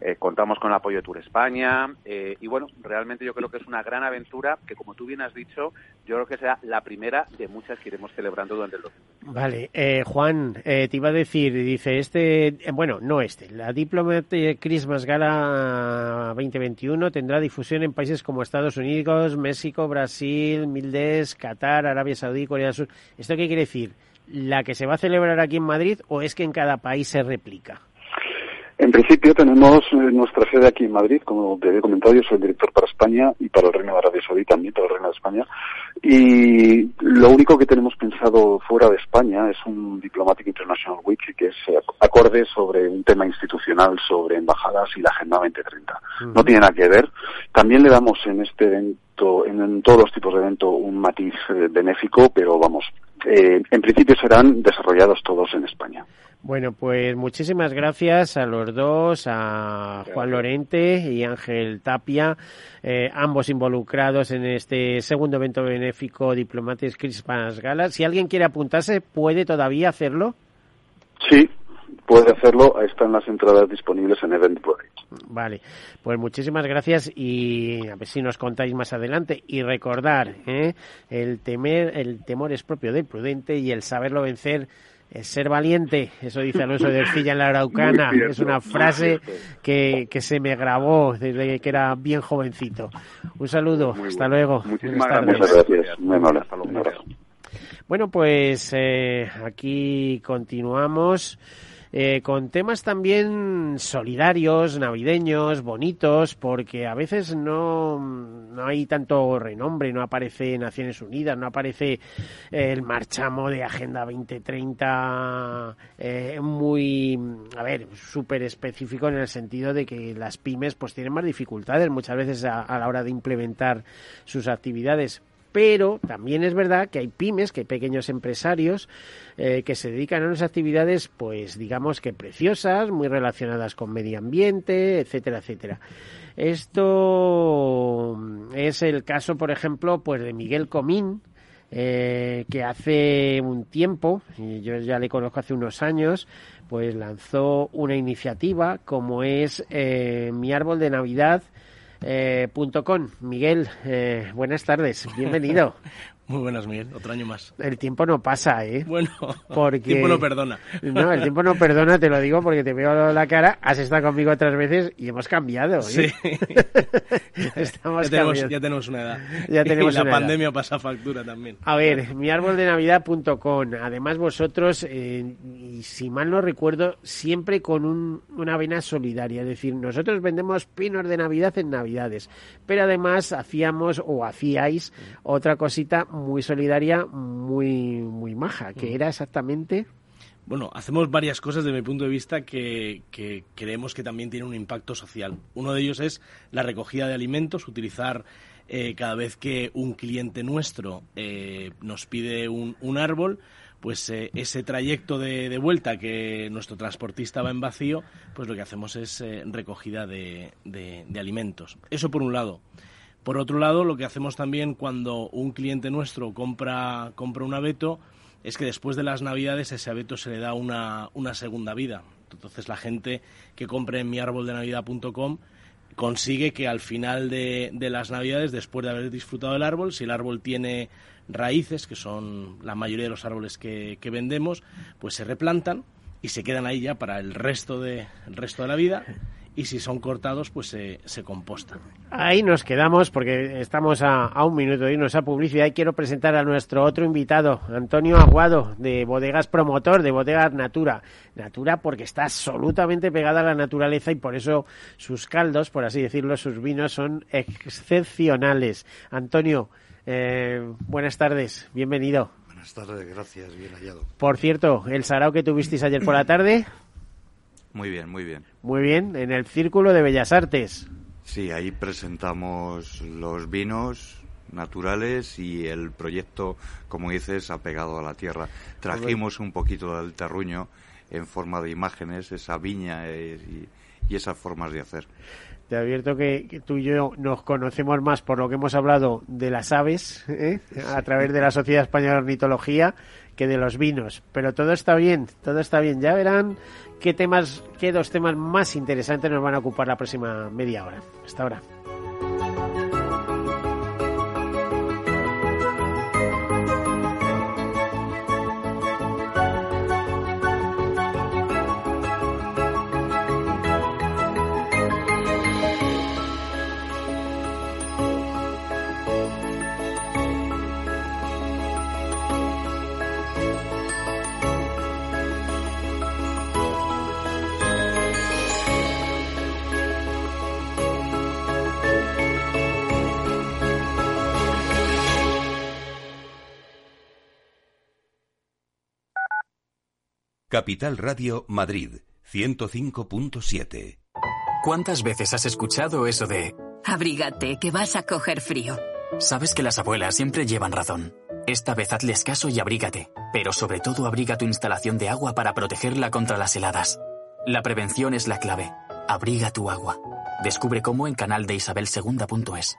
Eh, 0.00 0.16
contamos 0.18 0.58
con 0.58 0.70
el 0.70 0.76
apoyo 0.76 0.96
de 0.96 1.02
Tour 1.02 1.18
España 1.18 1.94
eh, 2.06 2.38
y 2.40 2.46
bueno, 2.46 2.66
realmente 2.80 3.22
yo 3.26 3.34
creo 3.34 3.50
que 3.50 3.58
es 3.58 3.66
una 3.66 3.82
gran 3.82 4.02
aventura 4.02 4.58
que 4.66 4.74
como 4.74 4.94
tú 4.94 5.04
bien 5.04 5.20
has 5.20 5.34
dicho, 5.34 5.74
yo 6.06 6.14
creo 6.14 6.26
que 6.26 6.38
será 6.38 6.58
la 6.62 6.80
primera 6.80 7.26
de 7.36 7.48
muchas 7.48 7.78
que 7.80 7.90
iremos 7.90 8.10
celebrando 8.16 8.54
durante 8.54 8.76
el 8.76 8.82
2020. 8.84 9.38
Vale, 9.38 9.70
eh, 9.74 10.02
Juan, 10.06 10.54
te 10.64 10.88
iba 10.90 11.10
a 11.10 11.12
decir, 11.12 11.52
dice 11.52 11.98
este, 11.98 12.56
bueno, 12.72 12.98
no 13.02 13.20
este, 13.20 13.50
la 13.50 13.74
Diplomat 13.74 14.32
Christmas 14.58 15.04
Gala 15.04 16.32
2021 16.34 17.10
tendrá 17.10 17.40
difusión 17.40 17.82
en 17.82 17.92
países 17.92 18.22
como 18.22 18.40
Estados 18.40 18.78
Unidos, 18.78 19.36
México, 19.36 19.86
Brasil, 19.86 20.66
Mildes, 20.66 21.34
Qatar, 21.34 21.86
Arabia 21.86 22.14
Saudí, 22.14 22.46
Corea 22.46 22.68
del 22.68 22.74
Sur. 22.74 22.88
¿Esto 23.18 23.36
qué 23.36 23.48
quiere 23.48 23.60
decir? 23.60 23.92
La 24.28 24.62
que 24.64 24.74
se 24.74 24.86
va 24.86 24.94
a 24.94 24.98
celebrar 24.98 25.40
aquí 25.40 25.56
en 25.56 25.64
Madrid 25.64 26.00
o 26.08 26.22
es 26.22 26.34
que 26.34 26.44
en 26.44 26.52
cada 26.52 26.78
país 26.78 27.08
se 27.08 27.22
replica? 27.22 27.80
En 28.78 28.92
principio 28.92 29.32
tenemos 29.32 29.80
eh, 29.92 29.96
nuestra 30.12 30.44
sede 30.50 30.68
aquí 30.68 30.84
en 30.84 30.92
Madrid, 30.92 31.22
como 31.24 31.58
te 31.58 31.74
he 31.74 31.80
comentado, 31.80 32.14
yo 32.14 32.20
soy 32.24 32.34
el 32.34 32.42
director 32.42 32.70
para 32.72 32.86
España 32.86 33.32
y 33.38 33.48
para 33.48 33.68
el 33.68 33.72
Reino 33.72 33.92
de 33.92 33.98
Arabia 33.98 34.20
Saudí 34.26 34.44
también, 34.44 34.74
para 34.74 34.86
el 34.86 34.92
Reino 34.92 35.08
de 35.08 35.14
España. 35.14 35.46
Y 36.02 36.90
lo 37.00 37.30
único 37.30 37.56
que 37.56 37.64
tenemos 37.64 37.96
pensado 37.96 38.58
fuera 38.68 38.90
de 38.90 38.96
España 38.96 39.48
es 39.50 39.56
un 39.64 39.98
Diplomatic 39.98 40.48
International 40.48 41.00
Week 41.04 41.34
que 41.34 41.46
es 41.46 41.56
eh, 41.68 41.78
acorde 42.00 42.44
sobre 42.54 42.86
un 42.86 43.02
tema 43.02 43.26
institucional, 43.26 43.98
sobre 44.06 44.36
embajadas 44.36 44.90
y 44.94 45.00
la 45.00 45.08
Agenda 45.08 45.38
2030. 45.38 46.00
No 46.34 46.44
tiene 46.44 46.60
nada 46.60 46.72
que 46.74 46.88
ver. 46.88 47.08
También 47.52 47.82
le 47.82 47.88
damos 47.88 48.18
en 48.26 48.42
este 48.42 48.66
evento, 48.66 49.46
en, 49.46 49.80
todos 49.80 50.02
los 50.02 50.12
tipos 50.12 50.34
de 50.34 50.40
evento, 50.40 50.68
un 50.68 50.98
matiz 50.98 51.32
eh, 51.48 51.68
benéfico, 51.70 52.28
pero 52.28 52.58
vamos, 52.58 52.84
eh, 53.26 53.60
en 53.70 53.80
principio 53.80 54.14
serán 54.20 54.62
desarrollados 54.62 55.20
todos 55.24 55.52
en 55.54 55.64
España. 55.64 56.04
Bueno, 56.42 56.70
pues 56.70 57.16
muchísimas 57.16 57.72
gracias 57.72 58.36
a 58.36 58.46
los 58.46 58.72
dos, 58.72 59.26
a 59.26 60.04
Juan 60.14 60.30
Lorente 60.30 60.98
y 60.98 61.24
Ángel 61.24 61.80
Tapia, 61.80 62.36
eh, 62.84 63.10
ambos 63.12 63.48
involucrados 63.48 64.30
en 64.30 64.44
este 64.44 65.00
segundo 65.00 65.38
evento 65.38 65.64
benéfico 65.64 66.36
Diplomates 66.36 66.96
Christmas 66.96 67.58
Gala. 67.58 67.88
Si 67.90 68.04
alguien 68.04 68.28
quiere 68.28 68.44
apuntarse, 68.44 69.00
¿puede 69.00 69.44
todavía 69.44 69.88
hacerlo? 69.88 70.36
Sí, 71.28 71.50
puede 72.04 72.32
hacerlo. 72.32 72.80
Están 72.80 73.12
las 73.12 73.26
entradas 73.28 73.68
disponibles 73.68 74.22
en 74.22 74.32
Eventbrite. 74.32 74.90
Vale, 75.28 75.60
pues 76.02 76.18
muchísimas 76.18 76.66
gracias 76.66 77.10
y 77.14 77.86
a 77.88 77.96
ver 77.96 78.08
si 78.08 78.22
nos 78.22 78.38
contáis 78.38 78.74
más 78.74 78.92
adelante. 78.92 79.42
Y 79.46 79.62
recordar, 79.62 80.34
¿eh? 80.46 80.74
el, 81.10 81.40
temer, 81.40 81.96
el 81.96 82.24
temor 82.24 82.52
es 82.52 82.62
propio 82.62 82.92
del 82.92 83.04
prudente 83.04 83.56
y 83.56 83.70
el 83.70 83.82
saberlo 83.82 84.22
vencer 84.22 84.68
es 85.10 85.28
ser 85.28 85.48
valiente, 85.48 86.10
eso 86.20 86.40
dice 86.40 86.64
Alonso 86.64 86.88
de 86.88 86.98
Ercilla 86.98 87.32
en 87.32 87.38
la 87.38 87.46
Araucana, 87.46 88.10
es 88.28 88.40
una 88.40 88.60
frase 88.60 89.20
que, 89.62 90.08
que, 90.10 90.20
se 90.20 90.40
me 90.40 90.56
grabó 90.56 91.16
desde 91.16 91.60
que 91.60 91.68
era 91.68 91.94
bien 91.94 92.20
jovencito. 92.20 92.90
Un 93.38 93.46
saludo, 93.46 93.92
hasta 93.92 94.26
luego. 94.26 94.62
Muchísimas 94.66 95.06
gracias. 95.08 95.96
Bueno, 97.88 98.08
pues 98.08 98.72
eh, 98.76 99.30
aquí 99.44 100.20
continuamos. 100.24 101.38
Eh, 101.98 102.20
con 102.20 102.50
temas 102.50 102.82
también 102.82 103.76
solidarios, 103.78 104.78
navideños, 104.78 105.62
bonitos, 105.62 106.34
porque 106.34 106.86
a 106.86 106.92
veces 106.92 107.34
no, 107.34 107.98
no 107.98 108.66
hay 108.66 108.84
tanto 108.84 109.38
renombre, 109.38 109.94
no 109.94 110.02
aparece 110.02 110.58
Naciones 110.58 111.00
Unidas, 111.00 111.38
no 111.38 111.46
aparece 111.46 111.94
eh, 111.94 111.98
el 112.50 112.82
marchamo 112.82 113.48
de 113.48 113.64
Agenda 113.64 114.04
2030 114.04 115.74
eh, 115.96 116.38
muy, 116.42 117.18
a 117.56 117.62
ver, 117.62 117.86
súper 117.94 118.42
específico 118.42 119.08
en 119.08 119.14
el 119.14 119.28
sentido 119.28 119.72
de 119.72 119.86
que 119.86 120.14
las 120.14 120.36
pymes 120.36 120.74
pues 120.74 120.92
tienen 120.92 121.14
más 121.14 121.24
dificultades 121.24 121.88
muchas 121.88 122.18
veces 122.18 122.44
a 122.44 122.78
la 122.78 122.88
hora 122.88 123.04
de 123.04 123.08
implementar 123.08 123.84
sus 124.26 124.48
actividades 124.48 125.22
pero 125.56 125.98
también 126.06 126.44
es 126.44 126.52
verdad 126.52 126.90
que 126.90 126.98
hay 126.98 127.08
pymes, 127.08 127.50
que 127.50 127.62
hay 127.62 127.64
pequeños 127.64 128.10
empresarios 128.10 128.90
eh, 129.38 129.62
que 129.62 129.74
se 129.74 129.90
dedican 129.90 130.22
a 130.22 130.26
unas 130.26 130.42
actividades, 130.42 131.08
pues 131.08 131.56
digamos 131.56 132.02
que 132.02 132.12
preciosas, 132.12 132.90
muy 132.90 133.08
relacionadas 133.08 133.74
con 133.74 133.90
medio 133.90 134.18
ambiente, 134.18 135.00
etcétera, 135.00 135.38
etcétera. 135.38 135.80
Esto 136.36 138.20
es 138.54 138.82
el 138.82 139.02
caso, 139.02 139.38
por 139.38 139.50
ejemplo, 139.50 140.02
pues 140.02 140.20
de 140.20 140.34
Miguel 140.34 140.68
Comín, 140.68 141.22
eh, 141.70 142.44
que 142.50 142.62
hace 142.62 143.40
un 143.42 143.64
tiempo, 143.64 144.20
y 144.36 144.60
yo 144.60 144.76
ya 144.76 144.98
le 144.98 145.08
conozco 145.08 145.40
hace 145.40 145.54
unos 145.54 145.82
años, 145.82 146.28
pues 146.68 146.94
lanzó 146.94 147.70
una 147.72 147.96
iniciativa 147.96 148.76
como 148.84 149.22
es 149.22 149.64
eh, 149.70 150.32
Mi 150.34 150.52
Árbol 150.52 150.80
de 150.80 150.90
Navidad, 150.90 151.42
eh, 152.02 152.48
punto 152.52 152.84
com. 152.84 153.08
Miguel, 153.20 153.68
eh, 153.84 154.30
buenas 154.34 154.64
tardes, 154.64 155.06
bienvenido. 155.16 155.74
Muy 156.28 156.40
buenas, 156.40 156.66
Miguel. 156.66 156.88
Otro 156.94 157.12
año 157.12 157.24
más. 157.24 157.54
El 157.58 157.78
tiempo 157.78 158.04
no 158.04 158.20
pasa, 158.20 158.64
¿eh? 158.64 158.84
Bueno, 158.84 159.10
porque... 159.48 159.76
el 159.76 159.82
tiempo 159.82 160.08
no 160.08 160.18
perdona. 160.18 160.58
No, 160.82 161.12
el 161.12 161.22
tiempo 161.22 161.42
no 161.42 161.54
perdona, 161.54 161.98
te 161.98 162.08
lo 162.08 162.18
digo 162.20 162.42
porque 162.42 162.64
te 162.64 162.72
veo 162.72 163.12
la 163.12 163.26
cara, 163.26 163.58
has 163.62 163.78
estado 163.78 164.02
conmigo 164.08 164.32
otras 164.32 164.56
veces 164.56 164.92
y 164.96 165.08
hemos 165.08 165.28
cambiado. 165.28 165.78
¿eh? 165.78 165.82
Sí. 165.82 166.06
Estamos 167.54 168.06
ya, 168.06 168.10
tenemos, 168.10 168.40
cambiando. 168.40 168.48
ya 168.50 168.60
tenemos 168.60 168.88
una 168.88 169.02
edad. 169.02 169.18
Ya 169.48 169.64
tenemos 169.64 169.94
y 169.94 169.96
la 169.96 170.02
una 170.02 170.10
edad. 170.10 170.18
pandemia 170.20 170.52
pasa 170.52 170.78
factura 170.78 171.22
también. 171.24 171.56
A 171.62 171.76
ver, 171.76 172.14
miarboldenavidad.com. 172.14 173.70
Además 173.80 174.18
vosotros, 174.18 174.84
eh, 174.88 175.36
y 175.44 175.82
si 175.82 176.10
mal 176.10 176.30
no 176.30 176.40
recuerdo, 176.40 176.96
siempre 177.02 177.62
con 177.62 177.84
un- 177.84 178.22
una 178.36 178.56
vena 178.56 178.80
solidaria. 178.80 179.42
Es 179.42 179.48
decir, 179.48 179.74
nosotros 179.74 180.20
vendemos 180.22 180.66
pinos 180.66 181.06
de 181.08 181.16
Navidad 181.16 181.56
en 181.58 181.70
Navidades, 181.70 182.28
pero 182.66 182.82
además 182.82 183.32
hacíamos 183.32 184.02
o 184.04 184.24
hacíais 184.24 184.92
otra 185.22 185.56
cosita 185.56 186.06
muy 186.16 186.42
solidaria, 186.42 187.04
muy, 187.06 188.00
muy 188.02 188.34
maja, 188.34 188.72
que 188.72 188.94
era 188.94 189.08
exactamente... 189.08 189.86
Bueno, 190.48 190.70
hacemos 190.74 191.10
varias 191.10 191.40
cosas 191.40 191.64
desde 191.64 191.76
mi 191.76 191.82
punto 191.82 192.04
de 192.04 192.10
vista 192.10 192.42
que, 192.42 193.02
que 193.10 193.42
creemos 193.56 193.94
que 193.94 194.04
también 194.04 194.30
tienen 194.30 194.48
un 194.48 194.54
impacto 194.54 194.94
social. 194.94 195.38
Uno 195.54 195.72
de 195.72 195.80
ellos 195.80 195.98
es 195.98 196.20
la 196.52 196.62
recogida 196.62 197.08
de 197.08 197.14
alimentos, 197.14 197.66
utilizar 197.66 198.24
eh, 198.68 198.94
cada 198.94 199.16
vez 199.16 199.36
que 199.36 199.72
un 199.74 199.94
cliente 199.94 200.44
nuestro 200.44 201.02
eh, 201.16 201.72
nos 201.80 202.06
pide 202.06 202.48
un, 202.48 202.76
un 202.80 202.96
árbol, 202.96 203.40
pues 203.80 204.08
eh, 204.10 204.30
ese 204.34 204.62
trayecto 204.62 205.18
de, 205.18 205.48
de 205.48 205.58
vuelta 205.58 205.98
que 205.98 206.48
nuestro 206.50 206.76
transportista 206.76 207.42
va 207.42 207.50
en 207.50 207.60
vacío, 207.60 208.04
pues 208.32 208.46
lo 208.46 208.54
que 208.54 208.60
hacemos 208.62 208.94
es 208.94 209.24
recogida 209.46 210.06
de, 210.06 210.52
de- 210.64 211.06
de 211.08 211.20
alimentos. 211.20 211.76
Eso 211.90 212.08
por 212.08 212.22
un 212.22 212.32
lado. 212.32 212.60
Por 213.26 213.38
otro 213.38 213.58
lado, 213.58 213.82
lo 213.82 213.96
que 213.96 214.04
hacemos 214.04 214.36
también 214.36 214.74
cuando 214.74 215.28
un 215.30 215.50
cliente 215.50 215.90
nuestro 215.90 216.32
compra, 216.32 217.10
compra 217.16 217.44
un 217.44 217.54
abeto 217.54 217.98
es 218.44 218.56
que 218.56 218.66
después 218.66 218.96
de 218.96 219.02
las 219.02 219.20
navidades 219.20 219.72
ese 219.72 219.90
abeto 219.90 220.16
se 220.16 220.30
le 220.30 220.38
da 220.38 220.54
una, 220.54 221.10
una 221.12 221.34
segunda 221.34 221.74
vida. 221.74 222.04
Entonces 222.30 222.68
la 222.68 222.76
gente 222.76 223.22
que 223.56 223.66
compre 223.66 223.98
en 223.98 224.10
miarboldenavidad.com 224.10 225.38
consigue 225.96 226.52
que 226.52 226.68
al 226.68 226.78
final 226.78 227.28
de, 227.28 227.70
de 227.72 227.90
las 227.90 228.12
navidades, 228.12 228.52
después 228.52 228.84
de 228.84 228.90
haber 228.90 229.10
disfrutado 229.10 229.54
del 229.54 229.64
árbol, 229.64 229.92
si 229.92 230.04
el 230.04 230.12
árbol 230.12 230.40
tiene 230.40 230.88
raíces, 231.28 231.88
que 231.88 231.96
son 231.96 232.58
la 232.62 232.76
mayoría 232.76 233.06
de 233.06 233.10
los 233.10 233.24
árboles 233.24 233.58
que, 233.58 233.98
que 234.00 234.10
vendemos, 234.10 234.62
pues 235.00 235.14
se 235.14 235.24
replantan 235.24 235.82
y 236.22 236.28
se 236.28 236.44
quedan 236.44 236.64
ahí 236.64 236.78
ya 236.78 236.94
para 236.94 237.18
el 237.18 237.34
resto 237.34 237.80
de, 237.80 238.06
el 238.28 238.36
resto 238.36 238.62
de 238.62 238.68
la 238.68 238.76
vida. 238.76 239.04
Y 239.56 239.64
si 239.64 239.80
son 239.80 239.98
cortados, 240.00 240.50
pues 240.50 240.68
se, 240.68 241.00
se 241.06 241.24
compostan. 241.24 241.80
Ahí 242.10 242.42
nos 242.42 242.62
quedamos 242.62 243.10
porque 243.10 243.58
estamos 243.60 244.02
a, 244.02 244.26
a 244.26 244.44
un 244.44 244.54
minuto 244.54 244.84
de 244.84 244.92
irnos 244.92 245.14
a 245.14 245.22
publicidad 245.22 245.64
y 245.64 245.72
quiero 245.72 245.94
presentar 245.94 246.36
a 246.36 246.44
nuestro 246.44 246.84
otro 246.84 247.06
invitado, 247.06 247.62
Antonio 247.74 248.18
Aguado, 248.18 248.74
de 248.76 249.06
Bodegas 249.06 249.46
Promotor, 249.46 250.02
de 250.02 250.10
Bodegas 250.10 250.52
Natura. 250.52 251.02
Natura 251.34 251.78
porque 251.78 252.04
está 252.04 252.24
absolutamente 252.24 253.10
pegada 253.10 253.40
a 253.40 253.44
la 253.44 253.54
naturaleza 253.54 254.12
y 254.12 254.16
por 254.16 254.36
eso 254.36 254.66
sus 254.98 255.26
caldos, 255.26 255.70
por 255.70 255.86
así 255.86 256.02
decirlo, 256.02 256.36
sus 256.36 256.60
vinos 256.60 256.92
son 256.92 257.24
excepcionales. 257.30 258.84
Antonio, 259.10 259.70
eh, 260.04 260.60
buenas 260.86 261.16
tardes, 261.16 261.68
bienvenido. 261.72 262.30
Buenas 262.46 262.74
tardes, 262.74 263.08
gracias, 263.08 263.56
bien 263.56 263.72
hallado. 263.72 264.02
Por 264.18 264.36
cierto, 264.36 264.84
el 264.88 265.04
sarao 265.04 265.32
que 265.32 265.42
tuvisteis 265.42 265.82
ayer 265.82 266.04
por 266.04 266.14
la 266.14 266.24
tarde, 266.24 266.66
Muy 267.76 267.90
bien, 267.90 268.08
muy 268.08 268.24
bien. 268.24 268.42
muy 268.62 268.80
bien, 268.80 269.14
en 269.16 269.30
el 269.30 269.44
Círculo 269.44 269.92
de 269.92 270.00
Bellas 270.00 270.32
Artes. 270.32 270.88
Sí, 271.24 271.50
ahí 271.50 271.70
presentamos 271.72 273.02
los 273.02 273.50
vinos 273.50 274.22
naturales 274.50 275.38
y 275.38 275.66
el 275.66 275.90
proyecto, 275.90 276.56
como 276.88 277.10
dices, 277.10 277.50
apegado 277.50 277.98
a 277.98 278.02
la 278.02 278.14
tierra. 278.14 278.48
Trajimos 278.80 279.40
un 279.40 279.52
poquito 279.52 279.94
del 280.00 280.14
terruño 280.14 280.68
en 281.10 281.26
forma 281.26 281.60
de 281.60 281.70
imágenes, 281.70 282.32
esa 282.32 282.56
viña 282.56 283.08
eh, 283.08 283.38
y, 283.46 283.68
y 284.12 284.16
esas 284.16 284.38
formas 284.38 284.72
de 284.72 284.80
hacer. 284.80 285.06
Te 285.68 285.76
advierto 285.76 286.16
que, 286.16 286.46
que 286.48 286.60
tú 286.60 286.78
y 286.78 286.84
yo 286.84 287.10
nos 287.18 287.42
conocemos 287.42 288.00
más 288.00 288.22
por 288.22 288.38
lo 288.38 288.48
que 288.48 288.54
hemos 288.54 288.74
hablado 288.74 289.22
de 289.26 289.50
las 289.50 289.72
aves 289.72 290.24
¿eh? 290.28 290.60
a 290.94 291.02
través 291.02 291.32
de 291.32 291.40
la 291.40 291.50
Sociedad 291.50 291.82
Española 291.82 292.12
de 292.12 292.18
Ornitología 292.18 292.94
que 293.34 293.48
de 293.48 293.58
los 293.58 293.76
vinos. 293.76 294.22
Pero 294.32 294.54
todo 294.54 294.72
está 294.72 294.94
bien, 294.94 295.26
todo 295.42 295.58
está 295.58 295.80
bien. 295.80 296.00
Ya 296.00 296.14
verán 296.14 296.56
qué 297.00 297.14
temas, 297.14 297.62
qué 297.78 297.92
dos 297.92 298.10
temas 298.10 298.36
más 298.36 298.76
interesantes 298.76 299.30
nos 299.30 299.42
van 299.42 299.54
a 299.54 299.58
ocupar 299.58 299.88
la 299.88 299.96
próxima 299.96 300.50
media 300.50 300.84
hora. 300.84 301.00
Hasta 301.24 301.42
ahora. 301.42 301.62
Capital 340.56 340.96
Radio 340.96 341.44
Madrid 341.48 341.96
105.7. 342.32 343.98
¿Cuántas 344.64 345.02
veces 345.02 345.34
has 345.34 345.44
escuchado 345.44 346.06
eso 346.06 346.26
de 346.26 346.54
Abrígate, 346.82 347.58
que 347.60 347.70
vas 347.70 347.94
a 347.94 348.04
coger 348.04 348.40
frío. 348.40 348.78
Sabes 349.18 349.52
que 349.52 349.62
las 349.62 349.78
abuelas 349.78 350.14
siempre 350.14 350.46
llevan 350.46 350.72
razón. 350.72 351.14
Esta 351.46 351.74
vez 351.74 351.92
hazles 351.92 352.24
caso 352.24 352.48
y 352.48 352.58
abrígate, 352.58 353.10
pero 353.34 353.52
sobre 353.52 353.80
todo 353.80 354.06
abriga 354.06 354.38
tu 354.38 354.46
instalación 354.46 354.96
de 354.96 355.10
agua 355.10 355.34
para 355.34 355.52
protegerla 355.52 356.10
contra 356.10 356.38
las 356.38 356.56
heladas. 356.56 356.98
La 357.44 357.60
prevención 357.60 358.14
es 358.14 358.26
la 358.26 358.38
clave. 358.38 358.72
Abriga 359.08 359.50
tu 359.50 359.68
agua. 359.68 359.98
Descubre 360.42 360.80
cómo 360.80 361.06
en 361.06 361.16
canal 361.16 361.44
de 361.44 361.56
isabelsegunda.es. 361.56 362.78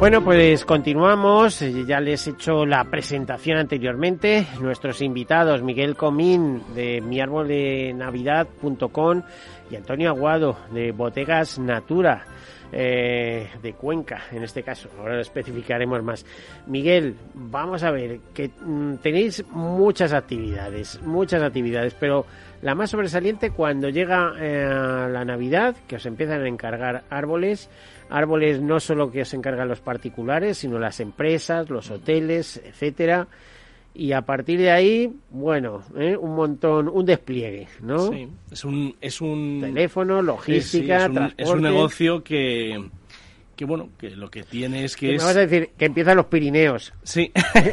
Bueno, 0.00 0.24
pues 0.24 0.64
continuamos. 0.64 1.60
Ya 1.60 2.00
les 2.00 2.26
he 2.26 2.30
hecho 2.30 2.64
la 2.64 2.84
presentación 2.84 3.58
anteriormente. 3.58 4.46
Nuestros 4.58 5.02
invitados, 5.02 5.62
Miguel 5.62 5.94
Comín 5.94 6.62
de 6.74 7.02
miarboldenavidad.com 7.02 9.22
y 9.70 9.76
Antonio 9.76 10.08
Aguado 10.08 10.56
de 10.72 10.92
Botegas 10.92 11.58
Natura. 11.58 12.24
Eh, 12.72 13.48
de 13.60 13.72
Cuenca, 13.72 14.22
en 14.30 14.44
este 14.44 14.62
caso. 14.62 14.88
Ahora 14.98 15.14
lo 15.14 15.20
especificaremos 15.20 16.02
más. 16.04 16.24
Miguel, 16.66 17.16
vamos 17.34 17.82
a 17.82 17.90
ver, 17.90 18.20
que 18.32 18.48
mm, 18.48 18.96
tenéis 18.96 19.44
muchas 19.50 20.12
actividades, 20.12 21.00
muchas 21.02 21.42
actividades, 21.42 21.94
pero 21.94 22.26
la 22.62 22.76
más 22.76 22.90
sobresaliente 22.90 23.50
cuando 23.50 23.88
llega 23.88 24.34
eh, 24.38 25.08
la 25.10 25.24
Navidad, 25.24 25.74
que 25.88 25.96
os 25.96 26.06
empiezan 26.06 26.42
a 26.42 26.48
encargar 26.48 27.02
árboles, 27.10 27.68
árboles 28.08 28.60
no 28.60 28.78
solo 28.78 29.10
que 29.10 29.24
se 29.24 29.36
encargan 29.36 29.66
los 29.66 29.80
particulares, 29.80 30.58
sino 30.58 30.78
las 30.78 31.00
empresas, 31.00 31.70
los 31.70 31.90
hoteles, 31.90 32.62
etcétera. 32.64 33.26
Y 33.92 34.12
a 34.12 34.22
partir 34.22 34.60
de 34.60 34.70
ahí, 34.70 35.12
bueno, 35.30 35.82
¿eh? 35.96 36.16
un 36.16 36.36
montón, 36.36 36.88
un 36.88 37.04
despliegue, 37.04 37.66
¿no? 37.82 38.10
Sí, 38.10 38.28
es 38.50 38.64
un, 38.64 38.94
es 39.00 39.20
un 39.20 39.58
teléfono, 39.60 40.22
logística, 40.22 41.06
es, 41.06 41.10
un, 41.10 41.34
es 41.36 41.48
un 41.48 41.62
negocio 41.62 42.22
que, 42.22 42.88
que 43.56 43.64
bueno, 43.64 43.90
que 43.98 44.10
lo 44.10 44.30
que 44.30 44.44
tiene 44.44 44.84
es 44.84 44.96
que 44.96 45.08
¿Qué 45.08 45.14
es... 45.16 45.22
Me 45.22 45.26
vas 45.26 45.36
a 45.36 45.40
decir 45.40 45.70
que 45.76 45.84
empiezan 45.86 46.16
los 46.16 46.26
Pirineos. 46.26 46.94
Sí. 47.02 47.32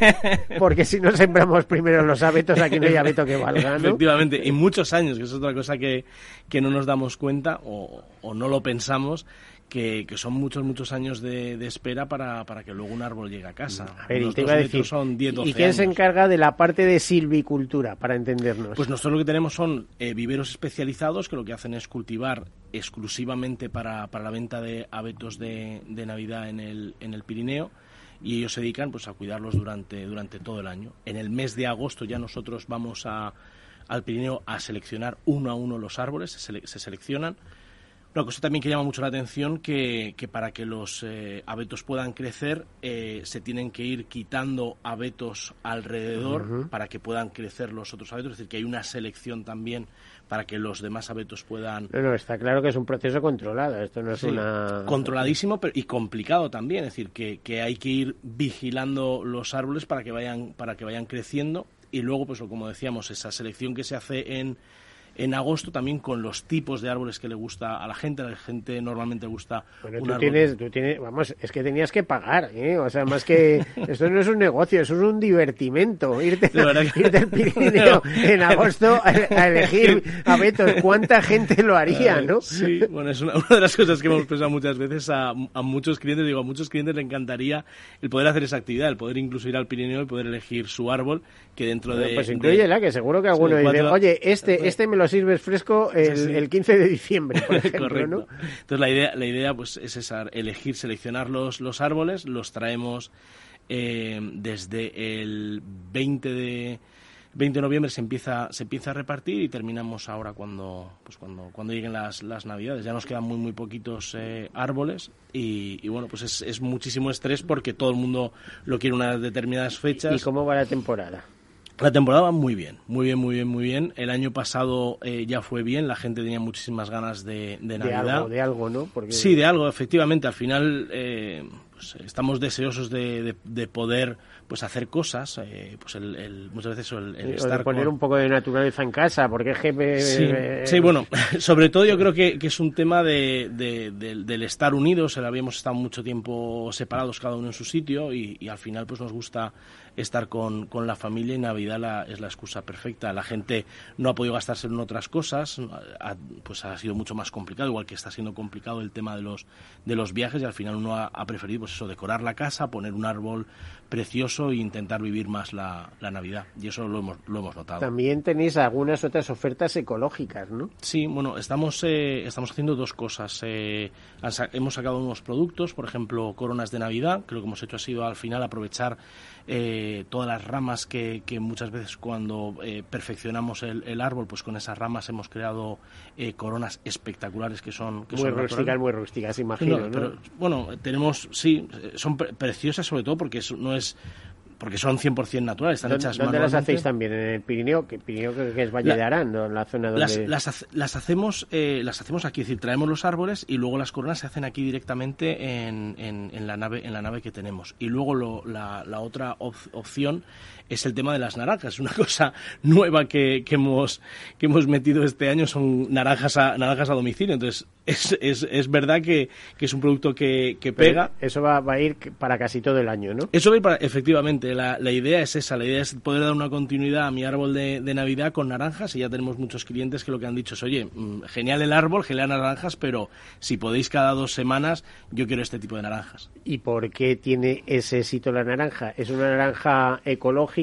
Porque 0.60 0.84
si 0.84 1.00
no 1.00 1.16
sembramos 1.16 1.66
primero 1.66 2.04
los 2.04 2.22
abetos, 2.24 2.60
aquí 2.60 2.80
no 2.80 2.88
hay 2.88 2.96
abeto 2.96 3.24
que 3.24 3.38
valga, 3.38 3.78
¿no? 3.78 3.88
Efectivamente, 3.88 4.42
y 4.44 4.52
muchos 4.52 4.92
años, 4.94 5.18
que 5.18 5.24
es 5.24 5.34
otra 5.34 5.54
cosa 5.54 5.78
que, 5.78 6.04
que 6.50 6.60
no 6.60 6.72
nos 6.72 6.88
damos 6.88 7.16
cuenta 7.16 7.62
o, 7.64 8.04
o 8.22 8.34
no 8.34 8.48
lo 8.48 8.62
pensamos, 8.62 9.26
que, 9.70 10.06
que, 10.06 10.18
son 10.18 10.34
muchos, 10.34 10.64
muchos 10.64 10.92
años 10.92 11.22
de, 11.22 11.58
de 11.58 11.68
espera 11.68 12.08
para, 12.08 12.46
para, 12.46 12.64
que 12.64 12.74
luego 12.74 12.94
un 12.94 13.02
árbol 13.02 13.30
llegue 13.30 13.48
a 13.48 13.54
casa. 13.54 13.86
A 14.00 14.08
ver, 14.08 14.22
y 14.22 14.34
te 14.34 14.42
iba 14.42 14.54
a 14.54 14.58
decir, 14.58 14.86
son 14.86 15.18
10, 15.18 15.36
12 15.36 15.50
¿y 15.50 15.54
quién 15.54 15.66
años. 15.66 15.76
se 15.76 15.84
encarga 15.84 16.28
de 16.28 16.38
la 16.38 16.56
parte 16.56 16.86
de 16.86 17.00
silvicultura, 17.00 17.96
para 17.96 18.16
entendernos? 18.16 18.76
Pues 18.76 18.90
nosotros 18.90 19.14
lo 19.14 19.20
que 19.20 19.26
tenemos 19.26 19.54
son 19.54 19.88
eh, 20.00 20.14
viveros 20.14 20.50
especializados 20.52 21.28
que 21.28 21.36
lo 21.36 21.44
que 21.44 21.54
hacen 21.54 21.74
es 21.74 21.88
cultivar 21.88 22.46
exclusivamente 22.72 23.70
para, 23.70 24.08
para 24.08 24.24
la 24.24 24.32
venta 24.32 24.62
de 24.62 24.88
abetos 24.92 25.38
de, 25.38 25.82
de 25.88 26.06
Navidad 26.06 26.50
en 26.50 26.60
el, 26.60 26.96
en 27.00 27.14
el 27.14 27.24
Pirineo 27.24 27.72
y 28.22 28.40
ellos 28.40 28.54
se 28.54 28.62
dedican 28.62 28.92
pues 28.92 29.08
a 29.08 29.14
cuidarlos 29.14 29.56
durante, 29.56 30.06
durante 30.06 30.40
todo 30.40 30.60
el 30.60 30.68
año. 30.68 30.94
En 31.06 31.18
el 31.18 31.30
mes 31.30 31.56
de 31.56 31.68
agosto 31.68 32.06
ya 32.06 32.18
nosotros 32.20 32.66
vamos 32.68 33.06
a, 33.06 33.34
al 33.88 34.04
Pirineo 34.04 34.44
a 34.46 34.60
seleccionar 34.60 35.18
uno 35.26 35.52
a 35.52 35.56
uno 35.56 35.78
los 35.78 36.00
árboles, 36.00 36.32
se, 36.32 36.40
sele 36.40 36.66
se 36.66 36.80
seleccionan 36.80 37.38
una 38.16 38.26
cosa 38.26 38.42
también 38.42 38.64
que 38.64 38.70
llama 38.70 38.84
mucho 38.84 39.02
la 39.02 39.08
atención 39.08 39.60
que, 39.60 40.16
que 40.18 40.28
para 40.28 40.52
que 40.52 40.66
los 40.66 41.04
eh, 41.04 41.44
abetos 41.46 41.84
puedan 41.84 42.14
crecer 42.14 42.66
eh, 42.82 43.22
se 43.24 43.42
tienen 43.42 43.70
que 43.70 43.84
ir 43.84 44.06
quitando 44.06 44.78
abetos 44.84 45.54
alrededor 45.64 46.42
uh 46.42 46.46
-huh. 46.46 46.70
para 46.70 46.88
que 46.88 47.00
puedan 47.00 47.30
crecer 47.30 47.74
los 47.74 47.94
otros 47.94 48.12
abetos, 48.14 48.32
es 48.32 48.38
decir, 48.40 48.50
que 48.50 48.58
hay 48.58 48.64
una 48.64 48.84
selección 48.84 49.44
también 49.44 49.88
para 50.28 50.46
que 50.46 50.58
los 50.58 50.82
demás 50.82 51.10
abetos 51.10 51.44
puedan... 51.44 51.88
No, 51.92 52.02
no, 52.02 52.14
está 52.14 52.38
claro 52.38 52.62
que 52.62 52.70
es 52.70 52.76
un 52.76 52.86
proceso 52.86 53.22
controlado, 53.22 53.82
esto 53.82 54.02
no 54.02 54.12
es 54.12 54.20
sí, 54.20 54.28
una... 54.28 54.84
Controladísimo 54.86 55.60
pero, 55.60 55.74
y 55.76 55.84
complicado 55.84 56.50
también, 56.50 56.84
es 56.84 56.92
decir, 56.92 57.12
que, 57.12 57.40
que 57.40 57.62
hay 57.62 57.76
que 57.78 57.90
ir 57.90 58.16
vigilando 58.24 59.24
los 59.24 59.54
árboles 59.54 59.86
para 59.86 60.04
que 60.04 60.12
vayan, 60.12 60.54
para 60.54 60.76
que 60.76 60.86
vayan 60.86 61.06
creciendo. 61.06 61.68
Y 61.92 62.02
luego, 62.02 62.26
pues 62.26 62.40
como 62.40 62.68
decíamos, 62.68 63.12
esa 63.12 63.32
selección 63.32 63.74
que 63.74 63.86
se 63.86 63.96
hace 63.96 64.40
en 64.40 64.58
en 65.18 65.34
agosto 65.34 65.72
también 65.72 66.00
con 66.00 66.22
los 66.22 66.44
tipos 66.44 66.82
de 66.82 66.90
árboles 66.90 67.20
que 67.20 67.28
le 67.28 67.36
gusta 67.36 67.78
a 67.78 67.88
la 67.88 67.96
gente. 67.96 68.22
A 68.22 68.30
la 68.30 68.36
gente 68.36 68.82
normalmente 68.82 69.28
gusta 69.28 69.66
bueno, 69.82 69.98
un 69.98 70.04
tú 70.06 70.12
árbol. 70.12 70.20
tienes, 70.20 70.58
tú 70.58 70.70
tienes, 70.70 71.00
vamos, 71.00 71.36
es 71.40 71.52
que 71.52 71.64
tenías 71.64 71.92
que 71.92 72.04
pagar, 72.04 72.52
¿eh? 72.54 72.78
O 72.78 72.90
sea, 72.90 73.04
más 73.06 73.26
que 73.26 73.66
esto 73.88 74.10
no 74.10 74.20
es 74.20 74.28
un 74.28 74.38
negocio, 74.38 74.82
eso 74.82 74.96
es 74.96 75.02
un 75.02 75.20
divertimento. 75.20 76.22
Irte, 76.22 76.50
que... 76.50 76.60
irte 77.00 77.18
al 77.18 77.28
Pirineo 77.28 78.02
en 78.24 78.42
agosto 78.44 78.96
a, 78.96 79.10
a, 79.10 79.48
elegir 79.48 80.04
abetos. 80.26 80.72
¿Cuánta 80.82 81.22
gente 81.22 81.64
lo 81.64 81.76
haría, 81.76 82.22
no? 82.22 82.40
Sí, 82.42 82.80
bueno, 82.90 83.10
es 83.10 83.22
una, 83.22 83.34
una, 83.36 83.48
de 83.50 83.62
las 83.62 83.76
cosas 83.76 84.02
que 84.02 84.08
hemos 84.08 84.26
pensado 84.26 84.50
muchas 84.52 84.78
veces 84.78 85.10
a, 85.10 85.30
a, 85.32 85.62
muchos 85.64 86.00
clientes. 86.00 86.26
Digo, 86.26 86.42
a 86.42 86.44
muchos 86.44 86.70
clientes 86.70 86.96
le 86.96 87.02
encantaría 87.02 87.66
el 88.02 88.10
poder 88.10 88.28
hacer 88.28 88.44
esa 88.44 88.58
actividad, 88.58 88.90
el 88.90 88.98
poder 88.98 89.18
incluso 89.18 89.50
ir 89.50 89.58
al 89.58 89.68
Pirineo 89.68 90.04
y 90.04 90.06
poder 90.06 90.28
elegir 90.28 90.68
su 90.68 90.92
árbol 90.92 91.24
que 91.56 91.66
dentro 91.66 91.94
bueno, 91.94 92.08
de... 92.08 92.14
Pues 92.14 92.30
incluyela, 92.30 92.76
de, 92.76 92.82
que 92.82 92.92
seguro 92.92 93.22
que 93.22 93.30
alguno 93.30 93.58
sí, 93.58 93.64
dice, 93.64 93.82
oye, 93.82 94.20
este, 94.22 94.68
este 94.68 94.86
me 94.86 94.96
lo 94.96 95.07
sirves 95.08 95.42
fresco 95.42 95.92
el, 95.92 96.18
sí. 96.18 96.34
el 96.34 96.50
15 96.50 96.78
de 96.78 96.88
diciembre, 96.88 97.42
por 97.42 97.56
ejemplo, 97.58 97.90
Correcto. 97.90 98.16
¿no? 98.16 98.28
Entonces 98.62 98.80
la 98.80 98.90
idea, 98.90 99.16
la 99.16 99.26
idea 99.26 99.54
pues 99.54 99.78
es 99.78 99.98
esa, 99.98 100.24
elegir, 100.32 100.76
seleccionar 100.76 101.30
los, 101.30 101.62
los 101.62 101.82
árboles, 101.82 102.26
los 102.26 102.52
traemos 102.52 103.12
eh, 103.70 104.20
desde 104.34 105.22
el 105.22 105.62
20 105.92 106.30
de 106.30 106.80
20 107.34 107.58
de 107.58 107.62
noviembre 107.62 107.92
se 107.92 108.02
empieza 108.02 108.48
se 108.52 108.64
empieza 108.64 108.92
a 108.92 108.94
repartir 108.94 109.42
y 109.42 109.50
terminamos 109.50 110.10
ahora 110.10 110.34
cuando 110.34 110.94
pues 111.04 111.18
cuando 111.18 111.50
cuando 111.52 111.74
lleguen 111.74 111.94
las, 111.94 112.24
las 112.24 112.46
navidades 112.46 112.86
ya 112.86 112.94
nos 112.94 113.06
quedan 113.06 113.24
muy 113.24 113.38
muy 113.38 113.52
poquitos 113.52 114.16
eh, 114.18 114.50
árboles 114.54 115.12
y, 115.34 115.80
y, 115.84 115.90
bueno 115.90 116.08
pues 116.08 116.24
es, 116.24 116.42
es 116.42 116.62
muchísimo 116.62 117.12
estrés 117.12 117.44
porque 117.44 117.74
todo 117.74 117.90
el 117.92 117.98
mundo 117.98 118.32
lo 118.66 118.80
quiere 118.80 118.96
unas 118.96 119.22
determinadas 119.22 119.78
fechas 119.78 120.20
y 120.20 120.24
cómo 120.24 120.46
va 120.46 120.56
la 120.56 120.66
temporada 120.66 121.26
la 121.80 121.92
temporada 121.92 122.24
va 122.24 122.32
muy 122.32 122.56
bien, 122.56 122.78
muy 122.88 123.06
bien, 123.06 123.20
muy 123.20 123.36
bien, 123.36 123.48
muy 123.48 123.64
bien. 123.64 123.94
El 123.96 124.10
año 124.10 124.32
pasado 124.32 124.98
eh, 125.04 125.26
ya 125.28 125.42
fue 125.42 125.64
bien, 125.64 125.88
la 125.88 125.96
gente 125.96 126.24
tenía 126.24 126.40
muchísimas 126.40 126.90
ganas 126.90 127.24
de, 127.24 127.60
de 127.62 127.78
Navidad. 127.78 128.04
De 128.04 128.12
algo, 128.12 128.30
de 128.30 128.42
algo, 128.42 128.70
¿no? 128.70 128.90
Porque... 128.94 129.12
Sí, 129.12 129.36
de 129.36 129.46
algo, 129.46 129.68
efectivamente. 129.68 130.28
Al 130.28 130.34
final 130.34 130.88
eh, 130.92 131.48
pues, 131.78 131.96
estamos 132.04 132.40
deseosos 132.40 132.90
de, 132.90 133.22
de, 133.22 133.36
de, 133.44 133.68
poder 133.68 134.18
pues 134.48 134.64
hacer 134.64 134.88
cosas, 134.88 135.40
eh, 135.44 135.78
pues 135.80 135.96
el, 135.96 136.16
el, 136.16 136.50
muchas 136.52 136.76
veces 136.76 136.92
el, 136.94 137.16
el 137.16 137.34
estar 137.34 137.60
de 137.60 137.64
poner 137.64 137.86
con... 137.86 137.94
un 137.94 138.00
poco 138.00 138.16
de 138.16 138.30
naturaleza 138.30 138.82
en 138.82 138.92
casa, 138.92 139.28
porque 139.30 139.52
es 139.52 139.60
que... 139.60 140.00
Sí, 140.00 140.28
sí, 140.64 140.80
bueno, 140.80 141.06
sobre 141.40 141.70
todo 141.70 141.86
yo 141.86 141.98
creo 141.98 142.14
que, 142.14 142.40
que 142.40 142.48
es 142.48 142.60
un 142.60 142.74
tema 142.74 143.04
de, 143.04 143.50
de, 143.52 143.92
del 143.92 144.44
estar 144.44 144.74
unidos, 144.74 145.18
habíamos 145.18 145.58
estado 145.58 145.76
mucho 145.76 146.04
tiempo 146.04 146.72
separados 146.72 147.20
cada 147.20 147.36
uno 147.36 147.48
en 147.48 147.54
su 147.54 147.66
sitio 147.66 148.14
y, 148.14 148.38
y 148.40 148.48
al 148.48 148.58
final 148.58 148.88
pues 148.88 149.02
nos 149.02 149.12
gusta 149.12 149.54
estar 149.98 150.30
con, 150.30 150.68
con, 150.68 150.88
la 150.88 150.96
familia 150.96 151.36
y 151.36 151.40
Navidad 151.40 151.80
la, 151.80 152.04
es 152.04 152.22
la 152.22 152.28
excusa 152.28 152.62
perfecta. 152.62 153.12
La 153.12 153.24
gente 153.24 153.66
no 153.98 154.10
ha 154.10 154.16
podido 154.16 154.36
gastarse 154.36 154.68
en 154.68 154.80
otras 154.80 155.10
cosas, 155.10 155.60
ha, 156.00 156.16
pues 156.44 156.64
ha 156.64 156.78
sido 156.78 156.96
mucho 156.96 157.16
más 157.16 157.32
complicado, 157.32 157.70
igual 157.70 157.86
que 157.86 157.96
está 157.96 158.12
siendo 158.12 158.34
complicado 158.34 158.80
el 158.80 158.92
tema 158.92 159.16
de 159.16 159.24
los, 159.24 159.46
de 159.86 159.96
los 159.96 160.14
viajes 160.14 160.42
y 160.42 160.46
al 160.46 160.54
final 160.54 160.76
uno 160.76 160.96
ha, 160.96 161.08
ha 161.08 161.26
preferido 161.26 161.62
pues 161.62 161.74
eso, 161.74 161.88
decorar 161.88 162.22
la 162.22 162.36
casa, 162.36 162.68
poner 162.68 162.94
un 162.94 163.06
árbol 163.06 163.48
precioso 163.90 164.52
e 164.52 164.58
intentar 164.58 165.02
vivir 165.02 165.28
más 165.28 165.54
la, 165.54 165.90
la, 166.00 166.12
Navidad. 166.12 166.46
Y 166.62 166.68
eso 166.68 166.88
lo 166.88 167.00
hemos, 167.00 167.18
lo 167.28 167.40
hemos 167.40 167.56
notado. 167.56 167.80
También 167.80 168.22
tenéis 168.22 168.58
algunas 168.58 169.04
otras 169.04 169.30
ofertas 169.30 169.76
ecológicas, 169.76 170.50
¿no? 170.50 170.70
Sí, 170.82 171.08
bueno, 171.08 171.38
estamos, 171.38 171.84
eh, 171.84 172.26
estamos 172.26 172.52
haciendo 172.52 172.76
dos 172.76 172.94
cosas. 172.94 173.42
Eh, 173.44 173.92
hemos 174.54 174.74
sacado 174.74 174.98
unos 175.00 175.22
productos, 175.22 175.74
por 175.74 175.86
ejemplo, 175.86 176.34
coronas 176.36 176.72
de 176.72 176.80
Navidad, 176.80 177.26
que 177.26 177.36
lo 177.36 177.42
que 177.42 177.48
hemos 177.48 177.64
hecho 177.64 177.78
ha 177.78 177.80
sido 177.80 178.06
al 178.06 178.16
final 178.16 178.44
aprovechar 178.44 178.98
eh, 179.48 179.87
todas 180.10 180.28
las 180.28 180.44
ramas 180.44 180.86
que, 180.86 181.24
que 181.26 181.40
muchas 181.40 181.72
veces 181.72 181.98
cuando 181.98 182.56
eh, 182.64 182.84
perfeccionamos 182.88 183.64
el, 183.64 183.84
el, 183.86 184.02
árbol, 184.02 184.28
pues 184.28 184.44
con 184.44 184.58
esas 184.58 184.78
ramas 184.78 185.10
hemos 185.10 185.30
creado 185.30 185.80
eh, 186.18 186.34
coronas 186.34 186.80
espectaculares 186.84 187.62
que 187.62 187.72
son... 187.72 188.06
Que 188.06 188.16
muy 188.16 188.26
son 188.26 188.32
rústicas, 188.32 188.52
naturales. 188.52 188.82
muy 188.82 188.92
rústicas, 188.92 189.40
imagino, 189.40 189.78
no, 189.78 189.86
¿no? 189.86 189.92
Pero, 189.92 190.16
bueno, 190.38 190.68
tenemos, 190.82 191.30
sí, 191.32 191.68
son 191.96 192.18
pre 192.18 192.34
preciosas 192.34 192.86
sobre 192.86 193.04
todo 193.04 193.18
porque 193.18 193.42
no 193.58 193.76
es 193.76 193.98
porque 194.58 194.78
son 194.78 194.98
100% 194.98 195.44
naturales, 195.44 195.78
están 195.78 195.94
hechas 195.94 196.18
¿Dónde 196.18 196.40
las 196.40 196.54
hacéis 196.54 196.82
también? 196.82 197.14
¿En 197.14 197.20
el 197.20 197.42
Pirineo? 197.42 197.88
que 197.88 198.00
Pirineo 198.00 198.34
creo 198.34 198.54
que 198.54 198.64
es 198.64 198.72
Valle 198.72 198.96
de 198.96 199.04
Arán, 199.04 199.36
en 199.36 199.54
la 199.54 199.66
zona 199.66 199.92
donde... 199.92 200.28
Las, 200.28 200.66
las, 200.72 200.96
hacemos, 200.96 201.48
eh, 201.52 201.82
las 201.84 202.02
hacemos 202.02 202.26
aquí, 202.26 202.42
es 202.42 202.48
decir, 202.48 202.60
traemos 202.60 202.88
los 202.90 203.06
árboles 203.06 203.46
y 203.48 203.58
luego 203.58 203.78
las 203.78 203.92
coronas 203.92 204.20
se 204.20 204.28
hacen 204.28 204.46
aquí 204.46 204.64
directamente 204.64 205.68
en, 205.68 205.96
en, 205.98 206.48
la, 206.48 206.58
nave, 206.58 206.86
en 206.86 206.94
la 206.94 207.02
nave 207.02 207.22
que 207.22 207.32
tenemos. 207.32 207.76
Y 207.80 207.88
luego 207.88 208.16
lo, 208.16 208.44
la, 208.46 208.84
la, 208.86 209.00
otra 209.00 209.36
opción 209.40 210.24
es 210.70 210.86
el 210.86 210.94
tema 210.94 211.14
de 211.14 211.20
las 211.20 211.38
naranjas. 211.38 211.80
Una 211.80 211.92
cosa 211.94 212.34
nueva 212.64 213.06
que, 213.06 213.44
que, 213.46 213.56
hemos, 213.56 214.02
que 214.38 214.48
hemos 214.48 214.68
metido 214.68 215.04
este 215.04 215.30
año 215.30 215.48
son 215.48 215.94
naranjas 215.94 216.38
a, 216.38 216.58
naranjas 216.58 216.90
a 216.90 216.94
domicilio. 216.94 217.34
Entonces, 217.34 217.68
es, 217.86 218.18
es, 218.22 218.48
es 218.50 218.70
verdad 218.70 219.02
que, 219.02 219.30
que, 219.58 219.66
es 219.66 219.74
un 219.74 219.80
producto 219.80 220.14
que, 220.14 220.58
que 220.60 220.74
pega. 220.74 221.12
eso 221.22 221.42
va, 221.42 221.60
va, 221.62 221.74
a 221.74 221.80
ir 221.80 221.96
para 222.18 222.38
casi 222.38 222.62
todo 222.62 222.80
el 222.80 222.90
año, 222.90 223.14
¿no? 223.14 223.30
Eso 223.32 223.50
va 223.50 223.56
a 223.56 223.58
ir 223.58 223.64
para, 223.64 223.76
efectivamente. 223.78 224.54
La, 224.54 224.78
la, 224.80 224.92
idea 224.92 225.22
es 225.22 225.36
esa. 225.36 225.56
La 225.58 225.66
idea 225.66 225.82
es 225.82 225.96
poder 225.96 226.22
dar 226.22 226.34
una 226.34 226.50
continuidad 226.50 227.08
a 227.08 227.12
mi 227.12 227.24
árbol 227.24 227.54
de, 227.54 227.82
de, 227.82 227.94
Navidad 227.94 228.34
con 228.34 228.50
naranjas. 228.50 228.96
Y 228.96 229.00
ya 229.00 229.10
tenemos 229.10 229.38
muchos 229.38 229.66
clientes 229.66 230.04
que 230.04 230.12
lo 230.12 230.20
que 230.20 230.28
han 230.28 230.36
dicho 230.36 230.56
es, 230.56 230.64
oye, 230.64 230.86
mm, 230.86 231.24
genial 231.24 231.62
el 231.62 231.74
árbol, 231.74 232.04
genial 232.04 232.30
naranjas, 232.30 232.76
pero 232.76 233.10
si 233.40 233.58
podéis 233.58 233.90
cada 233.90 234.12
dos 234.12 234.34
semanas, 234.34 234.84
yo 235.12 235.26
quiero 235.28 235.42
este 235.42 235.60
tipo 235.60 235.78
de 235.78 235.84
naranjas. 235.84 236.30
¿Y 236.44 236.60
por 236.60 236.90
qué 236.90 237.16
tiene 237.16 237.64
ese 237.68 238.00
éxito 238.00 238.32
la 238.32 238.44
naranja? 238.44 238.94
¿Es 238.98 239.10
una 239.10 239.30
naranja 239.30 240.02
ecológica, 240.06 240.57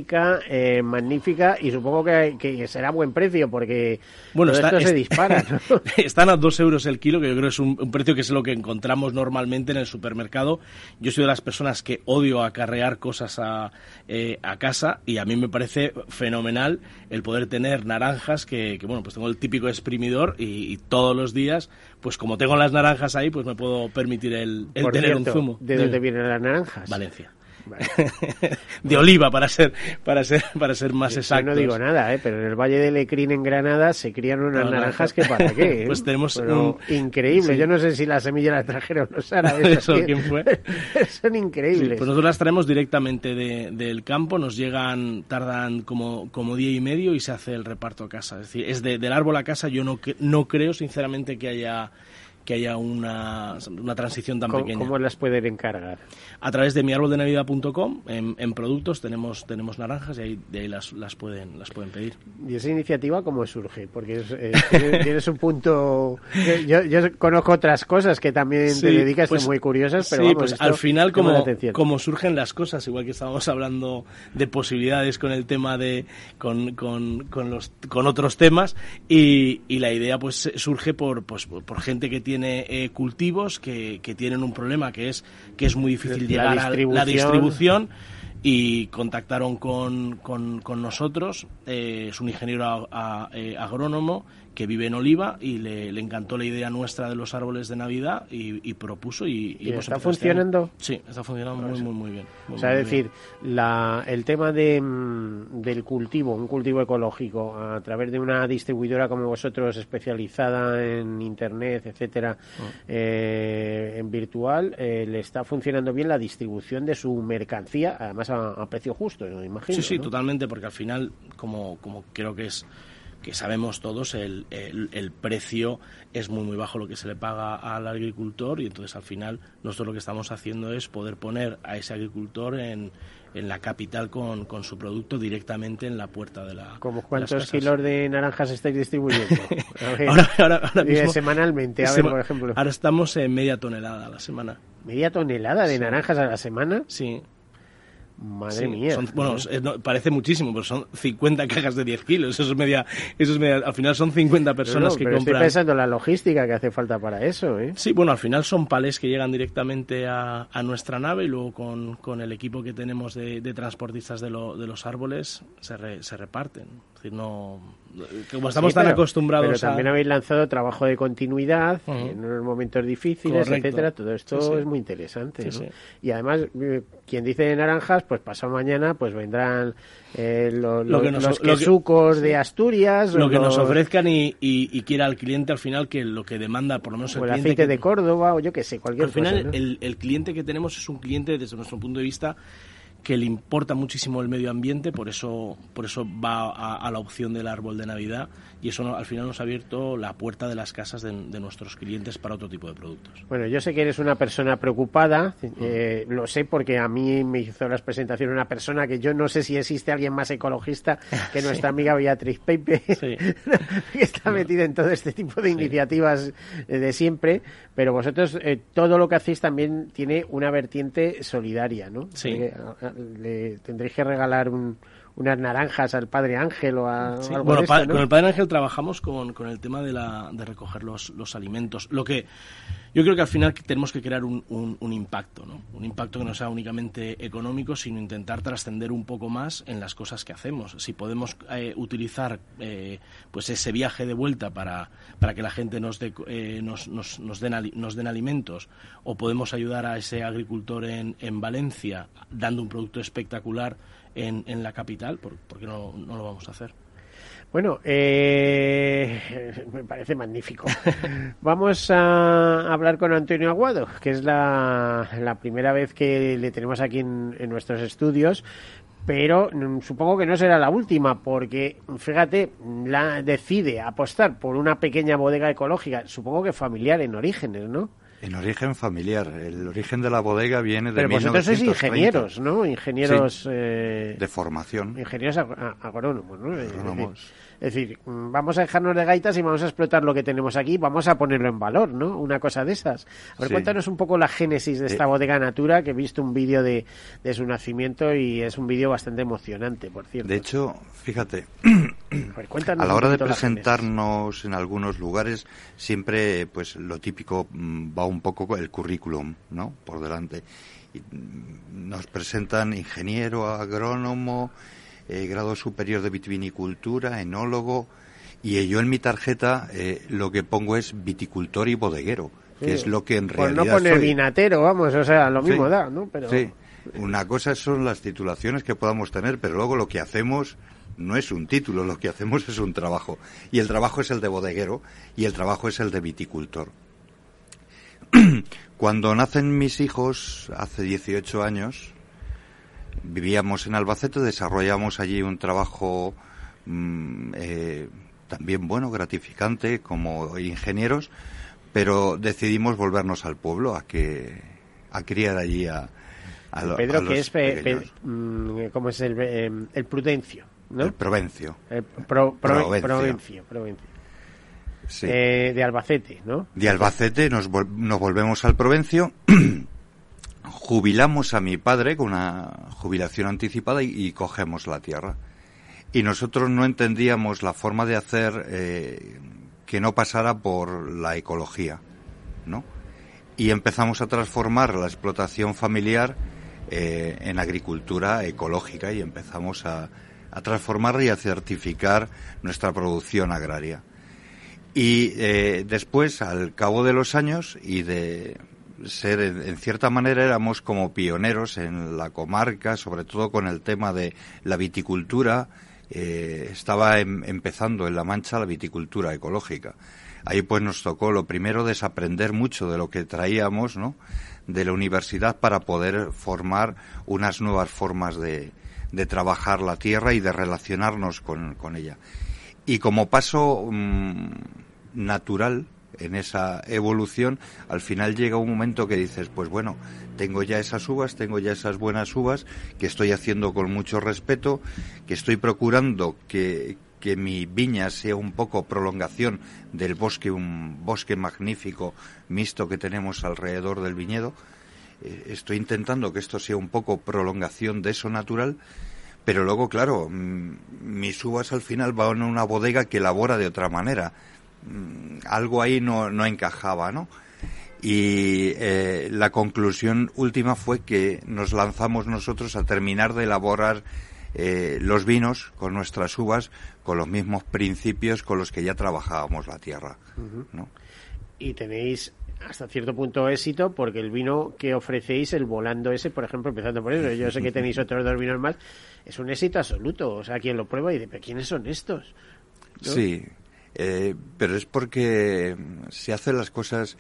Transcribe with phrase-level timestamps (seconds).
[0.48, 4.00] eh, magnífica y supongo que, que, será buen precio porque
[4.32, 5.44] bueno, esto se dispara.
[5.96, 8.42] Están a dos euros el kilo que yo creo es un, precio que es lo
[8.42, 10.58] que encontramos normalmente en el supermercado.
[11.00, 13.70] Yo soy de las personas que odio acarrear cosas a,
[14.08, 16.80] eh, a casa y a mí me parece fenomenal
[17.10, 21.70] el poder tener naranjas que, bueno, pues tengo el típico exprimidor y, todos los días,
[22.00, 25.56] pues como tengo las naranjas ahí, pues me puedo permitir el, tener un zumo.
[25.60, 26.90] ¿De dónde vienen las naranjas?
[26.90, 27.30] Valencia.
[28.82, 29.72] de oliva para ser
[30.04, 31.50] para ser para ser más exacto.
[31.50, 32.20] No digo nada, ¿eh?
[32.22, 35.64] pero en el Valle de Lecrín en Granada se crían unas naranjas que para qué.
[35.82, 35.86] ¿eh?
[35.86, 36.42] Pues tenemos
[36.88, 37.56] increíble.
[37.56, 39.78] Yo no sé si la semilla la trajeron los árabes.
[39.78, 40.44] Eso, ¿quién fue?
[41.08, 41.98] Son increíbles.
[41.98, 46.80] pues nosotros las traemos directamente de, del campo, nos llegan, tardan como, como día y
[46.80, 48.36] medio y se hace el reparto a casa.
[48.36, 49.68] Es decir, es de, del árbol a casa.
[49.68, 51.90] Yo no, no creo sinceramente que haya
[52.44, 54.78] que haya una, una transición tan pequeña.
[54.78, 55.98] ¿Cómo las pueden encargar?
[56.40, 60.92] A través de miarboldenavidad.com, en, en productos tenemos tenemos naranjas y ahí, de ahí las,
[60.92, 62.14] las, pueden, las pueden pedir.
[62.46, 63.88] ¿Y esa iniciativa cómo surge?
[63.88, 64.52] Porque es, eh,
[65.02, 66.18] tienes, un punto...
[66.66, 70.60] Yo, yo, conozco otras cosas que también te dedicas, pues, muy curiosas, pero sí, pues
[70.60, 74.04] al final como, como surgen las cosas, igual que estábamos hablando
[74.34, 76.06] de posibilidades con el tema de...
[76.38, 78.76] con, con, con, los, con otros temas
[79.08, 83.60] y, y la idea pues surge por, pues, por gente que tiene tiene eh, cultivos
[83.60, 85.24] que, que, tienen un problema que es
[85.56, 87.90] que es muy difícil llegar a la distribución
[88.42, 91.46] y contactaron con, con, con nosotros.
[91.64, 92.88] Eh, es un ingeniero
[93.32, 97.68] eh, agrónomo que vive en Oliva y le, encantó la idea nuestra de los árboles
[97.68, 102.26] de Navidad y, propuso y, está este funcionando sí está funcionando muy muy muy bien
[102.52, 103.10] o sea es decir
[103.42, 109.08] la, el tema de, mm, del cultivo un cultivo ecológico a través de una distribuidora
[109.08, 112.62] como vosotros especializada en internet etcétera ah.
[112.86, 118.66] eh, en virtual eh, le está funcionando bien la distribución de su mercancía además a,
[118.66, 119.44] precio justo ¿no?
[119.44, 122.66] imagino sí sí totalmente porque al final como como creo que es
[123.24, 125.80] que sabemos todos, el, el, precio
[126.12, 129.40] es muy muy bajo lo que se le paga al agricultor y entonces al final
[129.62, 132.92] nosotros lo que estamos haciendo es poder poner a ese agricultor en,
[133.32, 136.76] en la capital con, con su producto directamente en la puerta de la.
[136.78, 139.26] ¿Como cuántos kilos de naranjas estáis distribuyendo?
[140.08, 142.52] ahora, ahora, mismo, semanalmente, a ver, por ejemplo.
[142.54, 144.60] Ahora estamos en media tonelada a la semana.
[144.84, 146.84] ¿Media tonelada de naranjas a la semana?
[146.88, 147.22] Sí.
[148.16, 148.96] Madre mía.
[149.14, 149.36] bueno,
[149.82, 152.38] parece muchísimo, pero son 50 cajas de 10 kilos.
[152.38, 152.86] Eso es media,
[153.18, 155.18] eso es media, al final son 50 personas que compran.
[155.18, 157.58] Estoy pensando en la logística que hace falta para eso.
[157.58, 157.72] ¿eh?
[157.76, 161.52] Sí, bueno, al final son palés que llegan directamente a, a nuestra nave y luego
[161.52, 166.02] con, con, el equipo que tenemos de, de transportistas de, lo, de, los árboles se,
[166.02, 166.68] se reparten.
[167.04, 167.60] Decir, no,
[168.32, 173.46] como estamos tan acostumbrados pero también habéis lanzado trabajo de continuidad en unos momentos difíciles
[173.46, 173.90] etcétera.
[173.90, 175.50] Todo esto es muy interesante
[176.00, 179.74] y además eh, quien dice naranjas pues pasado mañana pues vendrán
[180.14, 185.16] eh, lo, que los quesucos de Asturias lo que nos ofrezcan y, y, quiera al
[185.16, 188.34] cliente al final que lo que demanda por lo menos el, el aceite de Córdoba
[188.34, 191.36] o yo que sé cualquier al final el, el cliente que tenemos es un cliente
[191.36, 192.36] desde nuestro punto de vista
[193.04, 197.34] que le importa muchísimo el medio ambiente, por eso, por eso va a, la opción
[197.34, 198.28] del árbol de Navidad
[198.64, 202.16] y eso al final nos ha abierto la puerta de las casas de, nuestros clientes
[202.16, 203.22] para otro tipo de productos.
[203.28, 207.40] Bueno, yo sé que eres una persona preocupada, eh, lo sé porque a mí me
[207.40, 210.98] hizo las presentaciones una persona que yo no sé si existe alguien más ecologista
[211.34, 212.80] que nuestra amiga Beatriz Pepe,
[213.92, 216.32] que está metida en todo este tipo de iniciativas
[216.66, 217.42] eh, de siempre,
[217.74, 222.08] pero vosotros eh, todo lo que hacéis también tiene una vertiente solidaria, ¿no?
[222.14, 222.40] Sí.
[223.18, 224.50] Le tendréis que regalar
[225.16, 229.32] unas naranjas al Padre Ángel o a algo bueno, con el Padre Ángel trabajamos con,
[229.32, 231.88] con el tema de, la, de recoger los, los alimentos.
[231.90, 232.26] Lo que
[232.94, 235.62] Yo creo que al final tenemos que crear un, un, impacto, ¿no?
[235.72, 239.94] Un impacto que no sea únicamente económico, sino intentar trascender un poco más en las
[239.94, 240.74] cosas que hacemos.
[240.78, 242.98] Si podemos eh, utilizar eh,
[243.30, 247.38] pues ese viaje de vuelta para, para que la gente nos, eh, nos, nos, nos,
[247.38, 248.68] den, nos den alimentos,
[249.04, 253.76] o podemos ayudar a ese agricultor en, en Valencia dando un producto espectacular
[254.14, 256.74] en, en la capital, ¿por, qué no, no lo vamos a hacer?
[257.54, 260.66] Bueno, eh, me parece magnífico.
[261.40, 266.98] Vamos a hablar con Antonio Aguado, que es la, primera vez que le tenemos aquí
[266.98, 268.42] en, nuestros estudios,
[269.06, 272.50] pero mm, supongo que no será la última, porque fíjate,
[272.86, 277.88] la decide apostar por una pequeña bodega ecológica, supongo que familiar en orígenes, ¿no?
[278.22, 279.28] En origen familiar.
[279.28, 282.64] El origen de la bodega viene de Pero vosotros sois ingenieros, ¿no?
[282.64, 283.46] Ingenieros...
[283.50, 284.98] Eh, de formación.
[284.98, 286.52] Ingenieros agrónomos, ¿no?
[286.52, 287.32] Agrónomos.
[287.64, 290.76] Es decir, vamos a dejarnos de gaitas y vamos a explotar lo que tenemos aquí,
[290.76, 292.18] vamos a ponerlo en valor, ¿no?
[292.18, 293.06] Una cosa de esas.
[293.38, 296.34] A ver, cuéntanos un poco la génesis de esta bodega Natura, que he visto un
[296.34, 296.84] vídeo de,
[297.32, 300.28] su nacimiento y es un vídeo bastante emocionante, por cierto.
[300.28, 301.46] De hecho, fíjate,
[302.66, 305.46] a, la hora de presentarnos en algunos lugares,
[305.78, 309.72] siempre, pues, lo típico mm, va un poco el currículum, ¿no?
[309.86, 310.42] Por delante.
[310.92, 314.50] Mm, nos presentan ingeniero, agrónomo,
[315.08, 317.86] eh, grado superior de vitivinicultura, enólogo,
[318.42, 322.30] y yo en mi tarjeta eh, lo que pongo es viticultor y bodeguero,
[322.60, 325.68] que es lo que en pues realidad no pone vinatero, vamos, o sea, lo mismo
[325.68, 326.08] da, ¿no?
[326.10, 326.28] Pero...
[326.28, 326.50] Sí,
[326.94, 330.56] una cosa son las titulaciones que podamos tener, pero luego lo que hacemos
[330.96, 333.18] no es un título, lo que hacemos es un trabajo.
[333.50, 334.82] Y el trabajo es el de bodeguero
[335.16, 336.70] y el trabajo es el de viticultor.
[338.76, 341.94] Cuando nacen mis hijos, hace 18 años,
[343.02, 346.14] vivíamos en Albacete, desarrollamos allí un trabajo
[346.66, 347.88] mm, eh,
[348.28, 351.10] también bueno, gratificante como ingenieros,
[351.72, 354.40] pero decidimos volvernos al pueblo a que
[354.90, 355.88] a criar allí a,
[356.52, 357.32] a, Pedro, que es
[358.02, 360.44] mm, ¿cómo es el, eh, el Prudencio?
[360.70, 360.84] ¿no?
[360.84, 361.56] El Provencio.
[361.70, 363.42] El Provencio.
[365.02, 366.46] Eh, de Albacete, ¿no?
[366.54, 369.12] De Albacete nos, nos volvemos al Provencio
[370.64, 375.18] jubilamos a mi padre con una jubilación anticipada y, cogemos la tierra.
[375.92, 379.18] Y nosotros no entendíamos la forma de hacer eh,
[379.66, 381.80] que no pasara por la ecología,
[382.46, 382.64] ¿no?
[383.36, 386.16] Y empezamos a transformar la explotación familiar
[386.70, 389.90] eh, en agricultura ecológica y empezamos a,
[390.30, 392.08] a transformarla y a certificar
[392.40, 393.82] nuestra producción agraria.
[394.72, 398.38] Y eh, después, al cabo de los años y de
[398.88, 403.92] ser, en cierta manera, éramos como pioneros en la comarca, sobre todo con el tema
[403.92, 405.48] de la viticultura.
[405.90, 409.74] Eh, estaba em, empezando en La Mancha la viticultura ecológica.
[410.24, 413.94] Ahí pues nos tocó lo primero desaprender mucho de lo que traíamos, ¿no?
[414.46, 416.76] De la universidad para poder formar
[417.06, 418.52] unas nuevas formas de,
[418.92, 421.98] de trabajar la tierra y de relacionarnos con, con ella.
[422.66, 424.30] Y como paso mm,
[424.94, 425.66] natural,
[425.98, 427.38] en esa evolución,
[427.68, 429.76] al final llega un momento que dices, pues bueno,
[430.16, 432.46] tengo ya esas uvas, tengo ya esas buenas uvas,
[432.78, 434.60] que estoy haciendo con mucho respeto,
[435.06, 439.40] que estoy procurando que, que mi viña sea un poco prolongación
[439.72, 441.94] del bosque, un bosque magnífico
[442.28, 444.32] mixto que tenemos alrededor del viñedo.
[445.02, 448.56] Eh, estoy intentando que esto sea un poco prolongación de eso natural,
[449.24, 453.70] pero luego, claro, mis uvas al final van a una bodega que elabora de otra
[453.70, 454.33] manera Mm,
[455.26, 457.08] algo ahí no, no encajaba, ¿no?
[457.82, 463.84] Y eh, la conclusión última fue que nos lanzamos nosotros a terminar de elaborar
[464.34, 466.50] eh, los vinos con nuestras uvas
[466.82, 469.98] con los mismos principios con los que ya trabajábamos la tierra,
[470.52, 470.68] ¿no?
[471.38, 472.12] Y tenéis
[472.48, 476.82] hasta cierto punto éxito porque el vino que ofrecéis, el volando ese, por ejemplo, empezando
[476.82, 478.56] por eso, yo sé que tenéis otros dos vinos más,
[479.04, 480.14] es un éxito absoluto.
[480.14, 482.14] O sea, quien lo prueba y dice, ¿pero quiénes son estos?
[482.80, 483.24] Sí,
[483.74, 485.56] eh, pero es porque
[485.90, 486.96] se hacen las cosas.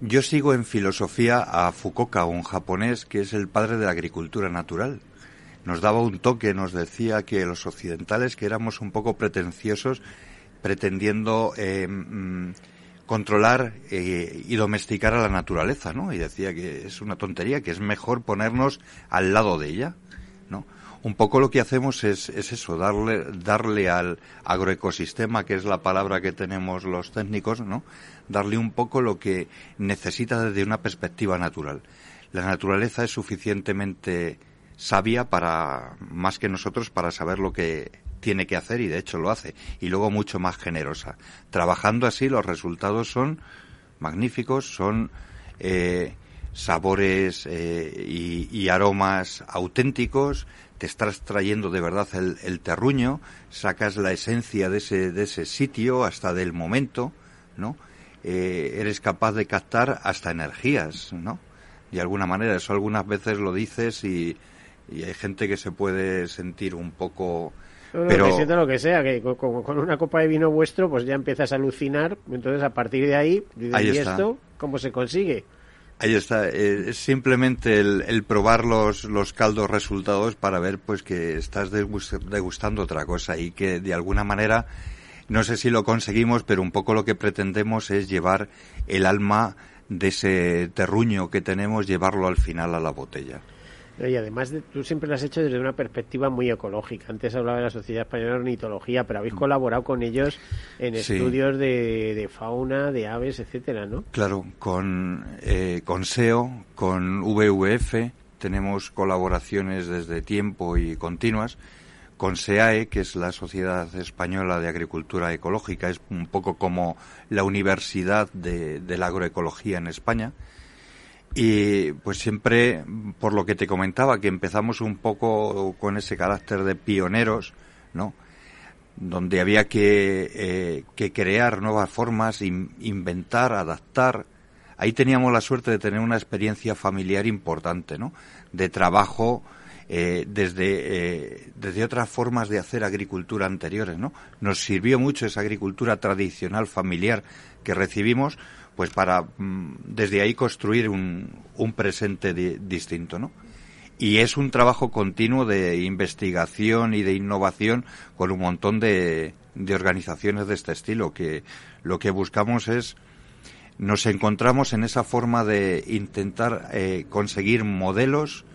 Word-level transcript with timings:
Yo 0.00 0.22
sigo 0.22 0.54
en 0.54 0.64
filosofía 0.64 1.40
a 1.40 1.72
Fukuoka, 1.72 2.24
un 2.24 2.42
japonés 2.42 3.04
que 3.04 3.20
es 3.20 3.32
el 3.32 3.48
padre 3.48 3.76
de 3.76 3.84
la 3.84 3.90
agricultura 3.90 4.48
natural. 4.48 5.00
Nos 5.64 5.80
daba 5.80 6.00
un 6.00 6.18
toque, 6.18 6.54
nos 6.54 6.72
decía 6.72 7.22
que 7.24 7.44
los 7.44 7.66
occidentales, 7.66 8.34
que 8.34 8.46
éramos 8.46 8.80
un 8.80 8.92
poco 8.92 9.18
pretenciosos, 9.18 10.00
pretendiendo 10.62 11.52
eh, 11.56 11.86
mm, 11.86 12.52
controlar 13.04 13.74
eh, 13.90 14.42
y 14.46 14.56
domesticar 14.56 15.14
a 15.14 15.22
la 15.22 15.28
naturaleza, 15.28 15.92
¿no? 15.92 16.12
Y 16.12 16.18
decía 16.18 16.54
que 16.54 16.86
es 16.86 17.00
una 17.02 17.16
tontería, 17.16 17.60
que 17.60 17.72
es 17.72 17.80
mejor 17.80 18.22
ponernos 18.22 18.80
al 19.10 19.34
lado 19.34 19.58
de 19.58 19.68
ella, 19.68 19.96
¿no? 20.48 20.64
Un 21.02 21.14
poco 21.14 21.40
lo 21.40 21.50
que 21.50 21.60
hacemos 21.60 22.04
es, 22.04 22.28
es 22.28 22.52
eso, 22.52 22.76
darle, 22.76 23.24
darle 23.24 23.88
al 23.88 24.18
agroecosistema, 24.44 25.44
que 25.44 25.54
es 25.54 25.64
la 25.64 25.82
palabra 25.82 26.20
que 26.20 26.32
tenemos 26.32 26.84
los 26.84 27.12
técnicos, 27.12 27.60
¿no? 27.60 27.82
Darle 28.28 28.58
un 28.58 28.70
poco 28.70 29.00
lo 29.00 29.18
que 29.18 29.48
necesita 29.78 30.44
desde 30.44 30.62
una 30.62 30.82
perspectiva 30.82 31.38
natural. 31.38 31.82
La 32.32 32.44
naturaleza 32.44 33.04
es 33.04 33.10
suficientemente 33.10 34.38
sabia 34.76 35.28
para, 35.28 35.96
más 36.10 36.38
que 36.38 36.48
nosotros, 36.48 36.90
para 36.90 37.10
saber 37.10 37.38
lo 37.38 37.52
que 37.52 37.90
tiene 38.20 38.46
que 38.46 38.56
hacer 38.56 38.80
y 38.80 38.88
de 38.88 38.98
hecho 38.98 39.18
lo 39.18 39.30
hace. 39.30 39.54
Y 39.80 39.88
luego 39.88 40.10
mucho 40.10 40.38
más 40.38 40.56
generosa. 40.56 41.16
Trabajando 41.50 42.06
así 42.06 42.28
los 42.28 42.44
resultados 42.44 43.10
son 43.10 43.40
magníficos, 43.98 44.74
son 44.74 45.10
eh, 45.58 46.14
sabores 46.52 47.46
eh, 47.46 48.48
y, 48.50 48.68
aromas 48.68 49.44
auténticos, 49.48 50.46
te 50.80 50.86
estás 50.86 51.20
trayendo 51.20 51.68
de 51.68 51.82
verdad 51.82 52.08
el, 52.14 52.60
terruño, 52.60 53.20
sacas 53.50 53.98
la 53.98 54.12
esencia 54.12 54.70
de 54.70 54.78
ese, 54.78 55.12
de 55.12 55.24
ese 55.24 55.44
sitio 55.44 56.04
hasta 56.04 56.32
del 56.32 56.54
momento, 56.54 57.12
¿no? 57.58 57.76
Eh, 58.24 58.78
eres 58.78 58.98
capaz 59.02 59.32
de 59.32 59.44
captar 59.44 60.00
hasta 60.02 60.30
energías, 60.30 61.12
¿no? 61.12 61.38
De 61.92 62.00
alguna 62.00 62.24
manera, 62.24 62.56
eso 62.56 62.72
algunas 62.72 63.06
veces 63.06 63.38
lo 63.38 63.52
dices 63.52 64.04
y, 64.04 64.38
y 64.90 65.02
hay 65.02 65.12
gente 65.12 65.48
que 65.48 65.58
se 65.58 65.70
puede 65.70 66.28
sentir 66.28 66.74
un 66.74 66.92
poco 66.92 67.52
pero 67.92 68.26
que 68.26 68.32
siento 68.32 68.56
lo 68.56 68.66
que 68.66 68.78
sea, 68.78 69.02
que 69.02 69.20
con, 69.20 69.78
una 69.78 69.98
copa 69.98 70.20
de 70.20 70.28
vino 70.28 70.50
vuestro 70.50 70.88
pues 70.88 71.04
ya 71.04 71.14
empiezas 71.14 71.52
a 71.52 71.56
alucinar, 71.56 72.16
entonces 72.30 72.62
a 72.62 72.70
partir 72.70 73.06
de 73.06 73.16
ahí, 73.16 73.44
¿y 73.58 73.98
esto 73.98 74.38
cómo 74.56 74.78
se 74.78 74.92
consigue? 74.92 75.44
Ahí 76.02 76.14
está, 76.14 76.48
eh, 76.48 76.88
es 76.88 76.96
simplemente 76.96 77.78
el, 77.78 78.24
probar 78.24 78.64
los, 78.64 79.04
los 79.04 79.34
caldos 79.34 79.68
resultados 79.68 80.34
para 80.34 80.58
ver 80.58 80.78
pues 80.78 81.02
que 81.02 81.36
estás 81.36 81.70
degustando 81.70 82.82
otra 82.82 83.04
cosa 83.04 83.36
y 83.36 83.50
que 83.50 83.80
de 83.80 83.92
alguna 83.92 84.24
manera, 84.24 84.66
no 85.28 85.44
sé 85.44 85.58
si 85.58 85.68
lo 85.68 85.84
conseguimos, 85.84 86.42
pero 86.42 86.62
un 86.62 86.70
poco 86.70 86.94
lo 86.94 87.04
que 87.04 87.14
pretendemos 87.14 87.90
es 87.90 88.08
llevar 88.08 88.48
el 88.86 89.04
alma 89.04 89.56
de 89.90 90.08
ese 90.08 90.70
terruño 90.72 91.28
que 91.28 91.42
tenemos, 91.42 91.86
llevarlo 91.86 92.28
al 92.28 92.38
final 92.38 92.74
a 92.74 92.80
la 92.80 92.92
botella. 92.92 93.42
Y 94.08 94.16
además, 94.16 94.52
tú 94.72 94.82
siempre 94.82 95.08
lo 95.08 95.14
has 95.14 95.22
hecho 95.22 95.42
desde 95.42 95.58
una 95.58 95.72
perspectiva 95.72 96.30
muy 96.30 96.50
ecológica. 96.50 97.06
Antes 97.08 97.34
hablaba 97.34 97.58
de 97.58 97.64
la 97.64 97.70
Sociedad 97.70 98.02
Española 98.02 98.32
de 98.32 98.38
Ornitología, 98.38 99.04
pero 99.04 99.18
habéis 99.18 99.34
mm. 99.34 99.38
colaborado 99.38 99.84
con 99.84 100.02
ellos 100.02 100.38
en 100.78 100.94
estudios 100.94 101.58
de, 101.58 102.28
fauna, 102.30 102.92
de 102.92 103.08
aves, 103.08 103.40
etcétera, 103.40 103.86
¿no? 103.86 104.04
Claro, 104.10 104.44
con, 104.58 105.26
eh, 105.42 105.82
con 105.84 106.04
SEO, 106.04 106.64
con 106.74 107.22
WWF, 107.22 107.94
tenemos 108.38 108.90
colaboraciones 108.90 109.86
desde 109.86 110.22
tiempo 110.22 110.76
y 110.76 110.96
continuas. 110.96 111.58
Con 112.16 112.36
SEAE, 112.36 112.88
que 112.88 113.00
es 113.00 113.16
la 113.16 113.32
Sociedad 113.32 113.94
Española 113.94 114.60
de 114.60 114.68
Agricultura 114.68 115.32
Ecológica, 115.32 115.88
es 115.88 116.00
un 116.10 116.26
poco 116.26 116.58
como 116.58 116.98
la 117.30 117.44
universidad 117.44 118.30
de 118.32 118.98
la 118.98 119.06
agroecología 119.06 119.78
en 119.78 119.86
España 119.86 120.32
y 121.34 121.92
pues 121.92 122.18
siempre, 122.18 122.84
por 123.18 123.32
lo 123.32 123.46
que 123.46 123.54
te 123.54 123.66
comentaba, 123.66 124.20
que 124.20 124.28
empezamos 124.28 124.80
un 124.80 124.96
poco 124.96 125.74
con 125.78 125.96
ese 125.96 126.16
carácter 126.16 126.64
de 126.64 126.74
pioneros, 126.74 127.54
¿no? 127.94 128.14
Donde 128.96 129.40
había 129.40 129.68
que, 129.68 130.30
eh, 130.34 130.84
que 130.96 131.12
crear 131.12 131.62
nuevas 131.62 131.88
formas, 131.88 132.42
inventar, 132.42 133.52
adaptar. 133.52 134.26
Ahí 134.76 134.92
teníamos 134.92 135.32
la 135.32 135.40
suerte 135.40 135.70
de 135.70 135.78
tener 135.78 136.00
una 136.00 136.16
experiencia 136.16 136.74
familiar 136.74 137.26
importante, 137.26 137.96
¿no? 137.96 138.12
De 138.52 138.68
trabajo 138.68 139.42
eh, 139.92 140.24
desde, 140.28 140.64
eh, 140.68 141.52
desde 141.56 141.82
otras 141.82 142.08
formas 142.08 142.48
de 142.48 142.60
hacer 142.60 142.84
agricultura 142.84 143.46
anteriores, 143.46 143.98
¿no? 143.98 144.12
Nos 144.40 144.60
sirvió 144.62 145.00
mucho 145.00 145.26
esa 145.26 145.40
agricultura 145.40 145.96
tradicional 145.98 146.68
familiar 146.68 147.24
que 147.64 147.74
recibimos, 147.74 148.38
pues 148.80 148.88
para 148.88 149.24
mm, 149.36 149.74
desde 149.84 150.22
ahí 150.22 150.32
construir 150.32 150.88
un, 150.88 151.28
un 151.58 151.74
presente 151.74 152.32
distinto, 152.32 153.18
¿no? 153.18 153.30
Y 153.98 154.20
es 154.20 154.38
un 154.38 154.50
trabajo 154.50 154.90
continuo 154.90 155.44
de 155.44 155.82
investigación 155.82 156.94
y 156.94 157.02
de 157.02 157.12
innovación 157.12 157.84
con 158.16 158.30
un 158.30 158.38
montón 158.38 158.80
de, 158.80 159.34
de 159.54 159.74
organizaciones 159.74 160.46
de 160.46 160.54
este 160.54 160.72
estilo, 160.72 161.12
que 161.12 161.42
lo 161.82 161.98
que 161.98 162.10
buscamos 162.10 162.68
es 162.68 162.96
nos 163.76 164.06
encontramos 164.06 164.72
en 164.72 164.82
esa 164.82 165.04
forma 165.04 165.44
de 165.44 165.84
intentar 165.86 166.70
eh, 166.72 167.04
conseguir 167.10 167.64
modelos 167.64 168.46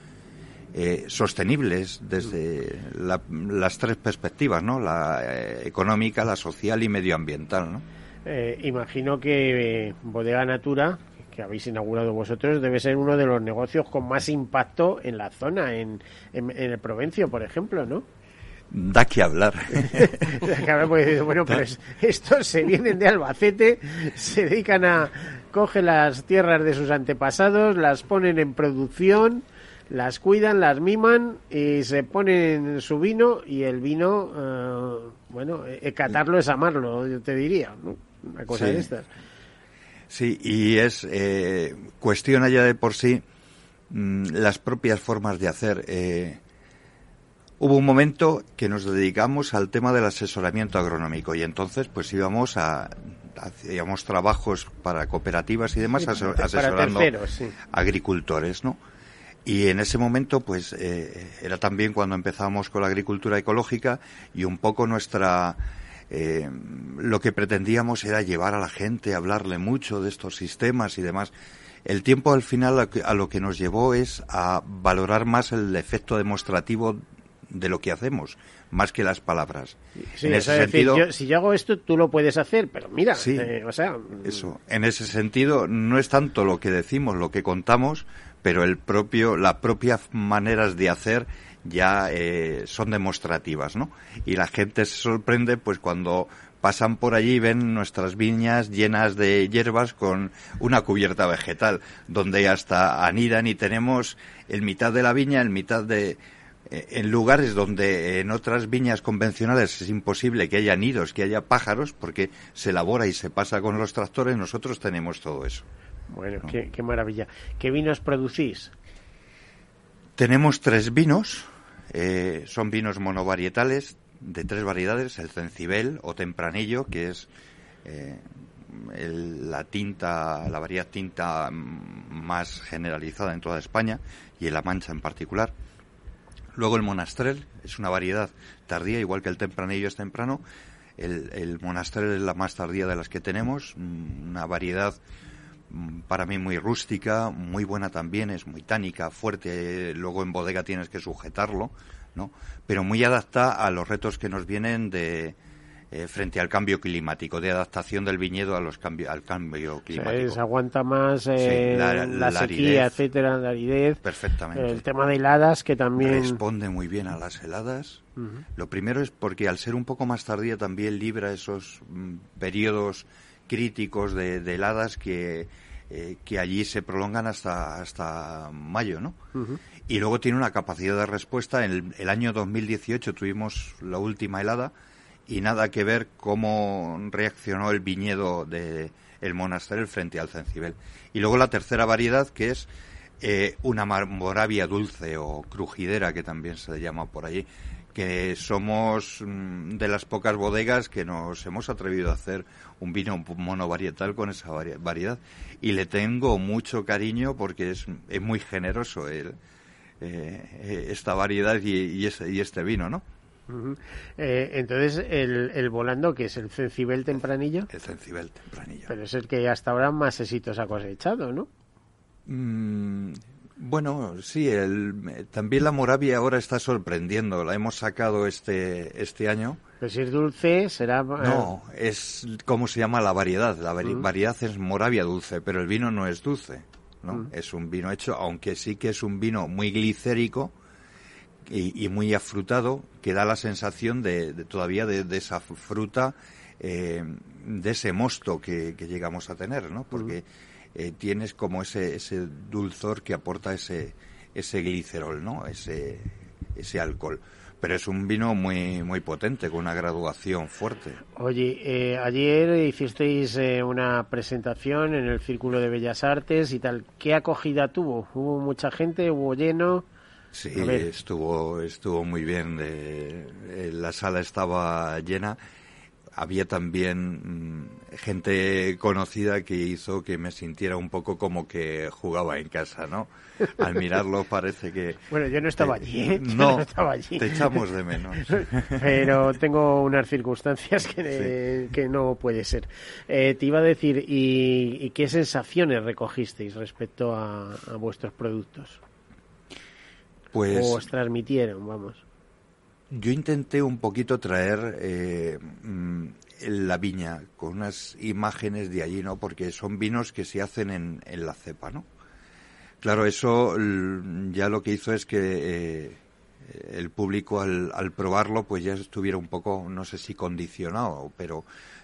eh, 0.73 1.05
sostenibles 1.05 2.01
desde 2.09 2.81
las 2.95 3.77
tres 3.77 3.97
perspectivas, 3.97 4.63
¿no? 4.63 4.79
La 4.79 5.21
eh, 5.21 5.67
económica, 5.67 6.25
la 6.25 6.35
social 6.35 6.81
y 6.81 6.89
medioambiental, 6.89 7.71
¿no? 7.71 8.04
Eh, 8.25 8.59
imagino 8.63 9.19
que 9.19 9.89
eh, 9.89 9.93
Bodega 10.01 10.43
Natura, 10.45 10.97
que 11.29 11.43
habéis 11.43 11.67
inaugurado 11.67 12.11
vosotros, 12.11 12.59
debe 12.59 12.79
ser 12.79 12.97
uno 12.97 13.15
de 13.15 13.25
los 13.27 13.39
negocios 13.39 13.87
con 13.87 14.07
más 14.07 14.29
impacto 14.29 14.99
en 15.03 15.17
la 15.17 15.29
zona, 15.29 15.75
en, 15.75 16.01
en, 16.33 16.49
el 16.49 16.79
Provencio, 16.79 17.29
por 17.29 17.43
ejemplo, 17.43 17.85
¿no? 17.85 18.03
Da 18.71 19.05
que 19.05 19.21
hablar. 19.21 19.53
bueno, 21.23 21.45
pues 21.45 21.79
estos 22.01 22.47
se 22.47 22.63
vienen 22.63 22.97
de 22.97 23.07
Albacete, 23.07 23.79
se 24.15 24.45
dedican 24.45 24.85
a 24.85 25.11
cogen 25.51 25.85
las 25.85 26.23
tierras 26.23 26.63
de 26.63 26.73
sus 26.73 26.89
antepasados, 26.89 27.77
las 27.77 28.01
ponen 28.01 28.39
en 28.39 28.55
producción, 28.55 29.43
las 29.89 30.19
cuidan, 30.19 30.59
las 30.59 30.81
miman 30.81 31.37
y 31.51 31.83
se 31.83 32.03
ponen 32.03 32.81
su 32.81 32.99
vino 32.99 33.41
y 33.45 33.63
el 33.63 33.81
vino, 33.81 34.31
eh, 34.35 35.11
bueno, 35.29 35.63
catarlo 35.93 36.39
es 36.39 36.49
amarlo, 36.49 37.07
yo 37.07 37.21
te 37.21 37.35
diría, 37.35 37.75
¿no? 37.83 37.95
Una 38.25 38.45
cosa 38.45 38.67
sí. 38.67 38.71
de 38.71 38.79
estas. 38.79 39.05
Sí, 40.07 40.39
y 40.41 40.77
es 40.77 41.05
eh, 41.09 41.75
cuestión 41.99 42.43
allá 42.43 42.63
de 42.63 42.75
por 42.75 42.93
sí 42.93 43.21
mm, 43.89 44.27
las 44.33 44.59
propias 44.59 44.99
formas 44.99 45.39
de 45.39 45.47
hacer. 45.47 45.85
Eh, 45.87 46.39
hubo 47.59 47.77
un 47.77 47.85
momento 47.85 48.43
que 48.55 48.69
nos 48.69 48.85
dedicamos 48.85 49.53
al 49.53 49.69
tema 49.69 49.93
del 49.93 50.05
asesoramiento 50.05 50.77
agronómico 50.77 51.35
y 51.35 51.43
entonces 51.43 51.87
pues 51.87 52.13
íbamos 52.13 52.57
a 52.57 52.89
hacíamos 53.37 54.05
trabajos 54.05 54.67
para 54.81 55.07
cooperativas 55.07 55.75
y 55.75 55.81
demás 55.81 56.07
asesorando 56.07 57.01
agricultores, 57.71 58.63
¿no? 58.63 58.77
Y 59.43 59.67
en 59.67 59.79
ese 59.79 59.99
momento, 59.99 60.39
pues, 60.39 60.73
eh, 60.73 61.29
era 61.41 61.57
también 61.59 61.93
cuando 61.93 62.15
empezamos 62.15 62.71
con 62.71 62.81
la 62.81 62.87
agricultura 62.87 63.37
ecológica 63.37 63.99
y 64.33 64.43
un 64.43 64.57
poco 64.57 64.87
nuestra 64.87 65.55
eh, 66.09 66.49
lo 66.97 67.19
que 67.19 67.31
pretendíamos 67.31 68.03
era 68.03 68.21
llevar 68.21 68.53
a 68.53 68.59
la 68.59 68.69
gente, 68.69 69.15
hablarle 69.15 69.57
mucho 69.57 70.01
de 70.01 70.09
estos 70.09 70.35
sistemas 70.35 70.97
y 70.97 71.01
demás. 71.01 71.33
El 71.83 72.03
tiempo 72.03 72.33
al 72.33 72.41
final 72.41 72.89
a 73.03 73.13
lo 73.13 73.29
que 73.29 73.39
nos 73.39 73.57
llevó 73.57 73.93
es 73.93 74.23
a 74.27 74.63
valorar 74.65 75.25
más 75.25 75.51
el 75.51 75.75
efecto 75.75 76.17
demostrativo 76.17 76.97
de 77.49 77.69
lo 77.69 77.79
que 77.79 77.91
hacemos, 77.91 78.37
más 78.71 78.91
que 78.91 79.03
las 79.03 79.21
palabras. 79.21 79.77
en 80.21 80.33
ese 80.33 80.57
sentido, 80.57 81.11
si 81.11 81.27
yo 81.27 81.37
hago 81.37 81.53
esto, 81.53 81.77
tú 81.77 81.95
lo 81.95 82.09
puedes 82.09 82.37
hacer, 82.37 82.67
pero 82.69 82.89
mira, 82.89 83.15
eh, 83.25 83.63
o 83.65 83.71
sea, 83.71 83.97
eso. 84.23 84.59
En 84.67 84.83
ese 84.83 85.05
sentido, 85.05 85.67
no 85.67 85.99
es 85.99 86.09
tanto 86.09 86.43
lo 86.43 86.59
que 86.59 86.71
decimos, 86.71 87.15
lo 87.15 87.31
que 87.31 87.43
contamos, 87.43 88.05
pero 88.41 88.63
el 88.63 88.77
propio, 88.77 89.37
las 89.37 89.55
propias 89.55 90.09
maneras 90.11 90.75
de 90.75 90.89
hacer 90.89 91.27
ya 91.65 92.07
eh, 92.11 92.63
son 92.65 92.91
demostrativas, 92.91 93.75
¿no? 93.75 93.91
Y 94.25 94.35
la 94.35 94.47
gente 94.47 94.85
se 94.85 94.95
sorprende, 94.95 95.57
pues, 95.57 95.79
cuando 95.79 96.27
pasan 96.61 96.97
por 96.97 97.13
allí 97.13 97.33
y 97.33 97.39
ven 97.39 97.75
nuestras 97.75 98.15
viñas 98.15 98.71
llenas 98.71 99.15
de 99.15 99.47
hierbas 99.49 99.93
con 99.93 100.31
una 100.59 100.81
cubierta 100.81 101.27
vegetal, 101.27 101.81
donde 102.07 102.47
hasta 102.47 103.05
anidan 103.05 103.45
y 103.45 103.53
tenemos 103.53 104.17
el 104.49 104.63
mitad 104.63 104.91
de 104.91 105.03
la 105.03 105.13
viña, 105.13 105.41
el 105.41 105.51
mitad 105.51 105.83
de, 105.83 106.17
eh, 106.71 106.87
en 106.89 107.11
lugares 107.11 107.53
donde 107.53 108.19
en 108.19 108.31
otras 108.31 108.69
viñas 108.69 109.01
convencionales 109.03 109.79
es 109.81 109.89
imposible 109.89 110.49
que 110.49 110.57
haya 110.57 110.75
nidos, 110.75 111.13
que 111.13 111.21
haya 111.21 111.41
pájaros, 111.41 111.93
porque 111.93 112.31
se 112.53 112.71
elabora 112.71 113.05
y 113.05 113.13
se 113.13 113.29
pasa 113.29 113.61
con 113.61 113.77
los 113.77 113.93
tractores, 113.93 114.35
nosotros 114.35 114.79
tenemos 114.79 115.21
todo 115.21 115.45
eso. 115.45 115.63
Bueno, 116.09 116.41
qué, 116.49 116.69
qué, 116.71 116.81
maravilla. 116.81 117.27
¿Qué 117.59 117.71
vinos 117.71 117.99
producís? 117.99 118.71
Tenemos 120.15 120.61
tres 120.61 120.93
vinos. 120.93 121.45
Eh, 121.93 122.43
son 122.47 122.71
vinos 122.71 122.99
monovarietales 122.99 123.97
de 124.19 124.43
tres 124.43 124.63
variedades, 124.63 125.19
el 125.19 125.29
cencibel 125.29 125.99
o 126.01 126.15
tempranillo, 126.15 126.85
que 126.85 127.09
es 127.09 127.27
eh, 127.85 128.19
la 128.97 129.63
tinta, 129.63 130.49
la 130.49 130.59
variedad 130.59 130.87
tinta 130.87 131.49
más 131.51 132.61
generalizada 132.61 133.33
en 133.33 133.41
toda 133.41 133.59
España 133.59 133.99
y 134.39 134.47
en 134.47 134.53
La 134.53 134.61
Mancha 134.61 134.91
en 134.91 135.01
particular. 135.01 135.53
Luego 136.55 136.77
el 136.77 136.83
monastrel 136.83 137.45
es 137.63 137.79
una 137.79 137.89
variedad 137.89 138.29
tardía, 138.67 138.99
igual 138.99 139.21
que 139.21 139.29
el 139.29 139.37
tempranillo 139.37 139.87
es 139.87 139.95
temprano. 139.95 140.41
El, 140.97 141.29
el 141.33 141.59
monastrel 141.59 142.15
es 142.15 142.21
la 142.21 142.33
más 142.33 142.55
tardía 142.55 142.87
de 142.87 142.95
las 142.95 143.09
que 143.09 143.19
tenemos, 143.19 143.75
una 143.75 144.45
variedad 144.45 144.95
Mm, 144.95 145.24
para 146.07 146.25
mí 146.25 146.37
muy 146.37 146.57
rústica, 146.57 147.29
muy 147.29 147.63
buena 147.63 147.89
también, 147.89 148.29
es 148.29 148.47
muy 148.47 148.61
tánica, 148.61 149.09
fuerte, 149.09 149.93
luego 149.93 150.23
en 150.23 150.31
bodega 150.31 150.63
tienes 150.63 150.89
que 150.89 150.99
sujetarlo, 150.99 151.71
¿no? 152.15 152.31
Pero 152.65 152.83
muy 152.83 153.03
adaptada 153.03 153.53
a 153.53 153.71
los 153.71 153.87
retos 153.87 154.17
que 154.17 154.29
nos 154.29 154.45
vienen 154.45 154.89
de 154.89 155.35
eh, 155.91 156.07
frente 156.07 156.39
al 156.39 156.49
cambio 156.49 156.81
climático, 156.81 157.39
de 157.39 157.51
adaptación 157.51 158.03
del 158.05 158.17
viñedo 158.17 158.55
a 158.55 158.59
los 158.59 158.77
cambios 158.77 159.09
al 159.09 159.23
cambio 159.23 159.81
climático. 159.85 160.33
se 160.33 160.39
aguanta 160.39 160.83
más 160.83 161.27
eh, 161.27 161.77
la, 161.77 162.31
sequía, 162.31 162.87
etcétera, 162.87 163.37
la 163.37 163.49
aridez. 163.49 163.99
Perfectamente. 163.99 164.69
El 164.69 164.81
tema 164.81 165.07
de 165.07 165.15
heladas 165.15 165.63
que 165.63 165.75
también 165.75 166.21
responde 166.21 166.69
muy 166.69 166.87
bien 166.87 167.07
a 167.07 167.17
las 167.17 167.41
heladas. 167.43 168.01
Lo 168.55 168.69
primero 168.69 169.01
es 169.01 169.11
porque 169.11 169.47
al 169.47 169.57
ser 169.57 169.75
un 169.75 169.85
poco 169.85 170.05
más 170.05 170.25
tardía 170.25 170.57
también 170.57 170.99
libra 170.99 171.31
esos 171.31 171.81
mm, 171.89 172.15
periodos 172.39 173.05
críticos 173.47 174.13
de, 174.13 174.37
heladas 174.37 174.97
que, 174.97 175.47
eh, 175.89 176.17
que 176.25 176.39
allí 176.39 176.65
se 176.65 176.81
prolongan 176.81 177.27
hasta, 177.27 177.81
hasta 177.81 178.49
mayo, 178.51 178.99
¿no? 178.99 179.13
Y 179.87 179.99
luego 179.99 180.19
tiene 180.19 180.37
una 180.37 180.51
capacidad 180.51 180.97
de 180.97 181.05
respuesta. 181.05 181.63
En 181.65 181.93
el, 181.97 182.09
año 182.09 182.33
2018 182.33 183.13
tuvimos 183.13 183.75
la 183.81 183.97
última 183.97 184.41
helada 184.41 184.73
y 185.27 185.41
nada 185.41 185.69
que 185.69 185.83
ver 185.83 186.07
cómo 186.17 186.99
reaccionó 187.11 187.71
el 187.71 187.79
viñedo 187.79 188.45
de 188.45 188.91
el 189.21 189.33
monasterio 189.33 189.87
frente 189.87 190.19
al 190.19 190.29
cencibel. 190.29 190.75
Y 191.13 191.19
luego 191.19 191.37
la 191.37 191.49
tercera 191.49 191.85
variedad 191.85 192.27
que 192.29 192.49
es 192.49 192.67
eh, 193.21 193.55
una 193.63 193.85
moravia 193.85 194.67
dulce 194.67 195.17
o 195.17 195.41
crujidera 195.43 196.13
que 196.13 196.23
también 196.23 196.57
se 196.57 196.79
llama 196.79 197.05
por 197.05 197.25
allí 197.25 197.45
que 197.95 198.35
somos 198.35 199.23
mm, 199.25 199.77
de 199.77 199.87
las 199.87 200.03
pocas 200.03 200.35
bodegas 200.35 200.89
que 200.89 201.05
nos 201.05 201.45
hemos 201.45 201.69
atrevido 201.69 202.11
a 202.11 202.13
hacer 202.13 202.45
un 202.81 202.91
vino 202.91 203.17
monovarietal 203.37 204.13
con 204.13 204.29
esa 204.29 204.51
variedad. 204.51 205.17
Y 205.61 205.71
le 205.71 205.85
tengo 205.85 206.37
mucho 206.37 206.85
cariño 206.85 207.37
porque 207.37 207.71
es, 207.71 207.87
es 208.09 208.21
muy 208.21 208.39
generoso 208.39 209.07
el, 209.07 209.35
eh, 210.01 210.87
esta 210.89 211.13
variedad 211.13 211.59
y, 211.61 212.05
este 212.05 212.63
vino, 212.63 212.89
¿no? 212.89 213.01
Eh, 214.17 214.51
entonces, 214.55 214.97
el, 215.09 215.51
el, 215.53 215.69
volando, 215.69 216.13
que 216.13 216.25
es 216.25 216.35
el 216.35 216.49
cencibel 216.49 217.05
tempranillo. 217.05 217.65
El 217.71 217.79
cencibel 217.79 218.29
tempranillo. 218.29 218.85
Pero 218.89 219.03
es 219.03 219.13
el 219.13 219.27
que 219.27 219.47
hasta 219.47 219.71
ahora 219.71 219.91
más 219.91 220.19
éxitos 220.19 220.59
ha 220.59 220.67
cosechado, 220.67 221.31
¿no? 221.31 221.47
Mm, 222.25 223.13
bueno, 223.57 224.21
sí, 224.21 224.49
el, 224.49 225.27
también 225.31 225.63
la 225.63 225.71
Moravia 225.71 226.17
ahora 226.17 226.37
está 226.37 226.59
sorprendiendo. 226.59 227.43
La 227.45 227.53
hemos 227.53 227.75
sacado 227.75 228.27
este, 228.27 229.01
este 229.01 229.29
año. 229.29 229.57
Pero 229.79 229.89
si 229.89 230.01
es 230.01 230.11
dulce, 230.11 230.69
será. 230.69 230.99
Eh, 230.99 231.05
no, 231.23 231.63
es 231.75 232.27
como 232.43 232.67
se 232.67 232.81
llama 232.81 232.99
la 232.99 233.13
variedad. 233.13 233.57
La 233.57 233.73
mm. 233.73 234.01
variedad 234.01 234.35
es 234.41 234.57
Moravia 234.57 235.03
dulce, 235.03 235.39
pero 235.39 235.61
el 235.61 235.67
vino 235.67 235.89
no 235.89 236.05
es 236.05 236.21
dulce. 236.21 236.63
¿no? 237.01 237.13
Mm. 237.13 237.29
Es 237.31 237.53
un 237.53 237.69
vino 237.69 237.91
hecho, 237.91 238.15
aunque 238.15 238.55
sí 238.55 238.75
que 238.75 238.89
es 238.89 239.03
un 239.03 239.19
vino 239.21 239.47
muy 239.47 239.71
glicérico 239.71 240.51
y, 241.49 241.87
muy 241.89 242.13
afrutado, 242.13 242.83
que 243.01 243.13
da 243.13 243.23
la 243.23 243.35
sensación 243.35 244.01
de, 244.01 244.33
todavía 244.45 244.85
de, 244.85 245.15
esa 245.15 245.39
fruta, 245.39 246.15
eh, 246.59 247.03
de 247.45 247.69
ese 247.69 247.93
mosto 247.93 248.41
que, 248.41 248.75
llegamos 248.77 249.29
a 249.29 249.35
tener, 249.35 249.71
¿no? 249.71 249.85
Porque. 249.85 250.21
Mm. 250.21 250.54
Eh, 250.75 250.91
tienes 250.97 251.33
como 251.33 251.61
ese, 251.61 251.95
ese 251.95 252.27
dulzor 252.27 253.01
que 253.01 253.13
aporta 253.13 253.53
ese, 253.53 253.93
ese 254.33 254.61
glicerol, 254.61 255.23
¿no? 255.23 255.45
Ese, 255.45 255.99
ese 256.55 256.79
alcohol. 256.81 257.21
Pero 257.61 257.75
es 257.75 257.87
un 257.87 258.07
vino 258.07 258.35
muy, 258.35 258.83
muy 258.83 258.99
potente, 258.99 259.49
con 259.49 259.59
una 259.59 259.73
graduación 259.73 260.49
fuerte. 260.49 260.93
Oye, 261.15 261.61
eh, 261.63 261.97
ayer 261.97 262.67
hicisteis 262.67 263.37
eh, 263.37 263.63
una 263.63 264.09
presentación 264.09 264.93
en 264.93 265.05
el 265.07 265.21
Círculo 265.21 265.61
de 265.61 265.69
Bellas 265.69 266.03
Artes 266.03 266.51
y 266.51 266.59
tal. 266.59 266.85
¿Qué 266.99 267.13
acogida 267.13 267.69
tuvo? 267.69 268.07
¿Hubo 268.13 268.39
mucha 268.41 268.69
gente? 268.69 269.09
¿Hubo 269.09 269.33
lleno? 269.33 269.85
Sí, 270.31 270.51
estuvo, 270.53 271.61
estuvo 271.61 272.03
muy 272.03 272.25
bien. 272.25 272.59
la 273.71 273.93
sala 273.93 274.19
estaba 274.19 274.99
llena 274.99 275.37
había 276.15 276.45
también 276.45 277.59
mm, 277.59 277.97
gente 277.97 278.77
conocida 278.79 279.43
que 279.43 279.55
hizo 279.55 280.01
que 280.01 280.17
me 280.17 280.31
sintiera 280.31 280.77
un 280.77 280.89
poco 280.89 281.17
como 281.17 281.47
que 281.47 281.89
jugaba 281.91 282.39
en 282.39 282.47
casa, 282.47 282.87
¿no? 282.87 283.07
Al 283.57 283.75
mirarlo 283.75 284.23
parece 284.29 284.71
que... 284.71 284.95
Bueno, 285.11 285.27
yo 285.27 285.41
no 285.41 285.49
estaba 285.49 285.75
allí, 285.75 286.01
¿eh? 286.01 286.19
no, 286.21 286.61
estaba 286.61 286.93
allí. 286.93 287.19
te 287.19 287.27
echamos 287.27 287.69
de 287.69 287.83
menos. 287.83 288.15
Pero 288.81 289.33
tengo 289.33 289.83
unas 289.83 290.07
circunstancias 290.07 290.87
que, 290.87 291.69
que 291.71 291.89
no 291.89 292.15
puede 292.15 292.45
ser. 292.45 292.67
Eh, 293.09 293.35
te 293.37 293.45
iba 293.45 293.59
a 293.59 293.63
decir, 293.63 294.05
¿y, 294.07 294.89
qué 294.91 295.09
sensaciones 295.09 295.83
recogisteis 295.83 296.55
respecto 296.55 297.13
a, 297.13 297.53
a 297.53 297.75
vuestros 297.75 298.13
productos? 298.13 298.79
Pues... 300.31 300.65
O 300.65 300.75
os 300.75 300.87
transmitieron, 300.87 301.67
vamos. 301.67 302.05
Yo 302.97 303.11
intenté 303.11 303.61
un 303.61 303.77
poquito 303.79 304.19
traer 304.19 304.77
eh, 304.79 305.37
mm, 305.63 306.05
la 306.47 306.77
viña 306.77 307.23
con 307.35 307.57
unas 307.57 307.97
imágenes 307.99 308.69
de 308.69 308.83
allí, 308.83 309.03
¿no? 309.03 309.17
Porque 309.17 309.51
son 309.51 309.79
vinos 309.79 310.13
que 310.13 310.23
se 310.23 310.41
hacen 310.41 310.69
en, 310.69 311.25
la 311.25 311.33
cepa, 311.33 311.71
¿no? 311.71 311.83
Claro, 312.79 313.05
eso 313.05 313.57
ya 314.31 314.47
lo 314.47 314.63
que 314.63 314.71
hizo 314.71 314.93
es 314.93 315.05
que 315.05 315.17
eh, 315.19 315.97
el 316.71 316.89
público 316.89 317.41
al, 317.41 317.91
probarlo 317.91 318.43
pues 318.43 318.63
ya 318.63 318.73
estuviera 318.73 319.17
un 319.17 319.27
poco, 319.27 319.65
no 319.69 319.83
sé 319.83 319.97
si 319.97 320.13
condicionado, 320.13 321.11
pero, 321.17 321.43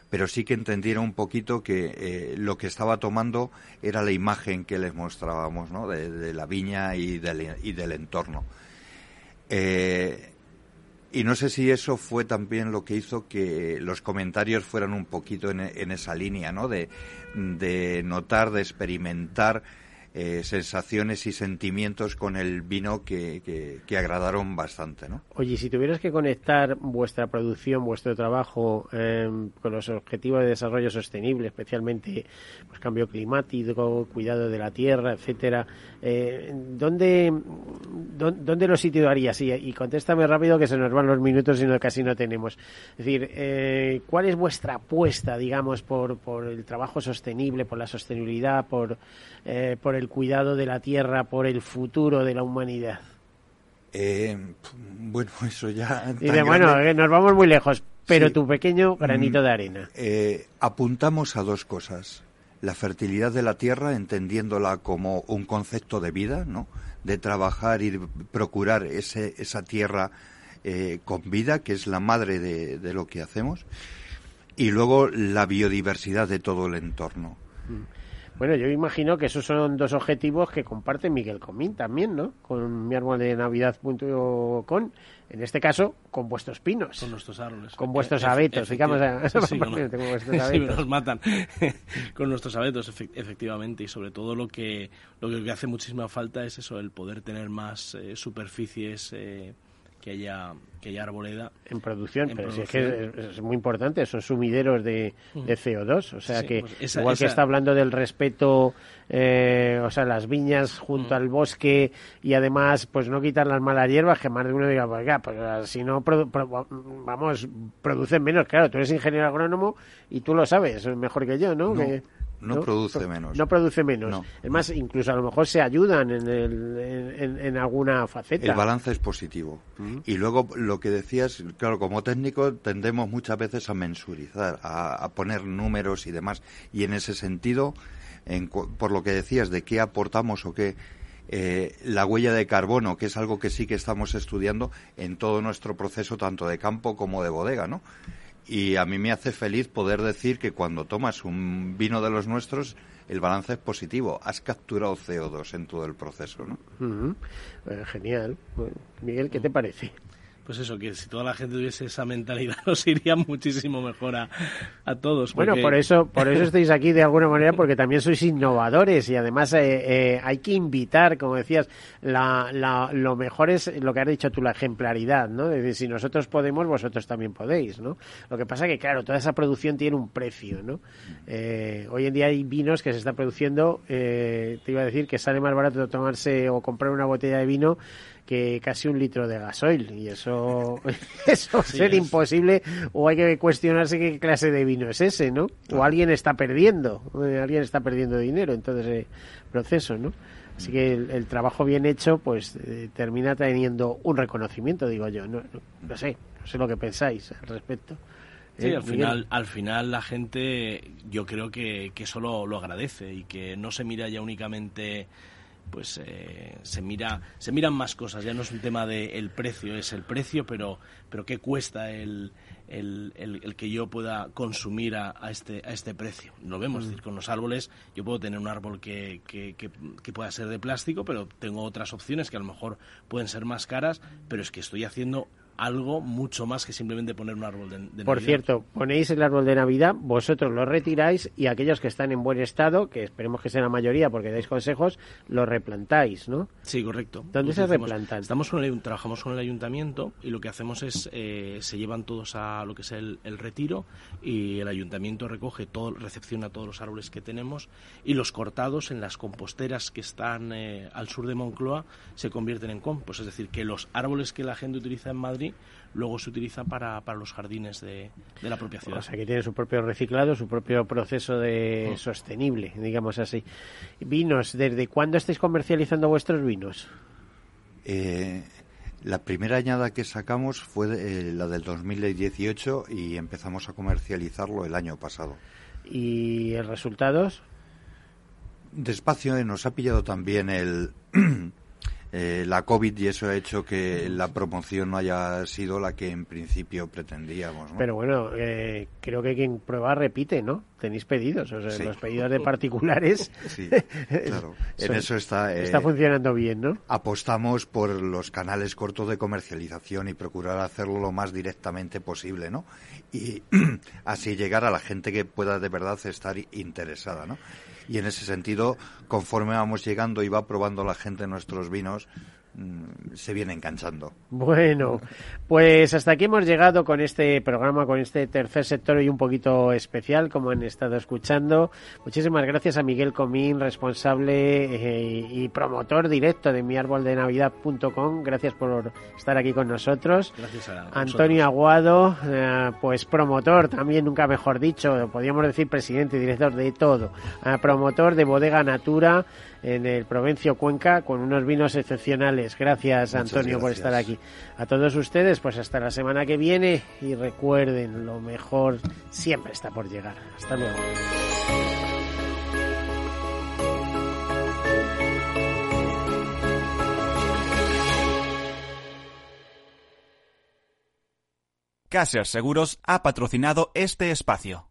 pero 0.09 0.27
sí 0.27 0.45
que 0.45 0.53
entendiera 0.53 1.01
un 1.01 1.13
poquito 1.13 1.61
que 1.61 1.93
eh, 1.97 2.35
lo 2.37 2.57
que 2.57 2.67
estaba 2.67 2.97
tomando 2.97 3.51
era 3.81 4.01
la 4.01 4.11
imagen 4.11 4.63
que 4.63 4.79
les 4.79 4.93
mostrábamos, 4.93 5.71
¿no? 5.71 5.87
De, 5.89 6.33
la 6.33 6.45
viña 6.45 6.95
y 6.95 7.17
del, 7.17 7.55
y 7.63 7.73
del 7.73 7.91
entorno. 7.91 8.45
Y 11.11 11.23
no 11.23 11.35
sé 11.35 11.49
si 11.49 11.69
eso 11.69 11.97
fue 11.97 12.25
también 12.25 12.71
lo 12.71 12.85
que 12.85 12.95
hizo 12.95 13.27
que 13.27 13.79
los 13.81 14.01
comentarios 14.01 14.63
fueran 14.63 14.93
un 14.93 15.05
poquito 15.05 15.51
en, 15.51 15.59
esa 15.91 16.15
línea, 16.15 16.51
¿no? 16.51 16.67
De 16.67 18.01
notar, 18.03 18.51
de 18.51 18.61
experimentar 18.61 19.63
eh, 20.13 20.43
sensaciones 20.43 21.25
y 21.25 21.31
sentimientos 21.31 22.15
con 22.15 22.35
el 22.35 22.61
vino 22.61 23.03
que, 23.03 23.41
que, 23.85 23.97
agradaron 23.97 24.55
bastante, 24.55 25.07
¿no? 25.07 25.21
Oye, 25.35 25.55
si 25.57 25.69
tuvieras 25.69 25.99
que 25.99 26.11
conectar 26.11 26.75
vuestra 26.75 27.27
producción, 27.27 27.85
vuestro 27.85 28.15
trabajo 28.15 28.89
em, 28.91 29.51
con 29.61 29.71
los 29.73 29.87
objetivos 29.89 30.41
de 30.41 30.47
desarrollo 30.47 30.89
sostenible, 30.89 31.47
especialmente 31.47 32.25
pues, 32.67 32.79
cambio 32.79 33.07
climático, 33.07 34.07
cuidado 34.11 34.49
de 34.49 34.57
la 34.57 34.71
tierra, 34.71 35.13
etcétera, 35.13 35.65
eh, 36.01 36.51
¿dónde, 36.53 37.31
dónde, 38.17 38.67
lo 38.67 38.75
situarías? 38.75 39.39
Y, 39.41 39.51
y 39.51 39.73
contéstame 39.73 40.27
rápido 40.27 40.57
que 40.57 40.67
se 40.67 40.77
nos 40.77 40.91
van 40.91 41.07
los 41.07 41.19
minutos 41.19 41.61
y 41.61 41.65
no, 41.65 41.79
casi 41.79 42.03
no 42.03 42.15
tenemos. 42.15 42.57
Es 42.91 43.05
decir, 43.05 43.29
eh, 43.31 44.01
¿cuál 44.07 44.25
es 44.27 44.35
vuestra 44.35 44.75
apuesta, 44.75 45.37
digamos, 45.37 45.83
por, 45.83 46.17
por 46.17 46.45
el 46.47 46.65
trabajo 46.65 47.01
sostenible, 47.01 47.65
por 47.65 47.77
la 47.77 47.87
sostenibilidad, 47.87 48.67
por, 48.67 48.97
eh, 49.45 49.77
por 49.81 49.95
el 49.95 50.00
el 50.01 50.09
cuidado 50.09 50.55
de 50.55 50.65
la 50.65 50.79
tierra 50.79 51.25
por 51.25 51.45
el 51.45 51.61
futuro 51.61 52.25
de 52.25 52.33
la 52.33 52.43
humanidad? 52.43 52.99
Eh, 53.93 54.37
bueno, 54.99 55.31
eso 55.47 55.69
ya. 55.69 56.13
bueno, 56.45 56.79
eh, 56.79 56.93
nos 56.93 57.09
vamos 57.09 57.33
muy 57.33 57.47
lejos, 57.47 57.83
pero 58.05 58.31
tu 58.31 58.47
pequeño 58.47 58.95
granito 58.95 59.41
de 59.41 59.49
mm, 59.49 59.53
arena. 59.53 59.89
Eh, 59.95 60.47
apuntamos 60.59 61.35
a 61.35 61.43
dos 61.43 61.65
cosas. 61.65 62.23
La 62.61 62.75
fertilidad 62.75 63.31
de 63.31 63.41
la 63.41 63.55
tierra, 63.55 63.95
entendiéndola 63.95 64.77
como 64.77 65.21
un 65.21 65.45
concepto 65.45 65.99
de 65.99 66.11
vida, 66.11 66.45
¿no? 66.45 66.67
De 67.03 67.17
trabajar 67.17 67.81
y 67.81 67.97
procurar 68.31 68.85
ese, 68.85 69.33
esa 69.37 69.63
tierra 69.63 70.11
con 71.05 71.23
vida, 71.25 71.63
que 71.63 71.73
es 71.73 71.87
la 71.87 71.99
madre 71.99 72.37
de, 72.37 72.93
lo 72.93 73.07
que 73.07 73.23
hacemos. 73.23 73.65
Y 74.55 74.69
luego 74.69 75.07
la 75.07 75.47
biodiversidad 75.47 76.27
de 76.27 76.37
todo 76.37 76.67
el 76.67 76.75
entorno. 76.75 77.35
Bueno, 78.41 78.55
yo 78.55 78.67
imagino 78.71 79.19
que 79.19 79.27
esos 79.27 79.45
son 79.45 79.77
dos 79.77 79.93
objetivos 79.93 80.49
que 80.49 80.63
comparte 80.63 81.11
Miguel 81.11 81.39
Comín 81.39 81.75
también, 81.75 82.15
¿no? 82.15 82.33
Con 82.41 82.87
mi 82.87 82.95
árbol 82.95 83.19
de 83.19 83.35
Navidad.com, 83.35 84.91
en 85.29 85.43
este 85.43 85.59
caso, 85.59 85.93
con 86.09 86.27
vuestros 86.27 86.59
pinos. 86.59 87.01
Con 87.01 87.11
nuestros 87.11 87.39
árboles. 87.39 87.75
Con 87.75 87.93
vuestros 87.93 88.23
abetos, 88.23 88.67
digamos. 88.67 88.99
Sí, 89.47 90.59
nos 90.59 90.87
matan. 90.87 91.19
con 92.15 92.29
nuestros 92.29 92.55
abetos, 92.55 92.91
efectivamente, 93.13 93.83
y 93.83 93.87
sobre 93.87 94.09
todo 94.09 94.33
lo 94.33 94.47
que, 94.47 94.89
lo 95.19 95.29
que 95.43 95.51
hace 95.51 95.67
muchísima 95.67 96.07
falta 96.07 96.43
es 96.43 96.57
eso, 96.57 96.79
el 96.79 96.89
poder 96.89 97.21
tener 97.21 97.47
más 97.49 97.93
eh, 97.93 98.15
superficies... 98.15 99.13
Eh, 99.13 99.53
que 100.01 100.11
haya, 100.11 100.53
que 100.81 100.89
haya 100.89 101.03
arboleda. 101.03 101.51
En 101.65 101.79
producción, 101.79 102.31
pero 102.35 102.49
es 102.49 102.69
que 102.69 103.11
es, 103.15 103.41
muy 103.41 103.55
importante, 103.55 104.05
son 104.05 104.21
sumideros 104.21 104.83
de, 104.83 105.13
de 105.33 105.53
CO2, 105.53 106.17
o 106.17 106.21
sea 106.21 106.43
que 106.43 106.61
pues 106.61 106.95
igual 106.95 107.17
que 107.17 107.25
está 107.25 107.43
hablando 107.43 107.73
del 107.73 107.91
respeto, 107.91 108.73
eh, 109.07 109.79
o 109.83 109.89
sea, 109.91 110.03
las 110.03 110.27
viñas 110.27 110.79
junto 110.79 111.15
al 111.15 111.29
bosque 111.29 111.91
y 112.23 112.33
además 112.33 112.87
pues 112.87 113.07
no 113.07 113.21
quitar 113.21 113.47
las 113.47 113.61
malas 113.61 113.89
hierbas, 113.89 114.19
que 114.19 114.29
más 114.29 114.45
de 114.45 114.53
uno 114.53 114.67
diga, 114.67 114.87
pues, 114.87 115.05
pues 115.23 115.69
si 115.69 115.83
no, 115.83 116.03
vamos, 116.03 117.47
producen 117.81 118.23
menos, 118.23 118.47
claro, 118.47 118.69
tú 118.69 118.77
eres 118.79 118.91
ingeniero 118.91 119.27
agrónomo 119.27 119.75
y 120.09 120.21
tú 120.21 120.33
lo 120.33 120.45
sabes 120.45 120.85
mejor 120.87 121.25
que 121.25 121.37
yo, 121.37 121.55
¿no? 121.55 121.73
No, 121.73 121.83
produce 122.41 123.07
menos. 123.07 123.37
No 123.37 123.47
produce 123.47 123.83
menos. 123.83 124.25
Es 124.41 124.49
más, 124.49 124.69
incluso 124.69 125.11
a 125.11 125.15
lo 125.15 125.23
mejor 125.23 125.47
se 125.47 125.61
ayudan 125.61 126.11
en, 126.11 126.27
el, 126.27 127.39
en, 127.39 127.57
alguna 127.57 128.07
faceta. 128.07 128.45
El 128.45 128.53
balance 128.53 128.91
es 128.91 128.99
positivo. 128.99 129.61
Y 130.05 130.17
luego 130.17 130.47
lo 130.55 130.79
que 130.79 130.89
decías, 130.89 131.43
claro, 131.57 131.79
como 131.79 132.03
técnico 132.03 132.53
tendemos 132.53 133.09
muchas 133.09 133.37
veces 133.37 133.69
a 133.69 133.73
mensurizar, 133.73 134.59
a, 134.63 135.09
poner 135.13 135.45
números 135.45 136.07
y 136.07 136.11
demás. 136.11 136.41
Y 136.73 136.83
en 136.83 136.93
ese 136.93 137.13
sentido, 137.13 137.73
en, 138.25 138.47
por 138.47 138.91
lo 138.91 139.03
que 139.03 139.11
decías 139.11 139.49
de 139.49 139.63
qué 139.63 139.79
aportamos 139.79 140.45
o 140.45 140.53
qué, 140.53 140.75
eh, 141.27 141.77
la 141.85 142.05
huella 142.05 142.33
de 142.33 142.45
carbono, 142.45 142.97
que 142.97 143.05
es 143.05 143.15
algo 143.15 143.39
que 143.39 143.49
sí 143.49 143.65
que 143.65 143.75
estamos 143.75 144.15
estudiando 144.15 144.71
en 144.97 145.15
todo 145.15 145.41
nuestro 145.41 145.77
proceso, 145.77 146.17
tanto 146.17 146.47
de 146.47 146.57
campo 146.57 146.97
como 146.97 147.23
de 147.23 147.29
bodega, 147.29 147.67
¿no? 147.67 147.81
Y 148.47 148.75
a 148.75 148.85
mí 148.85 148.97
me 148.97 149.11
hace 149.11 149.31
feliz 149.31 149.67
poder 149.67 150.01
decir 150.01 150.39
que 150.39 150.51
cuando 150.51 150.85
tomas 150.85 151.23
un 151.23 151.77
vino 151.77 152.01
de 152.01 152.09
los 152.09 152.27
nuestros, 152.27 152.75
el 153.07 153.19
balance 153.19 153.53
es 153.53 153.59
positivo. 153.59 154.19
Has 154.23 154.41
capturado 154.41 154.95
CO2 154.95 155.53
en 155.53 155.67
todo 155.67 155.85
el 155.85 155.95
proceso, 155.95 156.45
¿no? 156.45 156.57
Eh, 157.69 157.83
genial. 157.85 158.37
Miguel, 159.01 159.29
¿qué 159.29 159.39
te 159.39 159.49
parece? 159.49 159.91
Pues 160.45 160.59
eso, 160.59 160.77
que 160.77 160.93
si 160.93 161.07
toda 161.09 161.23
la 161.23 161.33
gente 161.33 161.55
tuviese 161.55 161.85
esa 161.85 162.05
mentalidad 162.05 162.55
nos 162.65 162.85
iría 162.87 163.15
muchísimo 163.15 163.81
mejor 163.81 164.15
a, 164.15 164.29
a 164.85 164.95
todos. 164.95 165.33
Bueno, 165.33 165.55
por 165.61 165.75
eso, 165.75 166.05
por 166.05 166.27
eso 166.27 166.43
estáis 166.43 166.69
aquí 166.69 166.91
de 166.91 167.03
alguna 167.03 167.27
manera, 167.27 167.53
porque 167.53 167.75
también 167.75 168.01
sois 168.01 168.21
innovadores 168.23 169.09
y 169.09 169.15
además 169.15 169.53
eh, 169.53 170.15
eh, 170.15 170.21
hay 170.23 170.39
que 170.39 170.53
invitar, 170.53 171.17
como 171.17 171.35
decías, 171.35 171.69
la, 172.01 172.49
la, 172.51 172.89
lo 172.93 173.15
mejor 173.15 173.49
es 173.49 173.71
lo 173.81 173.93
que 173.93 174.01
has 174.01 174.07
dicho 174.07 174.29
tú, 174.31 174.41
la 174.41 174.51
ejemplaridad, 174.51 175.29
¿no? 175.29 175.51
Es 175.51 175.63
decir, 175.63 175.75
si 175.75 175.87
nosotros 175.87 176.27
podemos, 176.27 176.67
vosotros 176.67 177.05
también 177.07 177.33
podéis, 177.33 177.79
¿no? 177.79 177.97
Lo 178.29 178.37
que 178.37 178.45
pasa 178.45 178.67
que, 178.67 178.77
claro, 178.77 179.03
toda 179.03 179.17
esa 179.17 179.33
producción 179.33 179.77
tiene 179.77 179.95
un 179.95 180.09
precio, 180.09 180.61
¿no? 180.63 180.79
Eh, 181.27 181.87
hoy 181.91 182.07
en 182.07 182.13
día 182.13 182.27
hay 182.27 182.43
vinos 182.43 182.81
que 182.81 182.91
se 182.91 182.99
están 182.99 183.15
produciendo, 183.15 183.81
te 183.87 184.59
iba 184.67 184.81
a 184.81 184.85
decir 184.85 185.07
que 185.07 185.17
sale 185.17 185.39
más 185.39 185.53
barato 185.53 185.87
tomarse 185.87 186.49
o 186.49 186.61
comprar 186.61 186.91
una 186.91 187.05
botella 187.05 187.37
de 187.37 187.45
vino 187.45 187.77
que 188.31 188.61
casi 188.63 188.87
un 188.87 188.97
litro 188.97 189.27
de 189.27 189.37
gasoil 189.39 189.91
y 189.91 190.07
eso 190.07 190.79
eso 191.27 191.61
ser 191.63 191.93
imposible 191.93 192.63
o 192.93 193.09
hay 193.09 193.17
que 193.17 193.37
cuestionarse 193.37 193.99
qué 193.99 194.19
clase 194.19 194.51
de 194.51 194.63
vino 194.63 194.89
es 194.89 195.01
ese, 195.01 195.31
¿no? 195.31 195.47
O 195.69 195.83
alguien 195.83 196.09
está 196.09 196.35
perdiendo, 196.35 197.03
eh, 197.25 197.41
alguien 197.43 197.61
está 197.61 197.81
perdiendo 197.81 198.17
dinero 198.17 198.53
en 198.53 198.61
todo 198.61 198.79
ese 198.79 199.05
proceso, 199.51 199.97
¿no? 199.97 200.13
Así 200.55 200.71
que 200.71 200.93
el, 200.93 201.25
trabajo 201.25 201.65
bien 201.65 201.85
hecho 201.85 202.19
pues 202.19 202.55
eh, 202.55 202.87
termina 202.95 203.35
teniendo 203.35 203.99
un 204.03 204.15
reconocimiento, 204.15 204.87
digo 204.87 205.09
yo, 205.09 205.27
no, 205.27 205.43
no, 205.81 205.97
sé, 205.97 206.15
no 206.39 206.47
sé 206.47 206.57
lo 206.57 206.69
que 206.69 206.77
pensáis 206.77 207.33
al 207.33 207.47
respecto. 207.49 207.97
Sí, 208.57 208.67
eh, 208.67 208.77
al 208.77 208.83
final, 208.83 209.27
al 209.29 209.45
final 209.45 209.91
la 209.91 210.01
gente 210.01 210.89
yo 211.09 211.25
creo 211.25 211.51
que, 211.51 211.91
que 211.93 212.03
eso 212.03 212.21
lo, 212.21 212.47
lo 212.47 212.59
agradece 212.59 213.13
y 213.13 213.25
que 213.25 213.57
no 213.57 213.71
se 213.71 213.83
mira 213.83 214.07
ya 214.07 214.21
únicamente 214.21 215.07
pues 215.69 215.99
eh, 216.03 216.57
se 216.63 216.81
mira 216.81 217.21
se 217.37 217.51
miran 217.51 217.73
más 217.73 217.95
cosas. 217.95 218.23
Ya 218.23 218.33
no 218.33 218.41
es 218.41 218.51
un 218.51 218.59
tema 218.59 218.85
de 218.85 219.17
el 219.17 219.29
precio 219.29 219.75
es 219.75 219.93
el 219.93 220.03
precio 220.03 220.45
pero 220.45 220.79
pero 221.09 221.25
qué 221.25 221.37
cuesta 221.37 221.91
el, 221.91 222.31
el, 222.67 223.13
el, 223.15 223.55
que 223.55 223.69
yo 223.69 223.87
pueda 223.87 224.29
consumir 224.33 224.95
a, 224.95 225.13
este 225.29 225.61
a 225.65 225.71
este 225.71 225.93
precio. 225.93 226.33
Lo 226.43 226.59
vemos 226.59 226.83
es 226.83 226.89
decir 226.89 227.03
con 227.03 227.15
los 227.15 227.29
árboles 227.29 227.69
yo 227.95 228.03
puedo 228.03 228.19
tener 228.19 228.39
un 228.39 228.47
árbol 228.47 228.79
que, 228.79 229.21
que, 229.27 229.55
que, 229.55 230.13
pueda 230.13 230.31
ser 230.31 230.47
de 230.47 230.59
plástico 230.59 231.05
pero 231.05 231.27
tengo 231.39 231.63
otras 231.63 231.93
opciones 231.93 232.29
que 232.29 232.37
a 232.37 232.39
lo 232.39 232.45
mejor 232.45 232.77
pueden 233.07 233.27
ser 233.27 233.45
más 233.45 233.67
caras 233.67 234.01
pero 234.27 234.41
es 234.41 234.51
que 234.51 234.59
estoy 234.59 234.83
haciendo 234.83 235.27
algo 235.57 236.01
mucho 236.01 236.45
más 236.45 236.65
que 236.65 236.73
simplemente 236.73 237.13
poner 237.13 237.35
un 237.35 237.43
árbol 237.43 237.69
de, 237.69 237.79
Navidad. 237.79 238.05
Por 238.05 238.21
cierto, 238.21 238.65
ponéis 238.73 239.09
el 239.11 239.21
árbol 239.21 239.45
de 239.45 239.55
Navidad, 239.55 239.95
vosotros 239.95 240.51
lo 240.51 240.65
retiráis 240.65 241.29
y 241.35 241.47
aquellos 241.47 241.79
que 241.79 241.87
están 241.87 242.11
en 242.11 242.23
buen 242.23 242.39
estado, 242.39 242.89
que 242.89 243.03
esperemos 243.03 243.41
que 243.41 243.49
sea 243.49 243.61
la 243.61 243.69
mayoría 243.69 244.09
porque 244.09 244.31
dais 244.31 244.47
consejos, 244.47 244.97
lo 245.27 245.45
replantáis, 245.45 246.27
¿no? 246.27 246.49
Sí, 246.61 246.83
correcto. 246.83 247.23
¿Dónde 247.31 247.53
se 247.53 247.67
replantan? 247.67 248.21
Estamos 248.21 248.49
con 248.49 248.63
el, 248.63 248.81
trabajamos 248.81 249.23
con 249.23 249.33
el 249.33 249.39
ayuntamiento 249.39 250.13
y 250.21 250.29
lo 250.29 250.39
que 250.41 250.49
hacemos 250.49 250.83
es, 250.83 251.09
eh, 251.11 251.59
se 251.61 251.77
llevan 251.77 252.03
todos 252.03 252.35
a 252.35 252.65
lo 252.65 252.75
que 252.75 252.81
es 252.81 252.91
el, 252.91 253.19
retiro 253.23 253.85
y 254.21 254.59
el 254.59 254.67
ayuntamiento 254.67 255.27
recoge 255.27 255.65
todo, 255.65 255.91
recepciona 255.91 256.49
todos 256.49 256.67
los 256.67 256.81
árboles 256.81 257.09
que 257.09 257.21
tenemos 257.21 257.69
y 258.03 258.13
los 258.13 258.31
cortados 258.31 258.91
en 258.91 258.99
las 258.99 259.17
composteras 259.17 259.91
que 259.91 260.01
están 260.01 260.51
eh, 260.53 260.89
al 260.93 261.07
sur 261.07 261.27
de 261.27 261.35
Moncloa 261.35 261.85
se 262.15 262.29
convierten 262.29 262.69
en 262.69 262.79
compost. 262.79 263.21
Es 263.21 263.25
decir, 263.27 263.49
que 263.49 263.63
los 263.63 263.87
árboles 263.93 264.33
que 264.33 264.43
la 264.43 264.55
gente 264.55 264.77
utiliza 264.77 265.11
en 265.11 265.17
Madrid 265.17 265.50
luego 265.93 266.17
se 266.19 266.29
utiliza 266.29 266.63
para, 266.63 267.01
para 267.01 267.17
los 267.17 267.33
jardines 267.33 267.81
de, 267.81 268.11
de, 268.41 268.49
la 268.49 268.57
propia 268.57 268.79
ciudad. 268.79 268.99
O 268.99 269.01
sea, 269.01 269.15
que 269.15 269.25
tiene 269.25 269.43
su 269.43 269.53
propio 269.53 269.81
reciclado, 269.81 270.35
su 270.35 270.47
propio 270.47 270.85
proceso 270.85 271.37
de 271.37 271.91
mm. 271.93 271.97
sostenible, 271.97 272.73
digamos 272.77 273.19
así. 273.19 273.43
Vinos, 273.99 274.57
¿desde 274.57 274.87
cuándo 274.87 275.17
estáis 275.17 275.39
comercializando 275.39 276.07
vuestros 276.07 276.43
vinos? 276.45 276.87
Eh, 277.85 278.43
la 279.03 279.23
primera 279.23 279.57
añada 279.57 279.91
que 279.91 280.03
sacamos 280.03 280.61
fue 280.61 280.87
eh, 280.93 281.33
la 281.33 281.47
del 281.47 281.63
2018 281.63 282.85
y 282.89 283.17
empezamos 283.17 283.67
a 283.67 283.73
comercializarlo 283.73 284.65
el 284.65 284.75
año 284.75 284.97
pasado. 284.97 285.35
¿Y 285.83 286.55
resultados? 286.61 287.41
Despacio, 288.71 289.35
eh, 289.37 289.43
nos 289.43 289.65
ha 289.65 289.71
pillado 289.71 290.03
también 290.03 290.49
el 290.49 290.93
eh, 292.13 292.43
la 292.45 292.63
COVID 292.63 292.97
y 292.97 293.07
eso 293.07 293.29
ha 293.29 293.35
hecho 293.35 293.63
que 293.63 294.09
la 294.09 294.27
promoción 294.27 294.91
no 294.91 294.97
haya 294.97 295.45
sido 295.45 295.79
la 295.79 295.95
que 295.95 296.09
en 296.09 296.25
principio 296.25 296.87
pretendíamos. 296.87 297.71
Pero 297.77 297.95
bueno, 297.95 298.31
eh, 298.35 298.89
creo 298.99 299.21
que 299.21 299.33
quien 299.33 299.59
prueba 299.59 299.95
repite, 299.95 300.41
¿no? 300.41 300.65
Tenéis 300.77 301.05
pedidos, 301.05 301.51
o 301.53 301.69
sea, 301.69 301.85
los 301.85 301.95
pedidos 301.97 302.29
de 302.29 302.41
particulares. 302.41 303.31
Sí, 303.47 303.69
claro. 304.25 304.55
en 304.77 304.93
eso 304.93 305.15
está. 305.15 305.55
está 305.55 305.77
eh, 305.77 305.81
funcionando 305.81 306.33
bien, 306.33 306.59
¿no? 306.59 306.77
Apostamos 306.89 307.65
por 307.65 307.89
los 307.89 308.29
canales 308.29 308.75
cortos 308.75 309.07
de 309.07 309.17
comercialización 309.17 310.09
y 310.09 310.13
procurar 310.13 310.59
hacerlo 310.59 310.99
lo 310.99 311.13
más 311.13 311.31
directamente 311.31 312.01
posible, 312.01 312.51
¿no? 312.51 312.65
Y 313.13 313.41
así 314.03 314.35
llegar 314.35 314.65
a 314.65 314.71
la 314.71 314.79
gente 314.79 315.13
que 315.13 315.23
pueda 315.23 315.59
de 315.59 315.69
verdad 315.69 315.97
estar 316.03 316.35
interesada, 316.51 317.25
¿no? 317.25 317.37
Y 317.91 317.97
en 317.97 318.05
ese 318.05 318.23
sentido, 318.23 318.77
conforme 319.09 319.53
vamos 319.53 319.83
llegando 319.83 320.23
y 320.23 320.29
va 320.29 320.47
probando 320.47 320.85
la 320.85 320.95
gente 320.95 321.27
nuestros 321.27 321.69
vinos, 321.69 322.07
se 323.13 323.33
viene 323.33 323.53
enganchando. 323.53 324.11
Bueno, 324.29 324.99
pues 325.47 325.93
hasta 325.93 326.11
aquí 326.11 326.25
hemos 326.25 326.45
llegado 326.45 326.83
con 326.83 326.99
este 326.99 327.39
programa, 327.41 327.85
con 327.85 327.99
este 327.99 328.27
tercer 328.27 328.65
sector 328.65 329.01
y 329.01 329.09
un 329.09 329.17
poquito 329.17 329.71
especial, 329.71 330.29
como 330.29 330.51
han 330.51 330.63
estado 330.63 330.97
escuchando. 330.97 331.71
Muchísimas 332.05 332.45
gracias 332.45 332.77
a 332.77 332.83
Miguel 332.83 333.13
Comín, 333.13 333.59
responsable 333.59 334.65
eh, 334.65 335.27
y 335.29 335.47
promotor 335.49 336.09
directo 336.09 336.51
de 336.51 336.61
miarboldenavidad.com. 336.63 338.23
Gracias 338.23 338.53
por 338.53 338.91
estar 339.17 339.37
aquí 339.37 339.53
con 339.53 339.67
nosotros. 339.67 340.33
Gracias 340.37 340.69
a 340.69 340.89
Antonio 340.93 341.45
Aguado, 341.45 342.17
eh, 342.25 342.71
pues 342.81 343.05
promotor 343.05 343.69
también, 343.69 344.05
nunca 344.05 344.27
mejor 344.27 344.59
dicho, 344.59 345.09
podríamos 345.11 345.45
decir 345.45 345.67
presidente 345.67 346.17
y 346.17 346.19
director 346.19 346.53
de 346.53 346.71
todo. 346.73 347.13
Eh, 347.45 347.57
promotor 347.61 348.15
de 348.15 348.25
Bodega 348.25 348.63
Natura 348.63 349.25
en 349.63 349.85
el 349.85 350.05
Provencio 350.05 350.55
Cuenca 350.55 351.03
con 351.03 351.19
unos 351.19 351.45
vinos 351.45 351.75
excepcionales. 351.75 352.57
Gracias, 352.57 353.15
Antonio, 353.15 353.59
por 353.59 353.71
estar 353.71 353.93
aquí. 353.93 354.17
A 354.57 354.65
todos 354.65 354.95
ustedes, 354.95 355.39
pues 355.39 355.57
hasta 355.57 355.79
la 355.79 355.91
semana 355.91 356.25
que 356.25 356.37
viene 356.37 356.81
y 357.01 357.15
recuerden, 357.15 358.05
lo 358.05 358.19
mejor 358.19 358.79
siempre 359.09 359.53
está 359.53 359.69
por 359.71 359.89
llegar. 359.89 360.15
Hasta 360.37 360.55
luego. 360.55 360.77
Caser 371.91 372.25
Seguros 372.25 372.79
ha 372.83 373.03
patrocinado 373.03 373.71
este 373.73 374.11
espacio. 374.11 374.70